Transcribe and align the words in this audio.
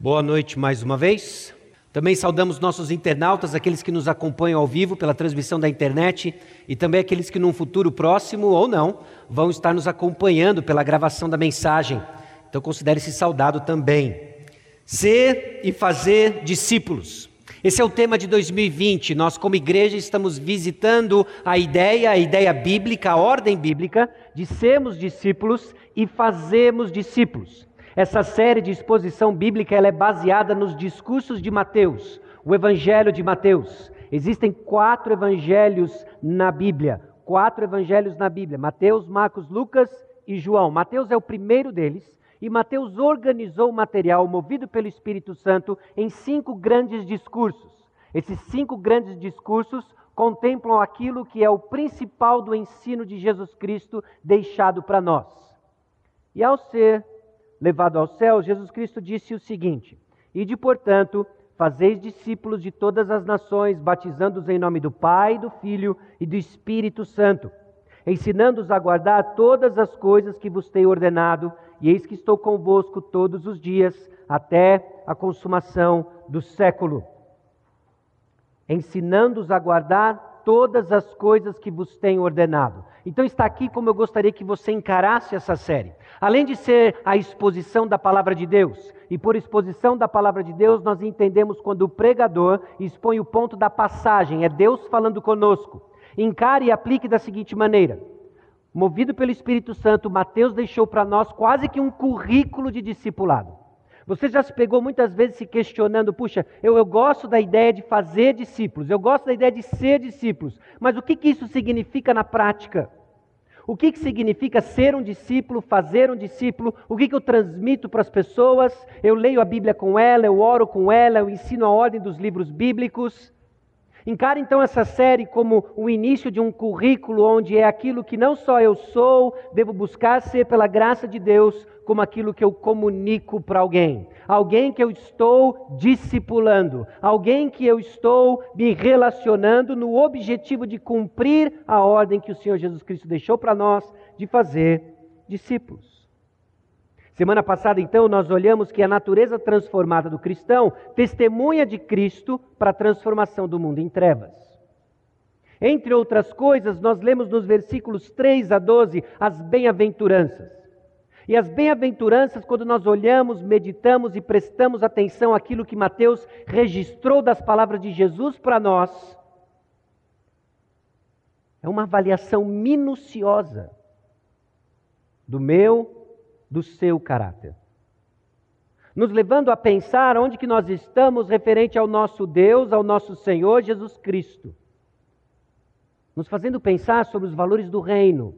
Boa 0.00 0.22
noite 0.22 0.56
mais 0.56 0.80
uma 0.80 0.96
vez. 0.96 1.52
Também 1.92 2.14
saudamos 2.14 2.60
nossos 2.60 2.92
internautas, 2.92 3.52
aqueles 3.52 3.82
que 3.82 3.90
nos 3.90 4.06
acompanham 4.06 4.60
ao 4.60 4.66
vivo 4.66 4.94
pela 4.94 5.12
transmissão 5.12 5.58
da 5.58 5.68
internet 5.68 6.32
e 6.68 6.76
também 6.76 7.00
aqueles 7.00 7.30
que 7.30 7.38
num 7.40 7.52
futuro 7.52 7.90
próximo 7.90 8.46
ou 8.46 8.68
não 8.68 9.00
vão 9.28 9.50
estar 9.50 9.74
nos 9.74 9.88
acompanhando 9.88 10.62
pela 10.62 10.84
gravação 10.84 11.28
da 11.28 11.36
mensagem. 11.36 12.00
Então 12.48 12.60
considere-se 12.60 13.10
saudado 13.10 13.62
também. 13.62 14.20
Ser 14.86 15.62
e 15.64 15.72
fazer 15.72 16.44
discípulos. 16.44 17.28
Esse 17.64 17.80
é 17.82 17.84
o 17.84 17.90
tema 17.90 18.16
de 18.16 18.28
2020. 18.28 19.16
Nós, 19.16 19.36
como 19.36 19.56
igreja, 19.56 19.96
estamos 19.96 20.38
visitando 20.38 21.26
a 21.44 21.58
ideia, 21.58 22.10
a 22.10 22.16
ideia 22.16 22.52
bíblica, 22.52 23.10
a 23.10 23.16
ordem 23.16 23.56
bíblica 23.56 24.08
de 24.32 24.46
sermos 24.46 24.96
discípulos 24.96 25.74
e 25.96 26.06
fazermos 26.06 26.92
discípulos. 26.92 27.67
Essa 27.98 28.22
série 28.22 28.60
de 28.60 28.70
exposição 28.70 29.34
bíblica 29.34 29.74
ela 29.74 29.88
é 29.88 29.90
baseada 29.90 30.54
nos 30.54 30.76
discursos 30.76 31.42
de 31.42 31.50
Mateus, 31.50 32.20
o 32.44 32.54
Evangelho 32.54 33.10
de 33.10 33.24
Mateus. 33.24 33.90
Existem 34.12 34.52
quatro 34.52 35.14
evangelhos 35.14 36.06
na 36.22 36.52
Bíblia, 36.52 37.00
quatro 37.24 37.64
evangelhos 37.64 38.16
na 38.16 38.28
Bíblia: 38.28 38.56
Mateus, 38.56 39.08
Marcos, 39.08 39.48
Lucas 39.48 39.90
e 40.28 40.38
João. 40.38 40.70
Mateus 40.70 41.10
é 41.10 41.16
o 41.16 41.20
primeiro 41.20 41.72
deles. 41.72 42.16
E 42.40 42.48
Mateus 42.48 42.96
organizou 42.98 43.68
o 43.68 43.72
material 43.72 44.28
movido 44.28 44.68
pelo 44.68 44.86
Espírito 44.86 45.34
Santo 45.34 45.76
em 45.96 46.08
cinco 46.08 46.54
grandes 46.54 47.04
discursos. 47.04 47.84
Esses 48.14 48.38
cinco 48.42 48.76
grandes 48.76 49.18
discursos 49.18 49.84
contemplam 50.14 50.80
aquilo 50.80 51.26
que 51.26 51.42
é 51.42 51.50
o 51.50 51.58
principal 51.58 52.42
do 52.42 52.54
ensino 52.54 53.04
de 53.04 53.18
Jesus 53.18 53.56
Cristo 53.56 54.04
deixado 54.22 54.84
para 54.84 55.00
nós. 55.00 55.26
E 56.32 56.44
ao 56.44 56.56
ser 56.56 57.04
levado 57.60 57.98
ao 57.98 58.06
céu, 58.06 58.42
Jesus 58.42 58.70
Cristo 58.70 59.00
disse 59.00 59.34
o 59.34 59.38
seguinte: 59.38 59.98
Ide, 60.34 60.56
portanto, 60.56 61.26
fazeis 61.56 62.00
discípulos 62.00 62.62
de 62.62 62.70
todas 62.70 63.10
as 63.10 63.24
nações, 63.24 63.80
batizando-os 63.80 64.48
em 64.48 64.58
nome 64.58 64.78
do 64.78 64.90
Pai, 64.90 65.38
do 65.38 65.50
Filho 65.50 65.96
e 66.20 66.26
do 66.26 66.36
Espírito 66.36 67.04
Santo, 67.04 67.50
ensinando-os 68.06 68.70
a 68.70 68.78
guardar 68.78 69.34
todas 69.34 69.76
as 69.78 69.94
coisas 69.96 70.38
que 70.38 70.48
vos 70.48 70.68
tenho 70.70 70.88
ordenado, 70.88 71.52
e 71.80 71.90
eis 71.90 72.06
que 72.06 72.14
estou 72.14 72.38
convosco 72.38 73.00
todos 73.00 73.46
os 73.46 73.60
dias, 73.60 74.08
até 74.28 75.02
a 75.06 75.14
consumação 75.14 76.06
do 76.28 76.40
século. 76.40 77.02
Ensinando-os 78.68 79.50
a 79.50 79.58
guardar 79.58 80.27
todas 80.48 80.90
as 80.90 81.12
coisas 81.12 81.58
que 81.58 81.70
vos 81.70 81.94
tenho 81.98 82.22
ordenado. 82.22 82.82
Então 83.04 83.22
está 83.22 83.44
aqui 83.44 83.68
como 83.68 83.90
eu 83.90 83.92
gostaria 83.92 84.32
que 84.32 84.42
você 84.42 84.72
encarasse 84.72 85.34
essa 85.34 85.56
série. 85.56 85.92
Além 86.18 86.46
de 86.46 86.56
ser 86.56 86.96
a 87.04 87.18
exposição 87.18 87.86
da 87.86 87.98
palavra 87.98 88.34
de 88.34 88.46
Deus, 88.46 88.94
e 89.10 89.18
por 89.18 89.36
exposição 89.36 89.94
da 89.94 90.08
palavra 90.08 90.42
de 90.42 90.54
Deus, 90.54 90.82
nós 90.82 91.02
entendemos 91.02 91.60
quando 91.60 91.82
o 91.82 91.88
pregador 91.88 92.62
expõe 92.80 93.20
o 93.20 93.26
ponto 93.26 93.58
da 93.58 93.68
passagem, 93.68 94.42
é 94.42 94.48
Deus 94.48 94.86
falando 94.86 95.20
conosco. 95.20 95.82
Encare 96.16 96.64
e 96.64 96.70
aplique 96.70 97.06
da 97.06 97.18
seguinte 97.18 97.54
maneira: 97.54 98.00
movido 98.72 99.12
pelo 99.12 99.30
Espírito 99.30 99.74
Santo, 99.74 100.08
Mateus 100.08 100.54
deixou 100.54 100.86
para 100.86 101.04
nós 101.04 101.30
quase 101.30 101.68
que 101.68 101.78
um 101.78 101.90
currículo 101.90 102.72
de 102.72 102.80
discipulado. 102.80 103.57
Você 104.08 104.26
já 104.26 104.42
se 104.42 104.54
pegou 104.54 104.80
muitas 104.80 105.14
vezes 105.14 105.36
se 105.36 105.44
questionando, 105.44 106.14
puxa, 106.14 106.46
eu, 106.62 106.78
eu 106.78 106.84
gosto 106.86 107.28
da 107.28 107.38
ideia 107.38 107.74
de 107.74 107.82
fazer 107.82 108.32
discípulos, 108.32 108.88
eu 108.88 108.98
gosto 108.98 109.26
da 109.26 109.34
ideia 109.34 109.52
de 109.52 109.62
ser 109.62 109.98
discípulos, 109.98 110.58
mas 110.80 110.96
o 110.96 111.02
que, 111.02 111.14
que 111.14 111.28
isso 111.28 111.46
significa 111.46 112.14
na 112.14 112.24
prática? 112.24 112.88
O 113.66 113.76
que, 113.76 113.92
que 113.92 113.98
significa 113.98 114.62
ser 114.62 114.94
um 114.94 115.02
discípulo, 115.02 115.60
fazer 115.60 116.10
um 116.10 116.16
discípulo? 116.16 116.74
O 116.88 116.96
que, 116.96 117.06
que 117.06 117.14
eu 117.14 117.20
transmito 117.20 117.86
para 117.86 118.00
as 118.00 118.08
pessoas? 118.08 118.72
Eu 119.02 119.14
leio 119.14 119.42
a 119.42 119.44
Bíblia 119.44 119.74
com 119.74 119.98
ela, 119.98 120.24
eu 120.24 120.40
oro 120.40 120.66
com 120.66 120.90
ela, 120.90 121.18
eu 121.18 121.28
ensino 121.28 121.66
a 121.66 121.68
ordem 121.68 122.00
dos 122.00 122.16
livros 122.16 122.50
bíblicos. 122.50 123.30
Encare 124.08 124.40
então 124.40 124.62
essa 124.62 124.86
série 124.86 125.26
como 125.26 125.66
o 125.76 125.90
início 125.90 126.30
de 126.30 126.40
um 126.40 126.50
currículo 126.50 127.22
onde 127.22 127.58
é 127.58 127.64
aquilo 127.64 128.02
que 128.02 128.16
não 128.16 128.34
só 128.34 128.58
eu 128.58 128.74
sou, 128.74 129.36
devo 129.52 129.70
buscar 129.70 130.22
ser 130.22 130.46
pela 130.46 130.66
graça 130.66 131.06
de 131.06 131.18
Deus, 131.18 131.66
como 131.84 132.00
aquilo 132.00 132.32
que 132.32 132.42
eu 132.42 132.50
comunico 132.50 133.38
para 133.38 133.60
alguém. 133.60 134.08
Alguém 134.26 134.72
que 134.72 134.82
eu 134.82 134.90
estou 134.90 135.76
discipulando, 135.78 136.86
alguém 137.02 137.50
que 137.50 137.66
eu 137.66 137.78
estou 137.78 138.42
me 138.54 138.72
relacionando 138.72 139.76
no 139.76 139.94
objetivo 139.94 140.66
de 140.66 140.78
cumprir 140.78 141.52
a 141.68 141.84
ordem 141.84 142.18
que 142.18 142.32
o 142.32 142.36
Senhor 142.36 142.56
Jesus 142.56 142.82
Cristo 142.82 143.06
deixou 143.06 143.36
para 143.36 143.54
nós 143.54 143.84
de 144.16 144.26
fazer 144.26 144.84
discípulos. 145.28 145.97
Semana 147.18 147.42
passada, 147.42 147.80
então, 147.80 148.06
nós 148.06 148.30
olhamos 148.30 148.70
que 148.70 148.80
a 148.80 148.86
natureza 148.86 149.40
transformada 149.40 150.08
do 150.08 150.20
cristão 150.20 150.72
testemunha 150.94 151.66
de 151.66 151.76
Cristo 151.76 152.38
para 152.56 152.70
a 152.70 152.72
transformação 152.72 153.48
do 153.48 153.58
mundo 153.58 153.80
em 153.80 153.88
trevas. 153.88 154.30
Entre 155.60 155.92
outras 155.92 156.32
coisas, 156.32 156.80
nós 156.80 157.00
lemos 157.00 157.28
nos 157.28 157.44
versículos 157.44 158.08
3 158.12 158.52
a 158.52 158.60
12 158.60 159.02
as 159.18 159.42
bem-aventuranças. 159.42 160.48
E 161.26 161.36
as 161.36 161.48
bem-aventuranças, 161.48 162.44
quando 162.44 162.64
nós 162.64 162.86
olhamos, 162.86 163.42
meditamos 163.42 164.14
e 164.14 164.20
prestamos 164.20 164.84
atenção 164.84 165.34
àquilo 165.34 165.66
que 165.66 165.74
Mateus 165.74 166.24
registrou 166.46 167.20
das 167.20 167.40
palavras 167.40 167.80
de 167.80 167.90
Jesus 167.90 168.38
para 168.38 168.60
nós, 168.60 169.18
é 171.60 171.68
uma 171.68 171.82
avaliação 171.82 172.44
minuciosa 172.44 173.72
do 175.26 175.40
meu 175.40 175.97
do 176.50 176.62
seu 176.62 176.98
caráter. 176.98 177.54
Nos 178.94 179.12
levando 179.12 179.50
a 179.50 179.56
pensar 179.56 180.16
onde 180.16 180.38
que 180.38 180.46
nós 180.46 180.68
estamos 180.68 181.28
referente 181.28 181.78
ao 181.78 181.86
nosso 181.86 182.26
Deus, 182.26 182.72
ao 182.72 182.82
nosso 182.82 183.14
Senhor 183.14 183.62
Jesus 183.62 183.96
Cristo. 183.98 184.54
Nos 186.16 186.26
fazendo 186.26 186.60
pensar 186.60 187.06
sobre 187.06 187.28
os 187.28 187.34
valores 187.34 187.70
do 187.70 187.80
reino, 187.80 188.34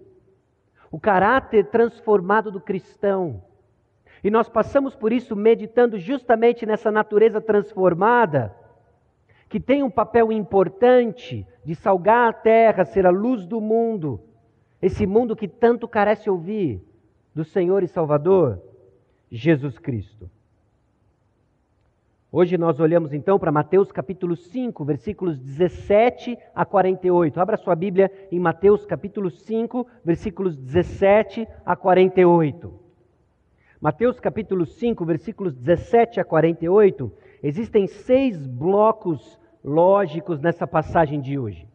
o 0.90 1.00
caráter 1.00 1.70
transformado 1.70 2.50
do 2.50 2.60
cristão. 2.60 3.42
E 4.22 4.30
nós 4.30 4.48
passamos 4.50 4.94
por 4.94 5.12
isso 5.12 5.34
meditando 5.34 5.98
justamente 5.98 6.66
nessa 6.66 6.90
natureza 6.90 7.40
transformada, 7.40 8.54
que 9.48 9.58
tem 9.58 9.82
um 9.82 9.90
papel 9.90 10.30
importante 10.30 11.46
de 11.64 11.74
salgar 11.74 12.28
a 12.28 12.32
terra, 12.32 12.84
ser 12.84 13.06
a 13.06 13.10
luz 13.10 13.46
do 13.46 13.60
mundo, 13.60 14.20
esse 14.82 15.06
mundo 15.06 15.34
que 15.34 15.48
tanto 15.48 15.88
carece 15.88 16.28
ouvir 16.28 16.89
do 17.40 17.44
Senhor 17.44 17.82
e 17.82 17.88
Salvador, 17.88 18.60
Jesus 19.30 19.78
Cristo. 19.78 20.30
Hoje 22.30 22.58
nós 22.58 22.78
olhamos 22.78 23.14
então 23.14 23.38
para 23.38 23.50
Mateus 23.50 23.90
capítulo 23.90 24.36
5, 24.36 24.84
versículos 24.84 25.38
17 25.38 26.36
a 26.54 26.66
48. 26.66 27.40
Abra 27.40 27.56
sua 27.56 27.74
Bíblia 27.74 28.12
em 28.30 28.38
Mateus 28.38 28.84
capítulo 28.84 29.30
5, 29.30 29.86
versículos 30.04 30.54
17 30.54 31.48
a 31.64 31.74
48. 31.74 32.74
Mateus 33.80 34.20
capítulo 34.20 34.66
5, 34.66 35.02
versículos 35.06 35.54
17 35.54 36.20
a 36.20 36.24
48, 36.24 37.10
existem 37.42 37.86
seis 37.86 38.46
blocos 38.46 39.40
lógicos 39.64 40.42
nessa 40.42 40.66
passagem 40.66 41.18
de 41.22 41.38
hoje 41.38 41.69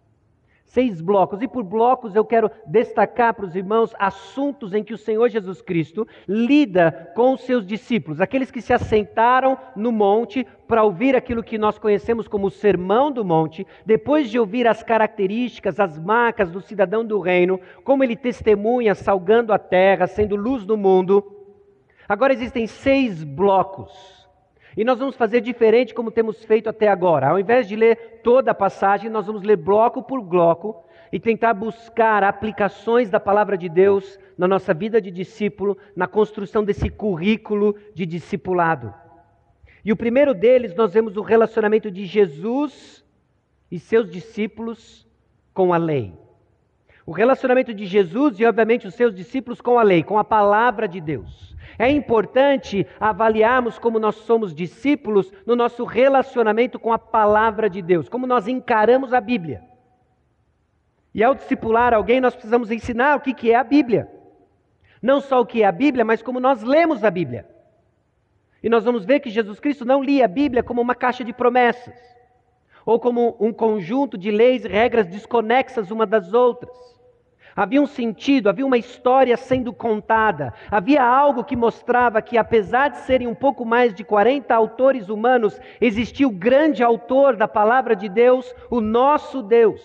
seis 0.76 1.00
blocos. 1.00 1.42
E 1.42 1.48
por 1.48 1.64
blocos 1.64 2.14
eu 2.16 2.26
quero 2.26 2.52
destacar 2.68 3.34
para 3.34 3.46
os 3.46 3.56
irmãos 3.56 3.96
assuntos 3.98 4.74
em 4.74 4.84
que 4.84 4.94
o 4.94 4.98
Senhor 4.98 5.30
Jesus 5.30 5.62
Cristo 5.62 6.06
lida 6.28 7.12
com 7.16 7.34
os 7.34 7.42
seus 7.42 7.66
discípulos, 7.66 8.20
aqueles 8.20 8.52
que 8.52 8.62
se 8.62 8.74
assentaram 8.74 9.58
no 9.74 9.90
monte 9.90 10.46
para 10.68 10.84
ouvir 10.84 11.16
aquilo 11.16 11.42
que 11.42 11.58
nós 11.58 11.80
conhecemos 11.80 12.28
como 12.28 12.48
o 12.48 12.52
sermão 12.52 13.10
do 13.10 13.24
monte, 13.24 13.66
depois 13.86 14.30
de 14.30 14.38
ouvir 14.38 14.68
as 14.68 14.84
características, 14.84 15.80
as 15.80 15.98
marcas 15.98 16.52
do 16.52 16.60
cidadão 16.60 17.06
do 17.06 17.22
reino, 17.22 17.58
como 17.84 18.04
ele 18.04 18.18
testemunha, 18.18 18.94
salgando 18.94 19.54
a 19.54 19.60
terra, 19.60 20.08
sendo 20.08 20.36
luz 20.36 20.66
no 20.66 20.76
mundo. 20.76 21.24
Agora 22.10 22.34
existem 22.34 22.68
seis 22.68 23.24
blocos 23.24 24.25
e 24.78 24.84
nós 24.84 25.00
vamos 25.00 25.16
fazer 25.16 25.42
diferente 25.42 25.94
como 25.94 26.12
temos 26.12 26.44
feito 26.44 26.70
até 26.70 26.88
agora. 26.88 27.30
Ao 27.30 27.40
invés 27.40 27.68
de 27.68 27.76
ler 27.76 28.20
toda 28.24 28.52
a 28.52 28.56
passagem, 28.56 29.10
nós 29.10 29.26
vamos 29.26 29.44
ler 29.44 29.56
bloco 29.56 30.04
por 30.04 30.22
bloco 30.22 30.84
e 31.12 31.20
tentar 31.20 31.54
buscar 31.54 32.24
aplicações 32.24 33.10
da 33.10 33.20
palavra 33.20 33.58
de 33.58 33.70
Deus 33.70 34.20
na 34.38 34.48
nossa 34.48 34.74
vida 34.74 35.00
de 35.00 35.12
discípulo, 35.12 35.78
na 35.96 36.08
construção 36.08 36.64
desse 36.64 36.90
currículo 36.90 37.76
de 37.94 38.06
discipulado. 38.06 38.94
E 39.84 39.94
o 39.94 39.96
primeiro 39.96 40.34
deles, 40.34 40.76
nós 40.76 40.94
vemos 40.94 41.16
o 41.16 41.22
relacionamento 41.22 41.90
de 41.90 42.06
Jesus 42.06 43.06
e 43.72 43.80
seus 43.80 44.10
discípulos 44.10 45.08
com 45.54 45.74
a 45.74 45.78
lei. 45.78 46.25
O 47.06 47.12
relacionamento 47.12 47.74
de 47.74 47.86
Jesus 47.86 48.40
e, 48.40 48.46
obviamente, 48.46 48.88
os 48.88 48.96
seus 48.96 49.14
discípulos 49.14 49.62
com 49.62 49.78
a 49.78 49.84
lei, 49.84 50.04
com 50.04 50.18
a 50.18 50.24
palavra 50.24 50.88
de 50.88 51.00
Deus. 51.00 51.56
É 51.78 51.90
importante 51.90 52.88
avaliarmos 53.00 53.78
como 53.78 54.00
nós 54.00 54.16
somos 54.16 54.56
discípulos 54.56 55.32
no 55.46 55.56
nosso 55.56 55.84
relacionamento 55.84 56.80
com 56.80 56.92
a 56.92 56.98
palavra 56.98 57.70
de 57.70 57.82
Deus, 57.82 58.10
como 58.10 58.26
nós 58.26 58.48
encaramos 58.48 59.14
a 59.14 59.22
Bíblia. 59.22 59.62
E 61.14 61.24
ao 61.24 61.36
discipular 61.36 61.94
alguém, 61.94 62.20
nós 62.20 62.34
precisamos 62.34 62.72
ensinar 62.72 63.18
o 63.18 63.22
que 63.22 63.52
é 63.52 63.56
a 63.56 63.64
Bíblia. 63.64 64.10
Não 65.02 65.22
só 65.22 65.42
o 65.42 65.46
que 65.46 65.62
é 65.62 65.66
a 65.66 65.72
Bíblia, 65.72 66.04
mas 66.04 66.22
como 66.24 66.40
nós 66.40 66.64
lemos 66.64 67.04
a 67.04 67.12
Bíblia. 67.12 67.48
E 68.64 68.70
nós 68.70 68.84
vamos 68.84 69.06
ver 69.06 69.20
que 69.20 69.30
Jesus 69.30 69.60
Cristo 69.60 69.86
não 69.86 70.04
lia 70.04 70.26
a 70.26 70.28
Bíblia 70.28 70.64
como 70.64 70.82
uma 70.82 70.96
caixa 70.96 71.24
de 71.24 71.32
promessas, 71.32 71.94
ou 72.84 73.00
como 73.00 73.36
um 73.40 73.54
conjunto 73.54 74.18
de 74.18 74.32
leis 74.32 74.66
e 74.66 74.68
regras 74.68 75.06
desconexas 75.06 75.92
uma 75.92 76.06
das 76.06 76.34
outras. 76.34 76.95
Havia 77.56 77.82
um 77.82 77.88
sentido, 77.88 78.50
havia 78.50 78.66
uma 78.66 78.78
história 78.78 79.38
sendo 79.38 79.72
contada, 79.72 80.54
havia 80.70 81.02
algo 81.02 81.42
que 81.42 81.56
mostrava 81.56 82.22
que, 82.22 82.38
apesar 82.38 82.90
de 82.90 82.98
serem 82.98 83.28
um 83.28 83.34
pouco 83.34 83.64
mais 83.64 83.94
de 83.94 84.04
40 84.04 84.54
autores 84.54 85.08
humanos, 85.08 85.58
existia 85.80 86.28
o 86.28 86.32
grande 86.32 86.84
autor 86.84 87.38
da 87.38 87.48
palavra 87.48 87.96
de 87.96 88.10
Deus, 88.10 88.54
o 88.70 88.82
nosso 88.82 89.42
Deus, 89.42 89.82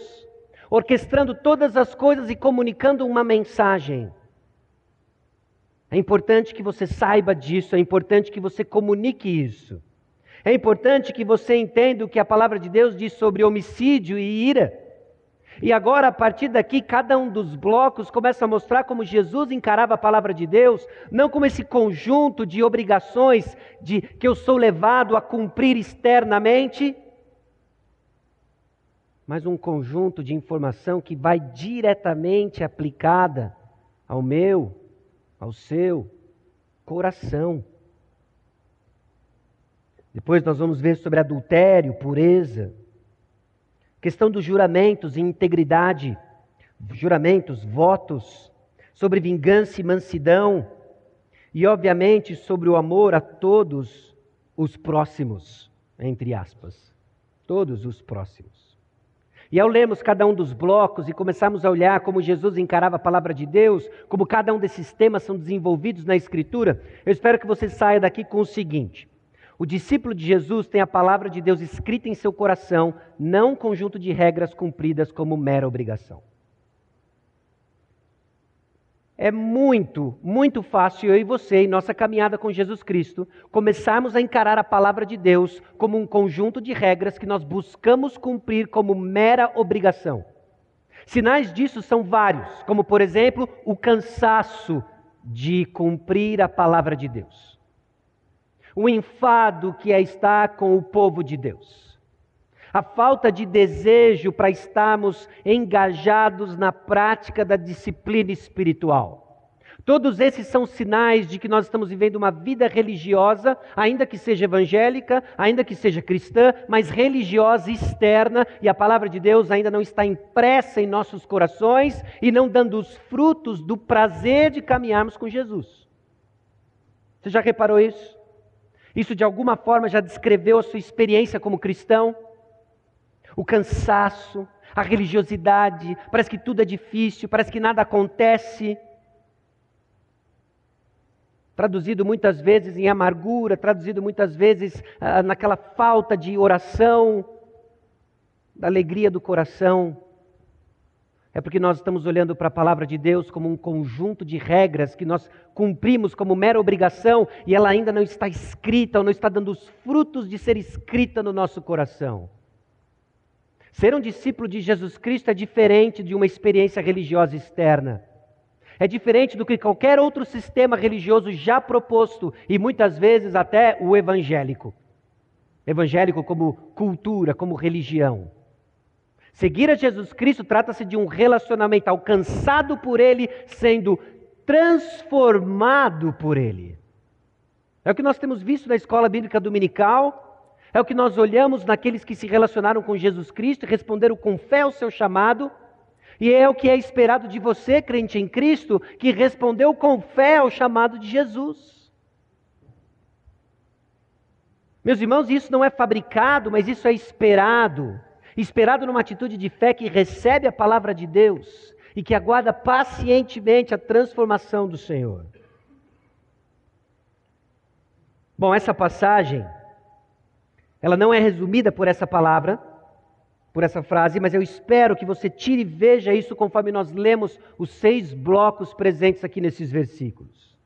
orquestrando 0.69 1.32
todas 1.32 1.76
as 1.76 1.94
coisas 1.94 2.28
e 2.28 2.34
comunicando 2.34 3.06
uma 3.06 3.22
mensagem. 3.22 4.12
É 5.88 5.96
importante 5.96 6.52
que 6.52 6.64
você 6.64 6.88
saiba 6.88 7.37
disso, 7.37 7.76
é 7.76 7.78
importante 7.78 8.32
que 8.32 8.40
você 8.40 8.64
comunique 8.64 9.28
isso. 9.28 9.81
É 10.44 10.52
importante 10.52 11.12
que 11.12 11.25
você 11.25 11.55
entenda 11.55 12.05
o 12.05 12.08
que 12.08 12.19
a 12.19 12.25
palavra 12.25 12.58
de 12.58 12.69
Deus 12.69 12.96
diz 12.96 13.12
sobre 13.12 13.44
homicídio 13.44 14.19
e 14.19 14.49
ira. 14.49 14.89
E 15.62 15.73
agora, 15.73 16.08
a 16.08 16.12
partir 16.12 16.49
daqui, 16.49 16.81
cada 16.81 17.19
um 17.19 17.31
dos 17.31 17.55
blocos 17.55 18.11
começa 18.11 18.44
a 18.44 18.49
mostrar 18.49 18.85
como 18.85 19.05
Jesus 19.05 19.50
encarava 19.50 19.94
a 19.94 19.99
palavra 19.99 20.32
de 20.32 20.47
Deus, 20.47 20.87
não 21.11 21.29
como 21.29 21.44
esse 21.44 21.64
conjunto 21.64 22.47
de 22.47 22.62
obrigações 22.62 23.56
de 23.81 24.00
que 24.00 24.26
eu 24.26 24.35
sou 24.35 24.56
levado 24.56 25.17
a 25.17 25.20
cumprir 25.20 25.76
externamente, 25.76 26.97
mas 29.26 29.47
um 29.47 29.56
conjunto 29.56 30.25
de 30.25 30.35
informação 30.35 31.00
que 31.00 31.14
vai 31.14 31.38
diretamente 31.38 32.64
aplicada 32.64 33.55
ao 34.08 34.23
meu, 34.23 34.75
ao 35.38 35.53
seu 35.53 36.11
coração. 36.85 37.64
Depois 40.12 40.43
nós 40.43 40.58
vamos 40.58 40.81
ver 40.81 40.96
sobre 40.96 41.20
adultério, 41.20 41.94
pureza, 41.94 42.75
questão 44.00 44.31
dos 44.31 44.44
juramentos 44.44 45.17
e 45.17 45.20
integridade, 45.20 46.17
juramentos, 46.93 47.64
votos, 47.64 48.50
sobre 48.94 49.20
vingança 49.20 49.81
e 49.81 49.85
mansidão, 49.85 50.67
e 51.52 51.67
obviamente 51.67 52.35
sobre 52.37 52.69
o 52.69 52.76
amor 52.76 53.14
a 53.14 53.20
todos 53.20 54.17
os 54.56 54.76
próximos, 54.76 55.70
entre 55.99 56.32
aspas, 56.32 56.94
todos 57.47 57.85
os 57.85 58.00
próximos. 58.00 58.79
E 59.52 59.58
ao 59.58 59.67
lermos 59.67 60.00
cada 60.00 60.25
um 60.25 60.32
dos 60.32 60.53
blocos 60.53 61.08
e 61.08 61.12
começarmos 61.12 61.64
a 61.64 61.70
olhar 61.70 62.00
como 62.00 62.23
Jesus 62.23 62.56
encarava 62.56 62.96
a 62.96 63.00
palavra 63.00 63.35
de 63.35 63.44
Deus, 63.44 63.91
como 64.08 64.25
cada 64.25 64.55
um 64.55 64.61
desses 64.61 64.93
temas 64.93 65.25
são 65.25 65.37
desenvolvidos 65.37 66.05
na 66.05 66.14
Escritura, 66.14 66.81
eu 67.05 67.11
espero 67.11 67.38
que 67.38 67.46
você 67.49 67.69
saia 67.69 67.99
daqui 67.99 68.23
com 68.23 68.38
o 68.41 68.46
seguinte: 68.46 69.08
o 69.60 69.66
discípulo 69.66 70.14
de 70.14 70.24
Jesus 70.24 70.66
tem 70.66 70.80
a 70.80 70.86
palavra 70.86 71.28
de 71.28 71.38
Deus 71.38 71.60
escrita 71.60 72.08
em 72.08 72.14
seu 72.14 72.32
coração, 72.32 72.94
não 73.18 73.52
um 73.52 73.54
conjunto 73.54 73.98
de 73.98 74.10
regras 74.10 74.54
cumpridas 74.54 75.12
como 75.12 75.36
mera 75.36 75.68
obrigação. 75.68 76.22
É 79.18 79.30
muito, 79.30 80.18
muito 80.22 80.62
fácil 80.62 81.10
eu 81.10 81.18
e 81.18 81.24
você, 81.24 81.58
em 81.58 81.68
nossa 81.68 81.92
caminhada 81.92 82.38
com 82.38 82.50
Jesus 82.50 82.82
Cristo, 82.82 83.28
começarmos 83.52 84.16
a 84.16 84.20
encarar 84.22 84.56
a 84.56 84.64
palavra 84.64 85.04
de 85.04 85.18
Deus 85.18 85.62
como 85.76 85.98
um 85.98 86.06
conjunto 86.06 86.58
de 86.58 86.72
regras 86.72 87.18
que 87.18 87.26
nós 87.26 87.44
buscamos 87.44 88.16
cumprir 88.16 88.66
como 88.68 88.94
mera 88.94 89.52
obrigação. 89.54 90.24
Sinais 91.04 91.52
disso 91.52 91.82
são 91.82 92.02
vários, 92.02 92.62
como 92.62 92.82
por 92.82 93.02
exemplo, 93.02 93.46
o 93.66 93.76
cansaço 93.76 94.82
de 95.22 95.66
cumprir 95.66 96.40
a 96.40 96.48
palavra 96.48 96.96
de 96.96 97.08
Deus, 97.08 97.59
o 98.75 98.88
enfado 98.88 99.75
que 99.75 99.93
é 99.93 100.00
estar 100.00 100.56
com 100.56 100.76
o 100.76 100.82
povo 100.82 101.22
de 101.22 101.37
Deus 101.37 101.90
a 102.72 102.82
falta 102.82 103.31
de 103.31 103.44
desejo 103.44 104.32
para 104.32 104.50
estarmos 104.50 105.28
engajados 105.44 106.56
na 106.56 106.72
prática 106.72 107.44
da 107.44 107.56
disciplina 107.56 108.32
espiritual. 108.32 109.26
Todos 109.84 110.20
esses 110.20 110.46
são 110.46 110.67
sinais 110.67 111.26
de 111.26 111.38
que 111.38 111.49
nós 111.49 111.64
estamos 111.64 111.88
vivendo 111.88 112.17
uma 112.17 112.31
vida 112.31 112.69
religiosa, 112.69 113.56
ainda 113.75 114.06
que 114.06 114.19
seja 114.19 114.44
evangélica, 114.44 115.25
ainda 115.37 115.64
que 115.64 115.75
seja 115.75 116.02
cristã, 116.02 116.52
mas 116.69 116.90
religiosa 116.90 117.70
externa, 117.72 118.46
e 118.61 118.69
a 118.69 118.75
palavra 118.75 119.08
de 119.08 119.19
Deus 119.19 119.50
ainda 119.50 119.70
não 119.70 119.81
está 119.81 120.05
impressa 120.05 120.81
em 120.81 120.87
nossos 120.87 121.25
corações 121.25 122.05
e 122.20 122.31
não 122.31 122.46
dando 122.46 122.78
os 122.78 122.94
frutos 123.08 123.62
do 123.62 123.76
prazer 123.76 124.50
de 124.50 124.61
caminharmos 124.61 125.17
com 125.17 125.28
Jesus. 125.28 125.88
Você 127.20 127.31
já 127.31 127.40
reparou 127.40 127.81
isso? 127.81 128.19
Isso 128.94 129.14
de 129.14 129.25
alguma 129.25 129.56
forma 129.56 129.88
já 129.88 130.00
descreveu 130.00 130.58
a 130.58 130.62
sua 130.62 130.78
experiência 130.78 131.38
como 131.38 131.58
cristão? 131.58 132.14
o 133.37 133.44
cansaço, 133.44 134.46
a 134.75 134.82
religiosidade, 134.82 135.96
parece 136.10 136.31
que 136.31 136.38
tudo 136.38 136.62
é 136.62 136.64
difícil, 136.64 137.28
parece 137.28 137.50
que 137.50 137.60
nada 137.60 137.82
acontece. 137.82 138.78
Traduzido 141.56 142.04
muitas 142.04 142.40
vezes 142.40 142.76
em 142.76 142.88
amargura, 142.88 143.56
traduzido 143.56 144.00
muitas 144.02 144.34
vezes 144.34 144.82
ah, 145.00 145.22
naquela 145.22 145.56
falta 145.56 146.16
de 146.16 146.38
oração, 146.38 147.25
da 148.54 148.66
alegria 148.66 149.10
do 149.10 149.20
coração. 149.20 149.96
É 151.32 151.41
porque 151.41 151.61
nós 151.61 151.77
estamos 151.77 152.06
olhando 152.06 152.35
para 152.35 152.49
a 152.49 152.50
palavra 152.50 152.85
de 152.85 152.99
Deus 152.99 153.31
como 153.31 153.49
um 153.49 153.56
conjunto 153.56 154.25
de 154.25 154.37
regras 154.37 154.97
que 154.97 155.05
nós 155.05 155.31
cumprimos 155.55 156.12
como 156.12 156.35
mera 156.35 156.59
obrigação 156.59 157.29
e 157.47 157.55
ela 157.55 157.69
ainda 157.69 157.93
não 157.93 158.03
está 158.03 158.27
escrita 158.27 158.99
ou 158.99 159.05
não 159.05 159.12
está 159.12 159.29
dando 159.29 159.53
os 159.53 159.69
frutos 159.85 160.29
de 160.29 160.37
ser 160.37 160.56
escrita 160.56 161.23
no 161.23 161.32
nosso 161.32 161.62
coração. 161.62 162.29
Ser 163.71 163.94
um 163.94 164.00
discípulo 164.00 164.49
de 164.49 164.61
Jesus 164.61 164.99
Cristo 164.99 165.31
é 165.31 165.35
diferente 165.35 166.03
de 166.03 166.17
uma 166.17 166.27
experiência 166.27 166.82
religiosa 166.82 167.37
externa. 167.37 168.03
É 168.79 168.88
diferente 168.88 169.37
do 169.37 169.47
que 169.47 169.56
qualquer 169.56 170.00
outro 170.00 170.25
sistema 170.25 170.77
religioso 170.77 171.31
já 171.31 171.61
proposto 171.61 172.35
e 172.49 172.59
muitas 172.59 172.99
vezes 172.99 173.37
até 173.37 173.79
o 173.81 173.97
evangélico. 173.97 174.75
Evangélico 175.65 176.25
como 176.25 176.55
cultura, 176.75 177.35
como 177.35 177.55
religião. 177.55 178.32
Seguir 179.32 179.71
a 179.71 179.75
Jesus 179.75 180.12
Cristo 180.12 180.44
trata-se 180.44 180.85
de 180.85 180.97
um 180.97 181.06
relacionamento 181.06 181.88
alcançado 181.88 182.77
por 182.77 183.00
Ele, 183.00 183.29
sendo 183.47 183.99
transformado 184.44 186.12
por 186.12 186.37
Ele. 186.37 186.79
É 187.85 187.91
o 187.91 187.94
que 187.94 188.03
nós 188.03 188.19
temos 188.19 188.43
visto 188.43 188.69
na 188.69 188.75
escola 188.75 189.09
bíblica 189.09 189.41
dominical 189.41 190.27
é 190.73 190.81
o 190.81 190.85
que 190.85 190.94
nós 190.94 191.19
olhamos 191.19 191.65
naqueles 191.65 192.05
que 192.05 192.15
se 192.15 192.27
relacionaram 192.27 192.82
com 192.82 192.96
Jesus 192.96 193.31
Cristo 193.31 193.65
e 193.65 193.69
responderam 193.69 194.17
com 194.17 194.39
fé 194.39 194.60
ao 194.60 194.70
seu 194.70 194.91
chamado. 194.91 195.51
E 196.20 196.32
é 196.32 196.49
o 196.49 196.55
que 196.55 196.69
é 196.69 196.77
esperado 196.77 197.27
de 197.27 197.39
você, 197.39 197.82
crente 197.82 198.19
em 198.19 198.29
Cristo, 198.29 198.81
que 198.99 199.10
respondeu 199.10 199.75
com 199.75 200.01
fé 200.01 200.37
ao 200.37 200.51
chamado 200.51 200.99
de 200.99 201.08
Jesus. 201.08 201.91
Meus 204.84 205.01
irmãos, 205.01 205.29
isso 205.29 205.51
não 205.51 205.65
é 205.65 205.70
fabricado, 205.70 206.51
mas 206.51 206.69
isso 206.69 206.87
é 206.87 206.93
esperado. 206.93 208.01
Esperado 208.37 208.87
numa 208.87 209.01
atitude 209.01 209.37
de 209.37 209.49
fé 209.49 209.75
que 209.75 209.89
recebe 209.89 210.46
a 210.46 210.53
palavra 210.53 210.94
de 210.94 211.06
Deus 211.06 211.75
e 211.94 212.03
que 212.03 212.15
aguarda 212.15 212.53
pacientemente 212.53 213.75
a 213.75 213.79
transformação 213.79 214.69
do 214.69 214.77
Senhor. 214.77 215.27
Bom, 218.39 218.55
essa 218.55 218.72
passagem 218.72 219.44
ela 220.82 220.96
não 220.96 221.13
é 221.13 221.19
resumida 221.19 221.70
por 221.70 221.87
essa 221.87 222.06
palavra, 222.06 222.58
por 223.53 223.63
essa 223.63 223.82
frase, 223.82 224.20
mas 224.20 224.32
eu 224.32 224.41
espero 224.41 224.96
que 224.96 225.05
você 225.05 225.29
tire 225.29 225.63
e 225.63 225.65
veja 225.65 226.15
isso 226.15 226.37
conforme 226.37 226.72
nós 226.72 226.91
lemos 226.93 227.39
os 227.58 227.70
seis 227.70 228.15
blocos 228.15 228.72
presentes 228.72 229.25
aqui 229.25 229.41
nesses 229.41 229.70
versículos. 229.70 230.56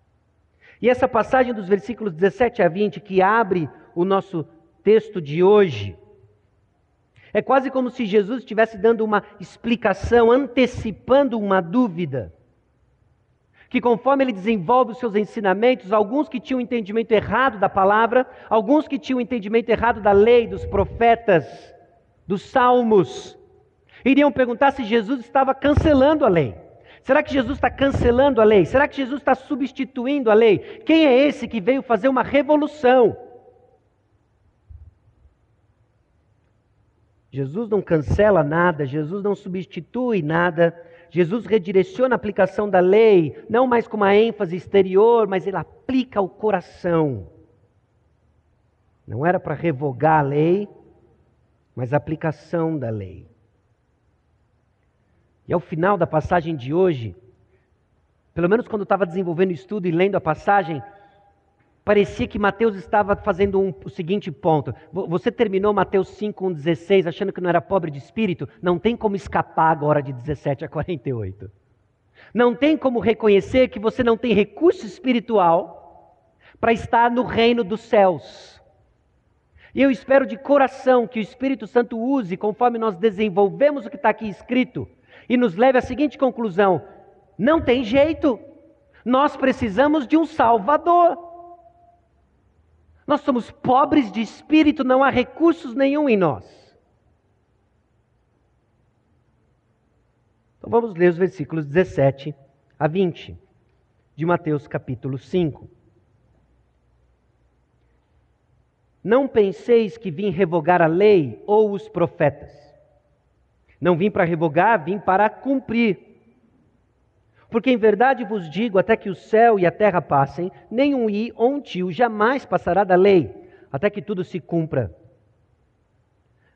E 0.80 0.88
essa 0.88 1.08
passagem 1.08 1.54
dos 1.54 1.66
versículos 1.66 2.12
17 2.12 2.62
a 2.62 2.68
20, 2.68 3.00
que 3.00 3.22
abre 3.22 3.68
o 3.94 4.04
nosso 4.04 4.46
texto 4.82 5.20
de 5.20 5.42
hoje, 5.42 5.96
é 7.34 7.42
quase 7.42 7.68
como 7.68 7.90
se 7.90 8.06
Jesus 8.06 8.38
estivesse 8.38 8.78
dando 8.78 9.04
uma 9.04 9.24
explicação, 9.40 10.30
antecipando 10.30 11.36
uma 11.36 11.60
dúvida 11.60 12.32
que 13.68 13.80
conforme 13.80 14.22
ele 14.22 14.32
desenvolve 14.32 14.92
os 14.92 14.98
seus 14.98 15.16
ensinamentos, 15.16 15.92
alguns 15.92 16.28
que 16.28 16.38
tinham 16.38 16.60
entendimento 16.60 17.10
errado 17.10 17.58
da 17.58 17.68
palavra, 17.68 18.24
alguns 18.48 18.86
que 18.86 19.00
tinham 19.00 19.20
entendimento 19.20 19.68
errado 19.68 20.00
da 20.00 20.12
lei, 20.12 20.46
dos 20.46 20.64
profetas, 20.64 21.44
dos 22.24 22.42
salmos, 22.42 23.36
iriam 24.04 24.30
perguntar 24.30 24.70
se 24.70 24.84
Jesus 24.84 25.18
estava 25.18 25.52
cancelando 25.52 26.24
a 26.24 26.28
lei. 26.28 26.54
Será 27.02 27.20
que 27.20 27.32
Jesus 27.32 27.56
está 27.56 27.68
cancelando 27.68 28.40
a 28.40 28.44
lei? 28.44 28.64
Será 28.64 28.86
que 28.86 28.96
Jesus 28.96 29.20
está 29.20 29.34
substituindo 29.34 30.30
a 30.30 30.34
lei? 30.34 30.58
Quem 30.86 31.04
é 31.06 31.26
esse 31.26 31.48
que 31.48 31.60
veio 31.60 31.82
fazer 31.82 32.06
uma 32.06 32.22
revolução? 32.22 33.16
Jesus 37.34 37.68
não 37.68 37.82
cancela 37.82 38.44
nada, 38.44 38.86
Jesus 38.86 39.20
não 39.20 39.34
substitui 39.34 40.22
nada, 40.22 40.72
Jesus 41.10 41.46
redireciona 41.46 42.14
a 42.14 42.16
aplicação 42.16 42.70
da 42.70 42.78
lei, 42.78 43.44
não 43.50 43.66
mais 43.66 43.88
com 43.88 43.96
uma 43.96 44.14
ênfase 44.14 44.54
exterior, 44.54 45.26
mas 45.26 45.44
ele 45.44 45.56
aplica 45.56 46.20
ao 46.20 46.28
coração. 46.28 47.26
Não 49.04 49.26
era 49.26 49.40
para 49.40 49.52
revogar 49.52 50.20
a 50.20 50.22
lei, 50.22 50.68
mas 51.74 51.92
a 51.92 51.96
aplicação 51.96 52.78
da 52.78 52.88
lei. 52.88 53.26
E 55.48 55.52
ao 55.52 55.58
final 55.58 55.98
da 55.98 56.06
passagem 56.06 56.54
de 56.54 56.72
hoje, 56.72 57.16
pelo 58.32 58.48
menos 58.48 58.68
quando 58.68 58.82
eu 58.82 58.84
estava 58.84 59.04
desenvolvendo 59.04 59.50
o 59.50 59.54
estudo 59.54 59.88
e 59.88 59.90
lendo 59.90 60.14
a 60.14 60.20
passagem, 60.20 60.80
parecia 61.84 62.26
que 62.26 62.38
Mateus 62.38 62.74
estava 62.76 63.14
fazendo 63.14 63.60
um, 63.60 63.72
o 63.84 63.90
seguinte 63.90 64.30
ponto. 64.32 64.74
Você 64.92 65.30
terminou 65.30 65.74
Mateus 65.74 66.08
5, 66.08 66.46
1, 66.46 66.52
16, 66.52 67.06
achando 67.06 67.32
que 67.32 67.40
não 67.40 67.50
era 67.50 67.60
pobre 67.60 67.90
de 67.90 67.98
espírito? 67.98 68.48
Não 68.62 68.78
tem 68.78 68.96
como 68.96 69.14
escapar 69.14 69.70
agora 69.70 70.02
de 70.02 70.12
17 70.12 70.64
a 70.64 70.68
48. 70.68 71.50
Não 72.32 72.54
tem 72.54 72.76
como 72.76 72.98
reconhecer 72.98 73.68
que 73.68 73.78
você 73.78 74.02
não 74.02 74.16
tem 74.16 74.32
recurso 74.32 74.86
espiritual 74.86 76.18
para 76.60 76.72
estar 76.72 77.10
no 77.10 77.22
reino 77.22 77.62
dos 77.62 77.82
céus. 77.82 78.60
E 79.74 79.82
eu 79.82 79.90
espero 79.90 80.24
de 80.24 80.38
coração 80.38 81.06
que 81.06 81.18
o 81.18 81.22
Espírito 81.22 81.66
Santo 81.66 81.98
use, 81.98 82.36
conforme 82.36 82.78
nós 82.78 82.96
desenvolvemos 82.96 83.84
o 83.84 83.90
que 83.90 83.96
está 83.96 84.08
aqui 84.08 84.28
escrito, 84.28 84.88
e 85.28 85.36
nos 85.36 85.56
leve 85.56 85.78
à 85.78 85.82
seguinte 85.82 86.16
conclusão: 86.16 86.82
não 87.36 87.60
tem 87.60 87.82
jeito, 87.82 88.38
nós 89.04 89.36
precisamos 89.36 90.06
de 90.06 90.16
um 90.16 90.24
Salvador. 90.24 91.23
Nós 93.06 93.20
somos 93.20 93.50
pobres 93.50 94.10
de 94.10 94.20
espírito, 94.20 94.82
não 94.82 95.02
há 95.02 95.10
recursos 95.10 95.74
nenhum 95.74 96.08
em 96.08 96.16
nós. 96.16 96.44
Então 100.58 100.70
vamos 100.70 100.94
ler 100.94 101.10
os 101.10 101.18
versículos 101.18 101.66
17 101.66 102.34
a 102.78 102.88
20 102.88 103.38
de 104.16 104.24
Mateus 104.24 104.66
capítulo 104.66 105.18
5. 105.18 105.68
Não 109.02 109.28
penseis 109.28 109.98
que 109.98 110.10
vim 110.10 110.30
revogar 110.30 110.80
a 110.80 110.86
lei 110.86 111.42
ou 111.46 111.72
os 111.72 111.86
profetas. 111.86 112.50
Não 113.78 113.98
vim 113.98 114.10
para 114.10 114.24
revogar, 114.24 114.82
vim 114.82 114.98
para 114.98 115.28
cumprir. 115.28 116.13
Porque 117.54 117.70
em 117.70 117.76
verdade 117.76 118.24
vos 118.24 118.50
digo: 118.50 118.80
até 118.80 118.96
que 118.96 119.08
o 119.08 119.14
céu 119.14 119.60
e 119.60 119.64
a 119.64 119.70
terra 119.70 120.02
passem, 120.02 120.50
nenhum 120.68 121.08
i 121.08 121.32
ou 121.36 121.52
um 121.52 121.60
tio 121.60 121.92
jamais 121.92 122.44
passará 122.44 122.82
da 122.82 122.96
lei, 122.96 123.32
até 123.70 123.88
que 123.88 124.02
tudo 124.02 124.24
se 124.24 124.40
cumpra. 124.40 124.92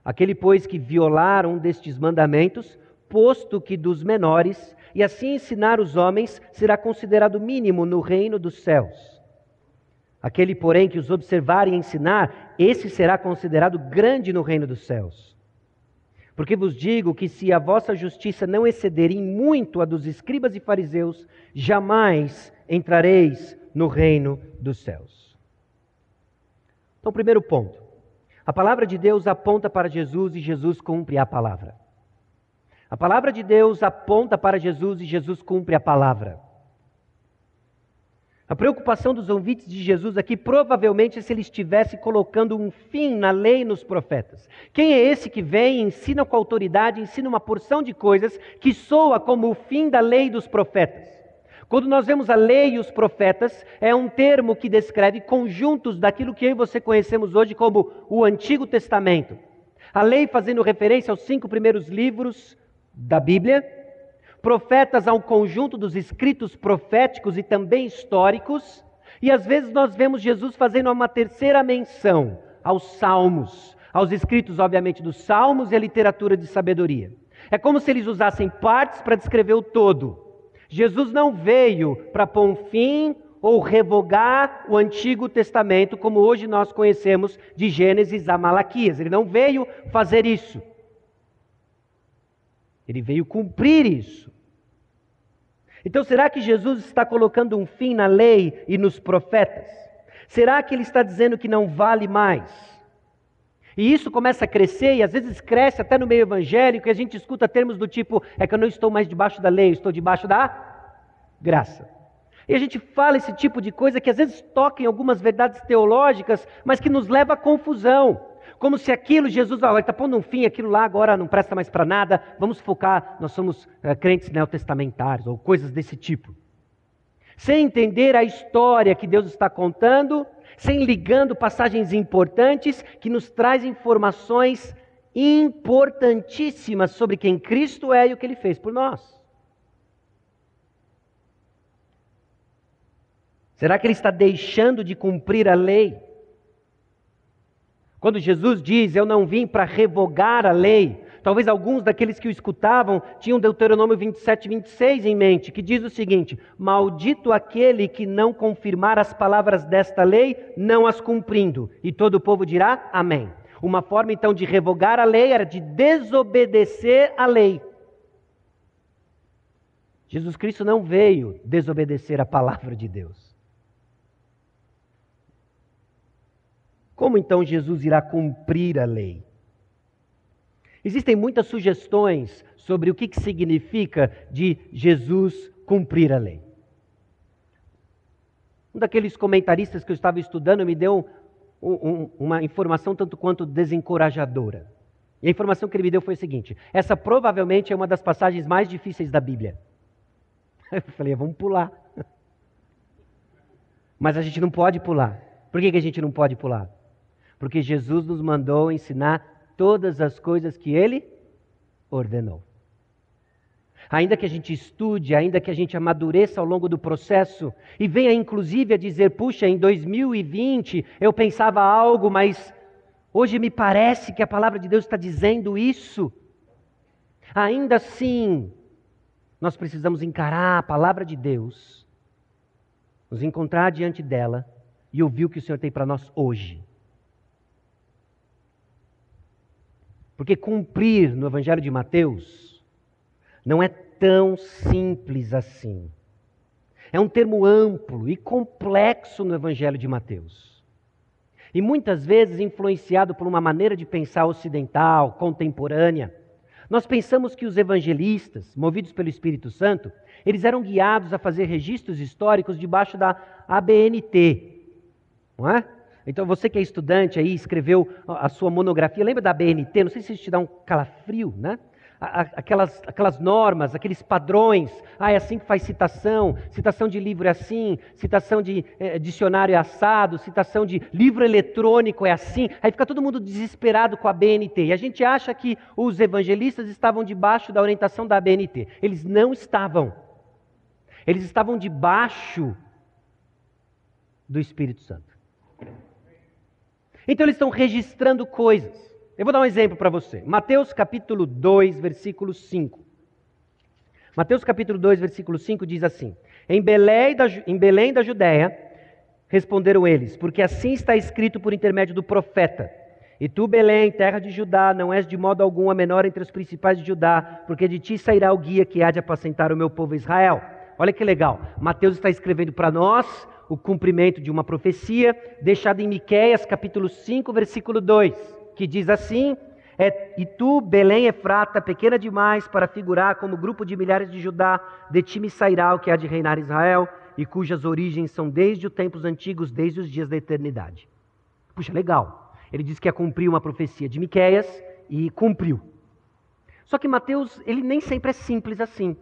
Aquele, 0.05 0.35
pois, 0.35 0.67
que 0.67 0.76
violar 0.76 1.47
um 1.47 1.57
destes 1.57 1.97
mandamentos, 2.00 2.76
posto 3.09 3.61
que 3.61 3.76
dos 3.76 4.02
menores, 4.02 4.76
e 4.93 5.00
assim 5.00 5.37
ensinar 5.37 5.78
os 5.78 5.95
homens, 5.95 6.43
será 6.50 6.76
considerado 6.76 7.38
mínimo 7.38 7.87
no 7.87 8.00
reino 8.00 8.37
dos 8.37 8.64
céus. 8.64 9.23
Aquele, 10.21 10.52
porém, 10.52 10.88
que 10.88 10.99
os 10.99 11.12
observar 11.12 11.69
e 11.69 11.76
ensinar, 11.76 12.57
esse 12.59 12.90
será 12.90 13.17
considerado 13.17 13.78
grande 13.78 14.33
no 14.33 14.43
reino 14.43 14.67
dos 14.67 14.85
céus. 14.85 15.38
Porque 16.38 16.54
vos 16.54 16.76
digo 16.76 17.16
que 17.16 17.28
se 17.28 17.52
a 17.52 17.59
vossa 17.59 17.97
justiça 17.97 18.47
não 18.47 18.64
exceder 18.64 19.11
em 19.11 19.21
muito 19.21 19.80
a 19.80 19.85
dos 19.85 20.07
escribas 20.07 20.54
e 20.54 20.61
fariseus, 20.61 21.26
jamais 21.52 22.52
entrareis 22.68 23.59
no 23.75 23.88
reino 23.88 24.40
dos 24.61 24.78
céus. 24.78 25.37
Então, 27.00 27.12
primeiro 27.12 27.42
ponto. 27.42 27.83
A 28.47 28.52
palavra 28.52 28.87
de 28.87 28.97
Deus 28.97 29.26
aponta 29.26 29.68
para 29.68 29.88
Jesus 29.88 30.37
e 30.37 30.40
Jesus 30.40 30.80
cumpre 30.80 31.18
a 31.18 31.26
palavra. 31.26 31.75
A 32.88 32.97
palavra 32.97 33.33
de 33.33 33.42
Deus 33.42 33.83
aponta 33.83 34.38
para 34.38 34.61
Jesus 34.61 35.00
e 35.00 35.07
Jesus 35.07 35.42
cumpre 35.42 35.75
a 35.75 35.80
palavra. 35.80 36.38
A 38.49 38.57
preocupação 38.57 39.12
dos 39.12 39.28
ouvintes 39.28 39.67
de 39.67 39.83
Jesus 39.83 40.17
aqui 40.17 40.35
provavelmente 40.35 41.19
é 41.19 41.23
se 41.23 41.35
ele 41.35 41.43
estivesse 41.43 41.99
colocando 41.99 42.57
um 42.57 42.71
fim 42.71 43.14
na 43.14 43.31
lei 43.31 43.61
e 43.61 43.64
nos 43.64 43.85
profetas. 43.85 44.49
Quem 44.73 44.95
é 44.95 44.99
esse 44.99 45.28
que 45.28 45.43
vem 45.43 45.76
e 45.76 45.83
ensina 45.83 46.25
com 46.25 46.35
autoridade, 46.35 46.99
ensina 46.99 47.28
uma 47.28 47.40
porção 47.40 47.83
de 47.83 47.93
coisas 47.93 48.40
que 48.59 48.73
soa 48.73 49.21
como 49.21 49.50
o 49.50 49.55
fim 49.55 49.90
da 49.90 50.00
lei 50.00 50.31
dos 50.31 50.47
profetas? 50.47 51.07
Quando 51.69 51.87
nós 51.87 52.07
vemos 52.07 52.31
a 52.31 52.35
lei 52.35 52.71
e 52.71 52.78
os 52.78 52.90
profetas, 52.90 53.67
é 53.78 53.95
um 53.95 54.09
termo 54.09 54.57
que 54.57 54.71
descreve 54.71 55.21
conjuntos 55.21 55.99
daquilo 55.99 56.35
que 56.35 56.47
eu 56.47 56.50
e 56.52 56.55
você 56.55 56.81
conhecemos 56.81 57.35
hoje 57.35 57.55
como 57.55 57.93
o 58.09 58.25
Antigo 58.25 58.67
Testamento. 58.67 59.37
A 59.93 60.00
lei 60.00 60.26
fazendo 60.26 60.62
referência 60.62 61.11
aos 61.11 61.21
cinco 61.21 61.50
primeiros 61.50 61.88
livros 61.88 62.57
da 62.95 63.21
Bíblia, 63.21 63.77
profetas 64.49 65.07
ao 65.07 65.21
conjunto 65.21 65.76
dos 65.76 65.95
escritos 65.95 66.57
proféticos 66.57 67.37
e 67.37 67.43
também 67.43 67.85
históricos, 67.85 68.83
e 69.21 69.31
às 69.31 69.45
vezes 69.45 69.71
nós 69.71 69.95
vemos 69.95 70.23
Jesus 70.23 70.57
fazendo 70.57 70.90
uma 70.90 71.07
terceira 71.07 71.62
menção 71.62 72.38
aos 72.64 72.83
salmos, 72.95 73.76
aos 73.93 74.11
escritos, 74.11 74.59
obviamente, 74.59 75.02
dos 75.02 75.19
salmos 75.19 75.71
e 75.71 75.76
a 75.76 75.78
literatura 75.78 76.35
de 76.35 76.47
sabedoria. 76.47 77.12
É 77.50 77.59
como 77.59 77.78
se 77.78 77.90
eles 77.90 78.07
usassem 78.07 78.49
partes 78.49 79.02
para 79.02 79.17
descrever 79.17 79.52
o 79.52 79.61
todo. 79.61 80.19
Jesus 80.67 81.12
não 81.12 81.31
veio 81.31 81.95
para 82.11 82.26
pôr 82.26 82.49
um 82.49 82.57
fim 82.57 83.14
ou 83.43 83.61
revogar 83.61 84.64
o 84.67 84.78
Antigo 84.78 85.28
Testamento, 85.28 85.95
como 85.95 86.21
hoje 86.21 86.47
nós 86.47 86.73
conhecemos 86.73 87.38
de 87.55 87.69
Gênesis 87.69 88.31
a 88.31 88.38
Malaquias. 88.38 88.99
Ele 88.99 89.11
não 89.11 89.26
veio 89.26 89.69
fazer 89.93 90.25
isso. 90.25 90.59
Ele 92.88 93.02
veio 93.02 93.26
cumprir 93.26 93.85
isso. 93.85 94.38
Então, 95.85 96.02
será 96.04 96.28
que 96.28 96.40
Jesus 96.40 96.85
está 96.85 97.04
colocando 97.04 97.56
um 97.56 97.66
fim 97.66 97.94
na 97.94 98.06
lei 98.06 98.64
e 98.66 98.76
nos 98.76 98.99
profetas? 98.99 99.66
Será 100.26 100.62
que 100.62 100.75
ele 100.75 100.82
está 100.82 101.02
dizendo 101.02 101.38
que 101.38 101.49
não 101.49 101.68
vale 101.68 102.06
mais? 102.06 102.50
E 103.76 103.92
isso 103.92 104.11
começa 104.11 104.44
a 104.44 104.49
crescer, 104.49 104.97
e 104.97 105.02
às 105.02 105.12
vezes 105.12 105.40
cresce 105.40 105.80
até 105.80 105.97
no 105.97 106.06
meio 106.06 106.23
evangélico, 106.23 106.88
e 106.88 106.90
a 106.90 106.94
gente 106.94 107.16
escuta 107.16 107.49
termos 107.49 107.78
do 107.78 107.87
tipo: 107.87 108.23
é 108.37 108.47
que 108.47 108.54
eu 108.54 108.58
não 108.58 108.66
estou 108.66 108.90
mais 108.90 109.08
debaixo 109.08 109.40
da 109.40 109.49
lei, 109.49 109.68
eu 109.68 109.73
estou 109.73 109.92
debaixo 109.92 110.26
da 110.26 110.52
graça. 111.40 111.88
E 112.49 112.54
a 112.54 112.58
gente 112.58 112.78
fala 112.78 113.18
esse 113.18 113.32
tipo 113.35 113.61
de 113.61 113.70
coisa 113.70 114.00
que 114.00 114.11
às 114.11 114.16
vezes 114.16 114.40
toca 114.40 114.82
em 114.82 114.87
algumas 114.87 115.20
verdades 115.20 115.61
teológicas, 115.62 116.47
mas 116.64 116.80
que 116.80 116.88
nos 116.88 117.06
leva 117.06 117.35
à 117.35 117.37
confusão 117.37 118.20
como 118.59 118.77
se 118.77 118.91
aquilo, 118.91 119.29
Jesus, 119.29 119.62
ó, 119.62 119.79
está 119.79 119.93
pondo 119.93 120.17
um 120.17 120.23
fim, 120.23 120.45
aquilo 120.45 120.69
lá 120.69 120.85
agora 120.85 121.17
não 121.17 121.29
presta 121.29 121.55
mais 121.55 121.71
para 121.71 121.85
nada, 121.85 122.23
vamos 122.38 122.61
focar, 122.61 123.17
nós 123.21 123.33
somos 123.33 123.69
é, 123.83 123.95
crentes 123.95 124.31
neotestamentários, 124.31 125.27
ou 125.27 125.38
coisas 125.38 125.71
desse 125.71 125.97
tipo. 125.97 126.35
Sem 127.37 127.65
entender 127.65 128.17
a 128.17 128.25
história 128.25 128.97
que 128.97 129.07
Deus 129.07 129.27
está 129.27 129.49
contando, 129.49 130.27
sem 130.57 130.85
ligando 130.85 131.37
passagens 131.37 131.93
importantes 131.93 132.83
que 133.00 133.09
nos 133.09 133.31
traz 133.31 133.65
informações 133.65 134.75
importantíssimas 135.15 136.91
sobre 136.91 137.17
quem 137.17 137.38
Cristo 137.38 137.93
é 137.93 138.09
e 138.09 138.12
o 138.12 138.17
que 138.17 138.27
ele 138.27 138.35
fez 138.35 138.59
por 138.59 138.73
nós. 138.73 139.19
Será 143.55 143.79
que 143.79 143.87
ele 143.87 143.93
está 143.93 144.11
deixando 144.11 144.83
de 144.83 144.95
cumprir 144.95 145.49
a 145.49 145.55
lei? 145.55 146.08
Quando 148.00 148.21
Jesus 148.21 148.62
diz, 148.62 148.95
Eu 148.95 149.05
não 149.05 149.26
vim 149.26 149.47
para 149.47 149.64
revogar 149.64 150.47
a 150.47 150.52
lei, 150.52 151.02
talvez 151.23 151.49
alguns 151.49 151.83
daqueles 151.83 152.19
que 152.19 152.28
o 152.28 152.31
escutavam 152.31 153.02
tinham 153.19 153.40
Deuteronômio 153.40 153.97
27, 153.97 154.49
26 154.49 155.05
em 155.05 155.17
mente, 155.17 155.50
que 155.50 155.61
diz 155.61 155.83
o 155.83 155.90
seguinte: 155.90 156.38
Maldito 156.57 157.33
aquele 157.33 157.88
que 157.88 158.07
não 158.07 158.33
confirmar 158.33 158.99
as 158.99 159.12
palavras 159.12 159.64
desta 159.64 160.05
lei, 160.05 160.52
não 160.57 160.87
as 160.87 161.00
cumprindo. 161.00 161.71
E 161.83 161.93
todo 161.93 162.14
o 162.14 162.21
povo 162.21 162.47
dirá 162.47 162.88
Amém. 162.93 163.31
Uma 163.61 163.83
forma 163.83 164.12
então 164.12 164.33
de 164.33 164.45
revogar 164.45 165.00
a 165.00 165.05
lei 165.05 165.33
era 165.33 165.45
de 165.45 165.59
desobedecer 165.61 167.12
a 167.17 167.26
lei. 167.26 167.61
Jesus 170.07 170.37
Cristo 170.37 170.64
não 170.64 170.83
veio 170.83 171.40
desobedecer 171.45 172.21
a 172.21 172.25
palavra 172.25 172.75
de 172.75 172.88
Deus. 172.88 173.27
Como 176.99 177.17
então 177.17 177.45
Jesus 177.45 177.85
irá 177.85 178.02
cumprir 178.02 178.76
a 178.76 178.85
lei? 178.85 179.23
Existem 180.85 181.14
muitas 181.14 181.47
sugestões 181.47 182.45
sobre 182.57 182.90
o 182.90 182.95
que 182.95 183.09
significa 183.21 184.11
de 184.33 184.59
Jesus 184.73 185.49
cumprir 185.64 186.12
a 186.12 186.19
lei. 186.19 186.43
Um 188.75 188.81
daqueles 188.81 189.17
comentaristas 189.17 189.85
que 189.85 189.93
eu 189.93 189.95
estava 189.95 190.19
estudando 190.19 190.67
me 190.67 190.75
deu 190.75 191.09
um, 191.62 191.73
um, 191.73 192.11
uma 192.19 192.43
informação 192.43 192.97
tanto 192.97 193.17
quanto 193.17 193.47
desencorajadora. 193.47 194.69
E 195.23 195.28
a 195.28 195.31
informação 195.31 195.69
que 195.69 195.76
ele 195.76 195.85
me 195.85 195.93
deu 195.93 196.00
foi 196.00 196.14
a 196.14 196.17
seguinte: 196.17 196.57
essa 196.73 196.97
provavelmente 196.97 197.73
é 197.73 197.76
uma 197.76 197.87
das 197.87 198.02
passagens 198.02 198.45
mais 198.45 198.69
difíceis 198.69 199.09
da 199.09 199.21
Bíblia. 199.21 199.57
Eu 200.73 200.83
falei, 200.83 201.14
vamos 201.14 201.37
pular. 201.37 201.71
Mas 204.00 204.17
a 204.17 204.21
gente 204.21 204.40
não 204.40 204.50
pode 204.50 204.81
pular. 204.81 205.23
Por 205.52 205.61
que, 205.61 205.71
que 205.71 205.78
a 205.78 205.83
gente 205.83 206.00
não 206.02 206.11
pode 206.11 206.35
pular? 206.35 206.76
Porque 207.38 207.62
Jesus 207.62 208.07
nos 208.07 208.21
mandou 208.21 208.73
ensinar 208.73 209.52
todas 209.57 210.00
as 210.00 210.18
coisas 210.18 210.57
que 210.57 210.75
ele 210.75 211.04
ordenou. 211.90 212.42
Ainda 213.90 214.16
que 214.16 214.26
a 214.26 214.28
gente 214.28 214.52
estude, 214.52 215.14
ainda 215.14 215.40
que 215.40 215.50
a 215.50 215.54
gente 215.54 215.76
amadureça 215.76 216.40
ao 216.40 216.47
longo 216.47 216.68
do 216.68 216.78
processo 216.78 217.52
e 217.80 217.88
venha 217.88 218.12
inclusive 218.12 218.75
a 218.75 218.76
dizer: 218.76 219.11
puxa, 219.11 219.47
em 219.47 219.57
2020 219.57 220.85
eu 221.00 221.12
pensava 221.12 221.62
algo, 221.62 222.11
mas 222.11 222.52
hoje 223.12 223.38
me 223.38 223.50
parece 223.50 224.12
que 224.12 224.23
a 224.23 224.26
palavra 224.26 224.59
de 224.59 224.68
Deus 224.68 224.85
está 224.85 224.97
dizendo 224.97 225.57
isso. 225.57 226.12
Ainda 227.35 227.76
assim, 227.76 228.52
nós 229.40 229.57
precisamos 229.57 230.02
encarar 230.02 230.59
a 230.59 230.62
palavra 230.62 231.04
de 231.04 231.16
Deus, 231.16 231.87
nos 233.11 233.23
encontrar 233.23 233.71
diante 233.71 234.02
dela 234.02 234.45
e 234.92 235.02
ouvir 235.02 235.25
o 235.25 235.30
que 235.30 235.38
o 235.38 235.42
Senhor 235.42 235.59
tem 235.59 235.71
para 235.71 235.87
nós 235.87 236.12
hoje. 236.14 236.68
Porque 240.19 240.35
cumprir 240.35 241.15
no 241.15 241.29
Evangelho 241.29 241.63
de 241.63 241.71
Mateus 241.71 242.61
não 243.47 243.63
é 243.63 243.69
tão 243.69 244.37
simples 244.37 245.33
assim. 245.33 245.89
É 246.93 246.99
um 246.99 247.09
termo 247.09 247.45
amplo 247.47 248.09
e 248.09 248.17
complexo 248.17 249.25
no 249.25 249.33
Evangelho 249.33 249.79
de 249.79 249.87
Mateus. 249.87 250.61
E 251.55 251.63
muitas 251.63 252.05
vezes 252.05 252.41
influenciado 252.41 253.15
por 253.15 253.29
uma 253.29 253.41
maneira 253.41 253.77
de 253.77 253.87
pensar 253.87 254.27
ocidental, 254.27 255.13
contemporânea. 255.13 256.13
Nós 256.69 256.85
pensamos 256.85 257.37
que 257.37 257.47
os 257.47 257.57
evangelistas, 257.57 258.57
movidos 258.57 258.93
pelo 258.93 259.09
Espírito 259.09 259.53
Santo, 259.53 259.91
eles 260.27 260.43
eram 260.43 260.63
guiados 260.63 261.13
a 261.13 261.19
fazer 261.19 261.45
registros 261.45 262.01
históricos 262.01 262.59
debaixo 262.59 262.99
da 262.99 263.17
ABNT, 263.47 264.67
não 265.39 265.49
é? 265.49 265.65
Então 266.09 266.25
você 266.25 266.49
que 266.49 266.59
é 266.59 266.62
estudante 266.62 267.19
aí, 267.19 267.35
escreveu 267.35 267.87
a 268.09 268.31
sua 268.31 268.50
monografia, 268.50 269.05
lembra 269.05 269.21
da 269.21 269.31
BNT? 269.31 269.85
Não 269.85 269.91
sei 269.91 270.00
se 270.00 270.15
isso 270.15 270.25
te 270.25 270.31
dá 270.31 270.38
um 270.38 270.47
calafrio, 270.47 271.35
né? 271.37 271.59
Aquelas, 272.00 272.81
aquelas 272.87 273.19
normas, 273.19 273.75
aqueles 273.75 274.00
padrões. 274.00 274.73
Ah, 274.99 275.12
é 275.12 275.17
assim 275.17 275.38
que 275.38 275.45
faz 275.45 275.62
citação. 275.62 276.38
Citação 276.50 276.88
de 276.88 276.99
livro 276.99 277.27
é 277.27 277.31
assim. 277.31 277.79
Citação 277.95 278.41
de 278.41 278.65
é, 278.81 278.99
dicionário 278.99 279.53
é 279.53 279.59
assado. 279.59 280.17
Citação 280.17 280.65
de 280.65 280.81
livro 280.95 281.25
eletrônico 281.25 282.07
é 282.07 282.12
assim. 282.12 282.49
Aí 282.62 282.71
fica 282.71 282.87
todo 282.87 283.03
mundo 283.03 283.21
desesperado 283.21 283.99
com 283.99 284.09
a 284.09 284.12
BNT. 284.12 284.67
E 284.67 284.73
a 284.73 284.77
gente 284.77 285.05
acha 285.05 285.35
que 285.35 285.59
os 285.77 286.00
evangelistas 286.00 286.71
estavam 286.71 287.05
debaixo 287.05 287.53
da 287.53 287.61
orientação 287.61 288.07
da 288.07 288.19
BNT. 288.19 288.67
Eles 288.81 289.05
não 289.05 289.33
estavam. 289.33 289.93
Eles 291.07 291.25
estavam 291.25 291.59
debaixo 291.59 292.57
do 294.27 294.38
Espírito 294.41 294.81
Santo. 294.81 295.08
Então 297.09 297.25
eles 297.25 297.37
estão 297.37 297.49
registrando 297.49 298.27
coisas. 298.27 298.77
Eu 299.17 299.25
vou 299.25 299.33
dar 299.33 299.41
um 299.41 299.45
exemplo 299.47 299.79
para 299.79 299.88
você. 299.88 300.23
Mateus 300.27 300.75
capítulo 300.75 301.25
2, 301.25 301.81
versículo 301.81 302.35
5. 302.35 302.79
Mateus 304.15 304.45
capítulo 304.45 304.79
2, 304.79 305.00
versículo 305.00 305.38
5 305.38 305.67
diz 305.67 305.83
assim: 305.83 306.15
Em 306.47 306.61
Belém 306.61 307.17
da, 307.17 307.27
em 307.47 307.57
Belém 307.57 307.95
da 307.95 308.03
Judéia 308.03 308.57
responderam 309.27 309.87
eles, 309.87 310.17
porque 310.17 310.43
assim 310.43 310.73
está 310.73 310.97
escrito 310.97 311.41
por 311.41 311.55
intermédio 311.55 311.95
do 311.95 312.03
profeta. 312.03 312.71
E 313.21 313.29
tu, 313.29 313.49
Belém, 313.49 313.91
terra 313.91 314.19
de 314.19 314.31
Judá, 314.31 314.73
não 314.73 314.93
és 314.93 315.07
de 315.07 315.17
modo 315.17 315.43
algum 315.43 315.71
a 315.71 315.75
menor 315.75 316.05
entre 316.05 316.23
os 316.23 316.31
principais 316.31 316.79
de 316.79 316.87
Judá, 316.87 317.43
porque 317.47 317.67
de 317.67 317.79
ti 317.79 317.99
sairá 317.99 318.33
o 318.33 318.38
guia 318.38 318.65
que 318.65 318.83
há 318.83 318.91
de 318.91 318.99
apacentar 318.99 319.50
o 319.50 319.57
meu 319.57 319.69
povo 319.71 319.95
Israel. 319.95 320.41
Olha 320.79 320.93
que 320.93 321.03
legal. 321.03 321.41
Mateus 321.61 321.97
está 321.97 322.09
escrevendo 322.09 322.53
para 322.53 322.71
nós 322.71 323.27
o 323.49 323.57
cumprimento 323.57 324.21
de 324.21 324.31
uma 324.31 324.45
profecia 324.45 325.17
deixada 325.40 325.83
em 325.83 325.88
Miqueias, 325.88 326.45
capítulo 326.45 326.88
5, 326.88 327.33
versículo 327.33 327.81
2, 327.81 328.14
que 328.55 328.67
diz 328.67 328.88
assim: 328.88 329.37
é, 329.78 330.14
E 330.21 330.26
tu, 330.26 330.61
Belém 330.61 331.07
Efrata, 331.07 331.61
pequena 331.61 331.99
demais 331.99 332.47
para 332.47 332.69
figurar 332.69 333.17
como 333.17 333.37
grupo 333.37 333.64
de 333.64 333.76
milhares 333.76 334.11
de 334.11 334.21
Judá, 334.21 334.61
de 334.90 335.02
ti 335.02 335.19
me 335.19 335.31
sairá 335.31 335.75
o 335.75 335.78
que 335.78 335.90
há 335.90 335.97
de 335.97 336.07
reinar 336.07 336.38
Israel, 336.38 336.88
e 337.17 337.25
cujas 337.25 337.64
origens 337.64 338.11
são 338.11 338.28
desde 338.28 338.67
os 338.67 338.73
tempos 338.73 339.05
antigos, 339.05 339.50
desde 339.50 339.81
os 339.81 339.90
dias 339.90 340.09
da 340.09 340.17
eternidade. 340.17 340.88
Puxa, 341.55 341.73
legal. 341.73 342.35
Ele 342.52 342.62
diz 342.62 342.78
que 342.78 342.88
ia 342.88 342.93
cumprir 342.93 343.28
uma 343.28 343.40
profecia 343.40 343.88
de 343.88 343.99
Miqueias 343.99 344.47
e 344.88 345.11
cumpriu. 345.11 345.61
Só 346.65 346.78
que 346.78 346.87
Mateus, 346.87 347.41
ele 347.47 347.63
nem 347.63 347.80
sempre 347.80 348.11
é 348.11 348.13
simples 348.13 348.61
assim. 348.61 348.97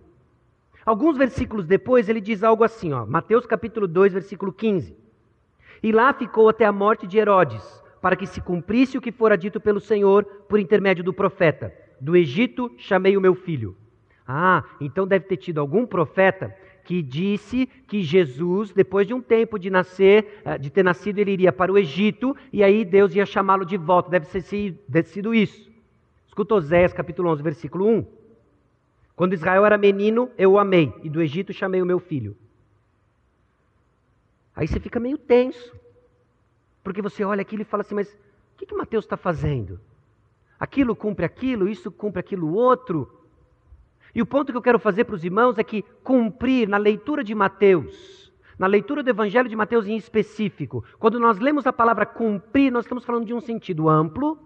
Alguns 0.86 1.18
versículos 1.18 1.66
depois 1.66 2.08
ele 2.08 2.20
diz 2.20 2.44
algo 2.44 2.62
assim, 2.62 2.92
ó, 2.92 3.04
Mateus 3.04 3.44
capítulo 3.44 3.88
2, 3.88 4.12
versículo 4.12 4.52
15. 4.52 4.96
E 5.82 5.90
lá 5.90 6.12
ficou 6.12 6.48
até 6.48 6.64
a 6.64 6.70
morte 6.70 7.08
de 7.08 7.18
Herodes, 7.18 7.82
para 8.00 8.14
que 8.14 8.24
se 8.24 8.40
cumprisse 8.40 8.96
o 8.96 9.00
que 9.00 9.10
fora 9.10 9.36
dito 9.36 9.60
pelo 9.60 9.80
Senhor 9.80 10.24
por 10.48 10.60
intermédio 10.60 11.02
do 11.02 11.12
profeta: 11.12 11.74
Do 12.00 12.16
Egito 12.16 12.70
chamei 12.78 13.16
o 13.16 13.20
meu 13.20 13.34
filho. 13.34 13.76
Ah, 14.28 14.62
então 14.80 15.08
deve 15.08 15.24
ter 15.24 15.38
tido 15.38 15.58
algum 15.58 15.84
profeta 15.84 16.54
que 16.84 17.02
disse 17.02 17.66
que 17.88 18.00
Jesus, 18.00 18.72
depois 18.72 19.08
de 19.08 19.14
um 19.14 19.20
tempo 19.20 19.58
de 19.58 19.68
nascer, 19.68 20.40
eh, 20.44 20.56
de 20.56 20.70
ter 20.70 20.84
nascido, 20.84 21.18
ele 21.18 21.32
iria 21.32 21.52
para 21.52 21.72
o 21.72 21.76
Egito 21.76 22.36
e 22.52 22.62
aí 22.62 22.84
Deus 22.84 23.12
ia 23.12 23.26
chamá-lo 23.26 23.66
de 23.66 23.76
volta. 23.76 24.08
Deve 24.08 24.26
ter 24.26 25.04
sido 25.04 25.34
isso. 25.34 25.68
Escuta 26.28 26.54
Oséias 26.54 26.92
capítulo 26.92 27.28
11, 27.30 27.42
versículo 27.42 27.88
1. 27.88 28.25
Quando 29.16 29.32
Israel 29.32 29.64
era 29.64 29.78
menino, 29.78 30.30
eu 30.36 30.52
o 30.52 30.58
amei, 30.58 30.92
e 31.02 31.08
do 31.08 31.22
Egito 31.22 31.50
chamei 31.50 31.80
o 31.80 31.86
meu 31.86 31.98
filho. 31.98 32.36
Aí 34.54 34.68
você 34.68 34.78
fica 34.78 35.00
meio 35.00 35.16
tenso, 35.16 35.74
porque 36.84 37.00
você 37.00 37.24
olha 37.24 37.40
aquilo 37.40 37.62
e 37.62 37.64
fala 37.64 37.80
assim: 37.80 37.94
mas 37.94 38.12
o 38.12 38.58
que, 38.58 38.66
que 38.66 38.74
Mateus 38.74 39.06
está 39.06 39.16
fazendo? 39.16 39.80
Aquilo 40.60 40.94
cumpre 40.94 41.24
aquilo, 41.24 41.66
isso 41.66 41.90
cumpre 41.90 42.20
aquilo 42.20 42.54
outro. 42.54 43.10
E 44.14 44.20
o 44.20 44.26
ponto 44.26 44.52
que 44.52 44.56
eu 44.56 44.62
quero 44.62 44.78
fazer 44.78 45.04
para 45.04 45.14
os 45.14 45.24
irmãos 45.24 45.58
é 45.58 45.64
que 45.64 45.82
cumprir 46.02 46.68
na 46.68 46.76
leitura 46.76 47.24
de 47.24 47.34
Mateus, 47.34 48.32
na 48.58 48.66
leitura 48.66 49.02
do 49.02 49.10
Evangelho 49.10 49.48
de 49.48 49.56
Mateus 49.56 49.86
em 49.86 49.96
específico, 49.96 50.84
quando 50.98 51.18
nós 51.18 51.38
lemos 51.38 51.66
a 51.66 51.72
palavra 51.72 52.06
cumprir, 52.06 52.70
nós 52.70 52.84
estamos 52.84 53.04
falando 53.04 53.26
de 53.26 53.34
um 53.34 53.40
sentido 53.40 53.88
amplo 53.88 54.38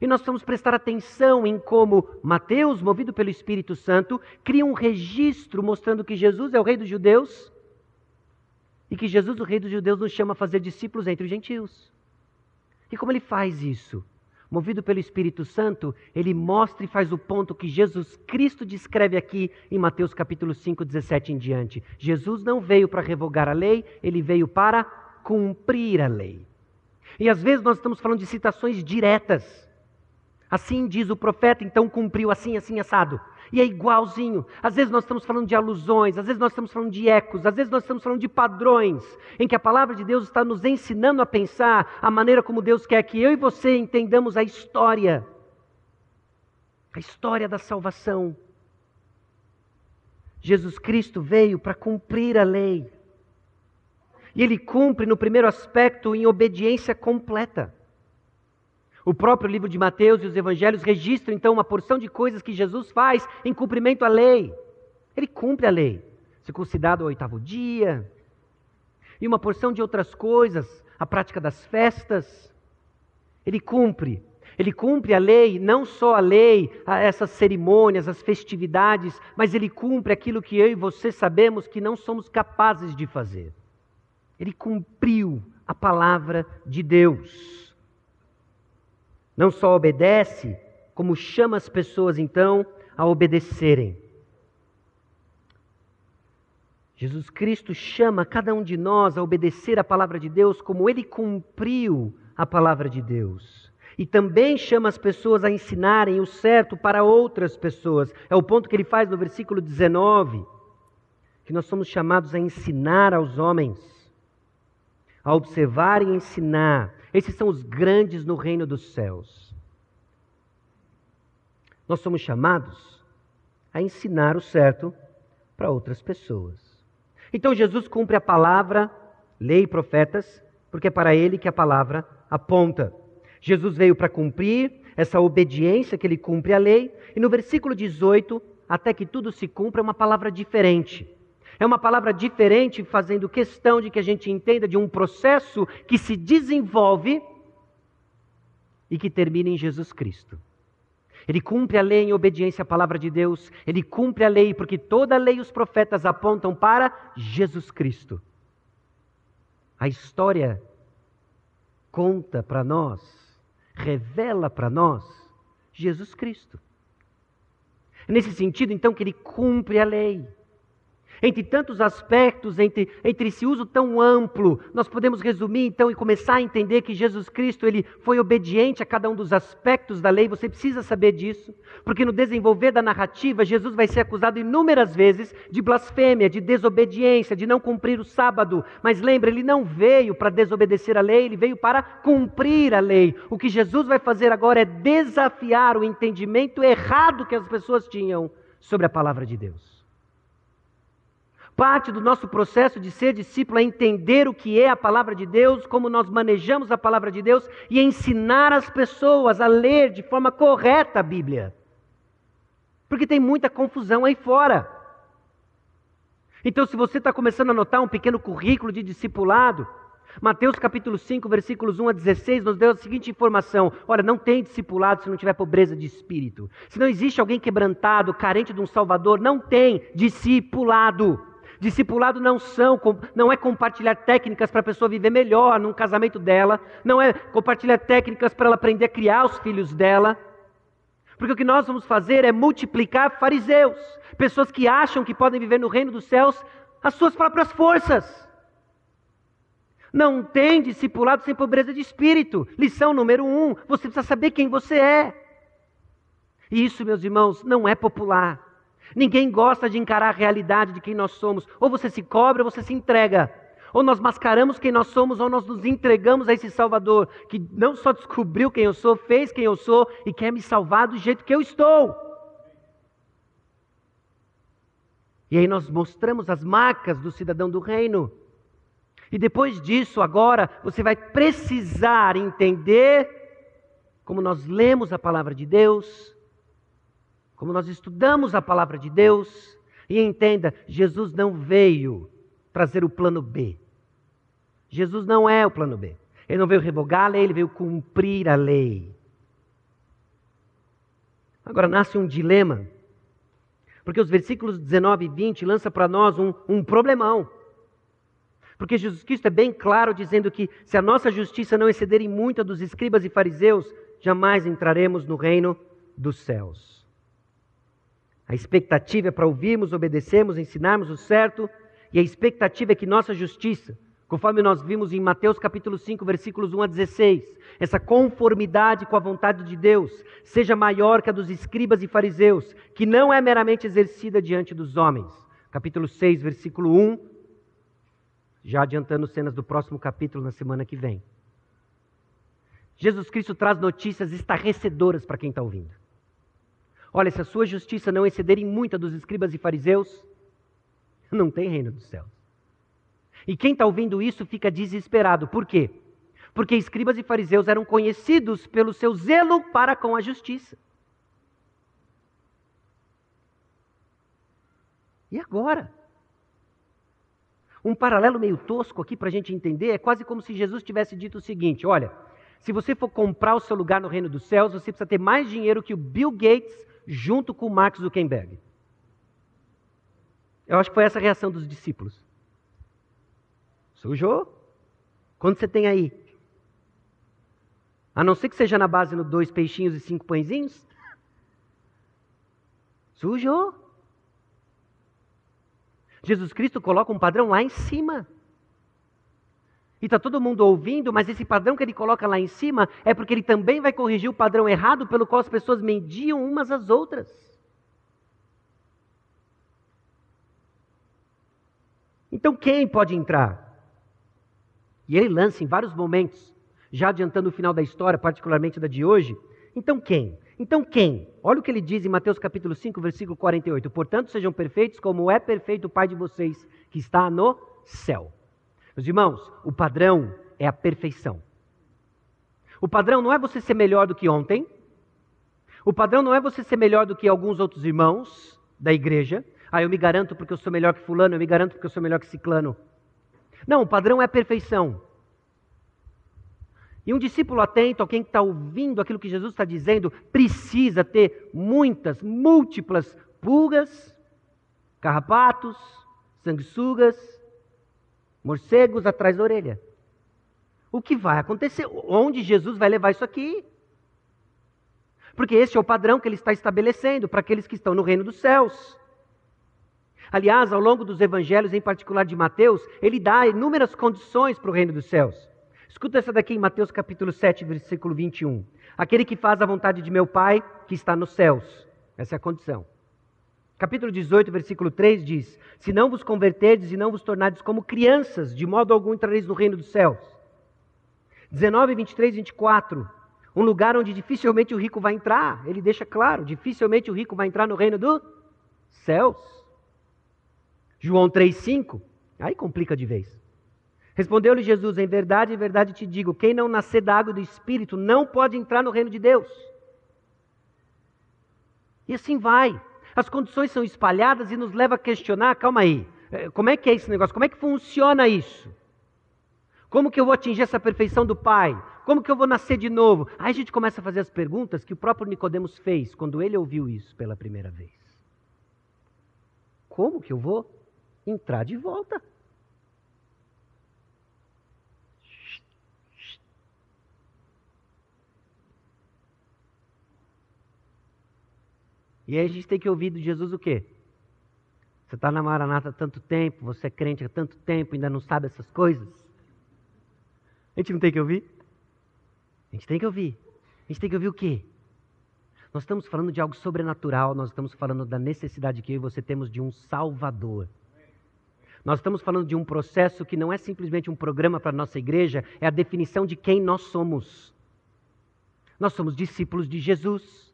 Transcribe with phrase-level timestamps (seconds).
[0.00, 5.62] e nós vamos prestar atenção em como Mateus, movido pelo Espírito Santo, cria um registro
[5.62, 7.52] mostrando que Jesus é o Rei dos Judeus
[8.90, 11.92] e que Jesus, o Rei dos Judeus, nos chama a fazer discípulos entre os gentios.
[12.90, 14.02] E como ele faz isso?
[14.50, 19.50] Movido pelo Espírito Santo, ele mostra e faz o ponto que Jesus Cristo descreve aqui
[19.70, 21.84] em Mateus capítulo 5, 17 em diante.
[21.98, 24.82] Jesus não veio para revogar a lei, ele veio para
[25.22, 26.44] cumprir a lei.
[27.18, 29.69] E às vezes nós estamos falando de citações diretas.
[30.50, 33.20] Assim diz o profeta, então cumpriu assim, assim, assado.
[33.52, 34.44] E é igualzinho.
[34.60, 37.54] Às vezes nós estamos falando de alusões, às vezes nós estamos falando de ecos, às
[37.54, 39.04] vezes nós estamos falando de padrões,
[39.38, 42.84] em que a palavra de Deus está nos ensinando a pensar a maneira como Deus
[42.84, 45.24] quer que eu e você entendamos a história.
[46.92, 48.36] A história da salvação.
[50.40, 52.90] Jesus Cristo veio para cumprir a lei.
[54.34, 57.72] E ele cumpre no primeiro aspecto em obediência completa.
[59.04, 62.52] O próprio livro de Mateus e os evangelhos registram então uma porção de coisas que
[62.52, 64.54] Jesus faz em cumprimento à lei.
[65.16, 66.04] Ele cumpre a lei,
[66.42, 68.10] circuncidado ao oitavo dia,
[69.20, 72.52] e uma porção de outras coisas, a prática das festas.
[73.44, 74.22] Ele cumpre.
[74.58, 80.12] Ele cumpre a lei, não só a lei, essas cerimônias, as festividades, mas ele cumpre
[80.12, 83.52] aquilo que eu e você sabemos que não somos capazes de fazer.
[84.38, 87.69] Ele cumpriu a palavra de Deus.
[89.40, 90.54] Não só obedece,
[90.94, 93.96] como chama as pessoas então a obedecerem.
[96.94, 101.02] Jesus Cristo chama cada um de nós a obedecer a palavra de Deus como ele
[101.02, 103.72] cumpriu a palavra de Deus.
[103.96, 108.12] E também chama as pessoas a ensinarem o certo para outras pessoas.
[108.28, 110.44] É o ponto que ele faz no versículo 19.
[111.46, 113.80] Que nós somos chamados a ensinar aos homens,
[115.24, 116.99] a observar e ensinar.
[117.12, 119.54] Esses são os grandes no reino dos céus.
[121.88, 123.00] Nós somos chamados
[123.72, 124.94] a ensinar o certo
[125.56, 126.58] para outras pessoas.
[127.32, 128.90] Então Jesus cumpre a palavra,
[129.38, 132.92] lei e profetas, porque é para ele que a palavra aponta.
[133.40, 138.40] Jesus veio para cumprir essa obediência que ele cumpre a lei, e no versículo 18,
[138.68, 141.08] até que tudo se cumpra, é uma palavra diferente.
[141.60, 145.98] É uma palavra diferente, fazendo questão de que a gente entenda de um processo que
[145.98, 147.22] se desenvolve
[148.90, 150.40] e que termina em Jesus Cristo.
[151.28, 154.78] Ele cumpre a lei em obediência à palavra de Deus, ele cumpre a lei porque
[154.78, 158.22] toda a lei e os profetas apontam para Jesus Cristo.
[159.78, 160.62] A história
[161.92, 163.02] conta para nós,
[163.74, 165.04] revela para nós
[165.74, 166.58] Jesus Cristo.
[168.08, 170.26] Nesse sentido, então, que ele cumpre a lei.
[171.22, 176.34] Entre tantos aspectos, entre, entre esse uso tão amplo, nós podemos resumir então e começar
[176.34, 180.28] a entender que Jesus Cristo ele foi obediente a cada um dos aspectos da lei.
[180.28, 181.54] Você precisa saber disso,
[181.84, 187.36] porque no desenvolver da narrativa, Jesus vai ser acusado inúmeras vezes de blasfêmia, de desobediência,
[187.36, 188.64] de não cumprir o sábado.
[188.82, 193.14] Mas lembre, ele não veio para desobedecer a lei, ele veio para cumprir a lei.
[193.28, 198.30] O que Jesus vai fazer agora é desafiar o entendimento errado que as pessoas tinham
[198.58, 199.79] sobre a palavra de Deus.
[201.60, 205.26] Parte do nosso processo de ser discípulo é entender o que é a palavra de
[205.26, 210.02] Deus, como nós manejamos a palavra de Deus e ensinar as pessoas a ler de
[210.02, 211.54] forma correta a Bíblia.
[212.88, 214.74] Porque tem muita confusão aí fora.
[216.42, 219.68] Então, se você está começando a notar um pequeno currículo de discipulado,
[220.18, 224.42] Mateus capítulo 5, versículos 1 a 16, nos deu a seguinte informação: olha, não tem
[224.42, 226.50] discipulado se não tiver pobreza de espírito.
[226.70, 231.28] Se não existe alguém quebrantado, carente de um Salvador, não tem discipulado.
[231.60, 232.80] Discipulado não são,
[233.14, 237.76] não é compartilhar técnicas para a pessoa viver melhor num casamento dela, não é compartilhar
[237.76, 240.18] técnicas para ela aprender a criar os filhos dela.
[241.18, 243.78] Porque o que nós vamos fazer é multiplicar fariseus,
[244.16, 246.42] pessoas que acham que podem viver no reino dos céus
[246.82, 248.26] as suas próprias forças.
[249.92, 252.48] Não tem discipulado sem pobreza de espírito.
[252.58, 255.14] Lição número um: você precisa saber quem você é.
[256.50, 258.49] E isso, meus irmãos, não é popular.
[258.94, 261.46] Ninguém gosta de encarar a realidade de quem nós somos.
[261.58, 263.32] Ou você se cobra, ou você se entrega.
[263.72, 267.76] Ou nós mascaramos quem nós somos, ou nós nos entregamos a esse Salvador, que não
[267.76, 271.24] só descobriu quem eu sou, fez quem eu sou e quer me salvar do jeito
[271.24, 271.94] que eu estou.
[275.30, 278.10] E aí nós mostramos as marcas do cidadão do reino.
[279.12, 283.08] E depois disso, agora, você vai precisar entender
[284.04, 286.16] como nós lemos a palavra de Deus,
[287.40, 292.10] como nós estudamos a palavra de Deus, e entenda, Jesus não veio
[292.52, 293.56] trazer o plano B.
[294.68, 295.96] Jesus não é o plano B.
[296.28, 298.94] Ele não veio revogar a lei, ele veio cumprir a lei.
[301.42, 302.66] Agora nasce um dilema,
[303.86, 307.26] porque os versículos 19 e 20 lançam para nós um, um problemão.
[308.58, 312.08] Porque Jesus Cristo é bem claro dizendo que se a nossa justiça não exceder em
[312.08, 315.56] muita dos escribas e fariseus, jamais entraremos no reino
[315.96, 316.79] dos céus.
[318.30, 321.50] A expectativa é para ouvirmos, obedecermos, ensinarmos o certo,
[321.92, 326.54] e a expectativa é que nossa justiça, conforme nós vimos em Mateus capítulo 5, versículos
[326.54, 329.90] 1 a 16, essa conformidade com a vontade de Deus
[330.22, 334.76] seja maior que a dos escribas e fariseus, que não é meramente exercida diante dos
[334.76, 335.12] homens.
[335.50, 337.00] Capítulo 6, versículo 1,
[338.44, 341.02] já adiantando cenas do próximo capítulo na semana que vem.
[342.76, 345.79] Jesus Cristo traz notícias estarrecedoras para quem está ouvindo.
[346.92, 350.04] Olha, se a sua justiça não exceder em muita dos escribas e fariseus,
[351.10, 352.08] não tem reino dos céus.
[353.26, 355.28] E quem está ouvindo isso fica desesperado.
[355.28, 355.70] Por quê?
[356.34, 360.56] Porque escribas e fariseus eram conhecidos pelo seu zelo para com a justiça.
[365.10, 365.72] E agora?
[367.64, 370.96] Um paralelo meio tosco aqui para a gente entender é quase como se Jesus tivesse
[370.96, 371.92] dito o seguinte: olha,
[372.38, 375.28] se você for comprar o seu lugar no reino dos céus, você precisa ter mais
[375.28, 378.36] dinheiro que o Bill Gates junto com Mark Zuckerberg.
[380.44, 382.04] Eu acho que foi essa a reação dos discípulos.
[383.74, 384.36] Sujou?
[385.16, 385.92] Quando você tem aí?
[387.94, 390.66] A não ser que seja na base no dois peixinhos e cinco pãezinhos?
[392.94, 393.54] Sujou?
[396.02, 398.04] Jesus Cristo coloca um padrão lá em cima.
[399.80, 402.92] E está todo mundo ouvindo, mas esse padrão que ele coloca lá em cima é
[402.92, 406.68] porque ele também vai corrigir o padrão errado pelo qual as pessoas mediam umas às
[406.68, 407.08] outras.
[412.12, 413.48] Então quem pode entrar?
[414.86, 416.34] E ele lança em vários momentos,
[416.70, 419.16] já adiantando o final da história, particularmente da de hoje.
[419.56, 420.18] Então quem?
[420.38, 421.08] Então quem?
[421.22, 423.70] Olha o que ele diz em Mateus capítulo 5, versículo 48.
[423.70, 428.12] Portanto, sejam perfeitos como é perfeito o Pai de vocês que está no céu.
[428.76, 431.22] Meus irmãos, o padrão é a perfeição.
[432.60, 434.46] O padrão não é você ser melhor do que ontem.
[435.64, 439.24] O padrão não é você ser melhor do que alguns outros irmãos da igreja.
[439.50, 441.70] Ah, eu me garanto porque eu sou melhor que fulano, eu me garanto porque eu
[441.70, 442.56] sou melhor que ciclano.
[443.46, 444.80] Não, o padrão é a perfeição.
[446.86, 451.30] E um discípulo atento, alguém que está ouvindo aquilo que Jesus está dizendo, precisa ter
[451.32, 453.94] muitas, múltiplas pulgas,
[454.80, 455.56] carrapatos,
[456.22, 457.19] sanguessugas,
[458.22, 459.60] morcegos atrás da orelha.
[460.72, 461.66] O que vai acontecer?
[461.88, 463.44] Onde Jesus vai levar isso aqui?
[465.16, 468.04] Porque esse é o padrão que ele está estabelecendo para aqueles que estão no reino
[468.04, 468.78] dos céus.
[470.12, 474.54] Aliás, ao longo dos evangelhos, em particular de Mateus, ele dá inúmeras condições para o
[474.54, 475.28] reino dos céus.
[475.68, 478.44] Escuta essa daqui em Mateus capítulo 7, versículo 21.
[478.76, 481.44] Aquele que faz a vontade de meu Pai que está nos céus.
[481.96, 482.66] Essa é a condição.
[483.60, 488.34] Capítulo 18, versículo 3 diz: Se não vos converterdes e não vos tornardes como crianças,
[488.34, 489.98] de modo algum entrareis no reino dos céus.
[491.30, 492.88] 19, 23 e 24.
[493.36, 495.46] Um lugar onde dificilmente o rico vai entrar.
[495.46, 498.00] Ele deixa claro: dificilmente o rico vai entrar no reino dos
[498.70, 499.18] céus.
[500.78, 501.82] João 3,5,
[502.18, 503.20] aí complica de vez.
[503.94, 507.76] Respondeu-lhe Jesus: Em verdade, em verdade te digo: quem não nascer da água do Espírito
[507.76, 509.28] não pode entrar no reino de Deus.
[511.86, 512.58] E assim vai.
[513.00, 516.68] As condições são espalhadas e nos leva a questionar: calma aí, eh, como é que
[516.68, 517.14] é esse negócio?
[517.14, 518.54] Como é que funciona isso?
[519.70, 521.56] Como que eu vou atingir essa perfeição do Pai?
[521.86, 523.08] Como que eu vou nascer de novo?
[523.18, 526.36] Aí a gente começa a fazer as perguntas que o próprio Nicodemos fez quando ele
[526.36, 527.72] ouviu isso pela primeira vez.
[529.66, 530.46] Como que eu vou
[531.06, 532.02] entrar de volta.
[542.10, 543.62] E aí a gente tem que ouvir de Jesus o quê?
[544.84, 548.00] Você está na Maranata há tanto tempo, você é crente há tanto tempo, ainda não
[548.00, 548.88] sabe essas coisas?
[550.56, 551.22] A gente não tem que ouvir?
[552.52, 553.16] A gente tem que ouvir.
[553.64, 554.44] A gente tem que ouvir o quê?
[555.54, 559.00] Nós estamos falando de algo sobrenatural, nós estamos falando da necessidade que eu e você
[559.00, 560.48] temos de um Salvador.
[561.64, 564.80] Nós estamos falando de um processo que não é simplesmente um programa para a nossa
[564.80, 567.32] igreja, é a definição de quem nós somos.
[568.58, 570.29] Nós somos discípulos de Jesus.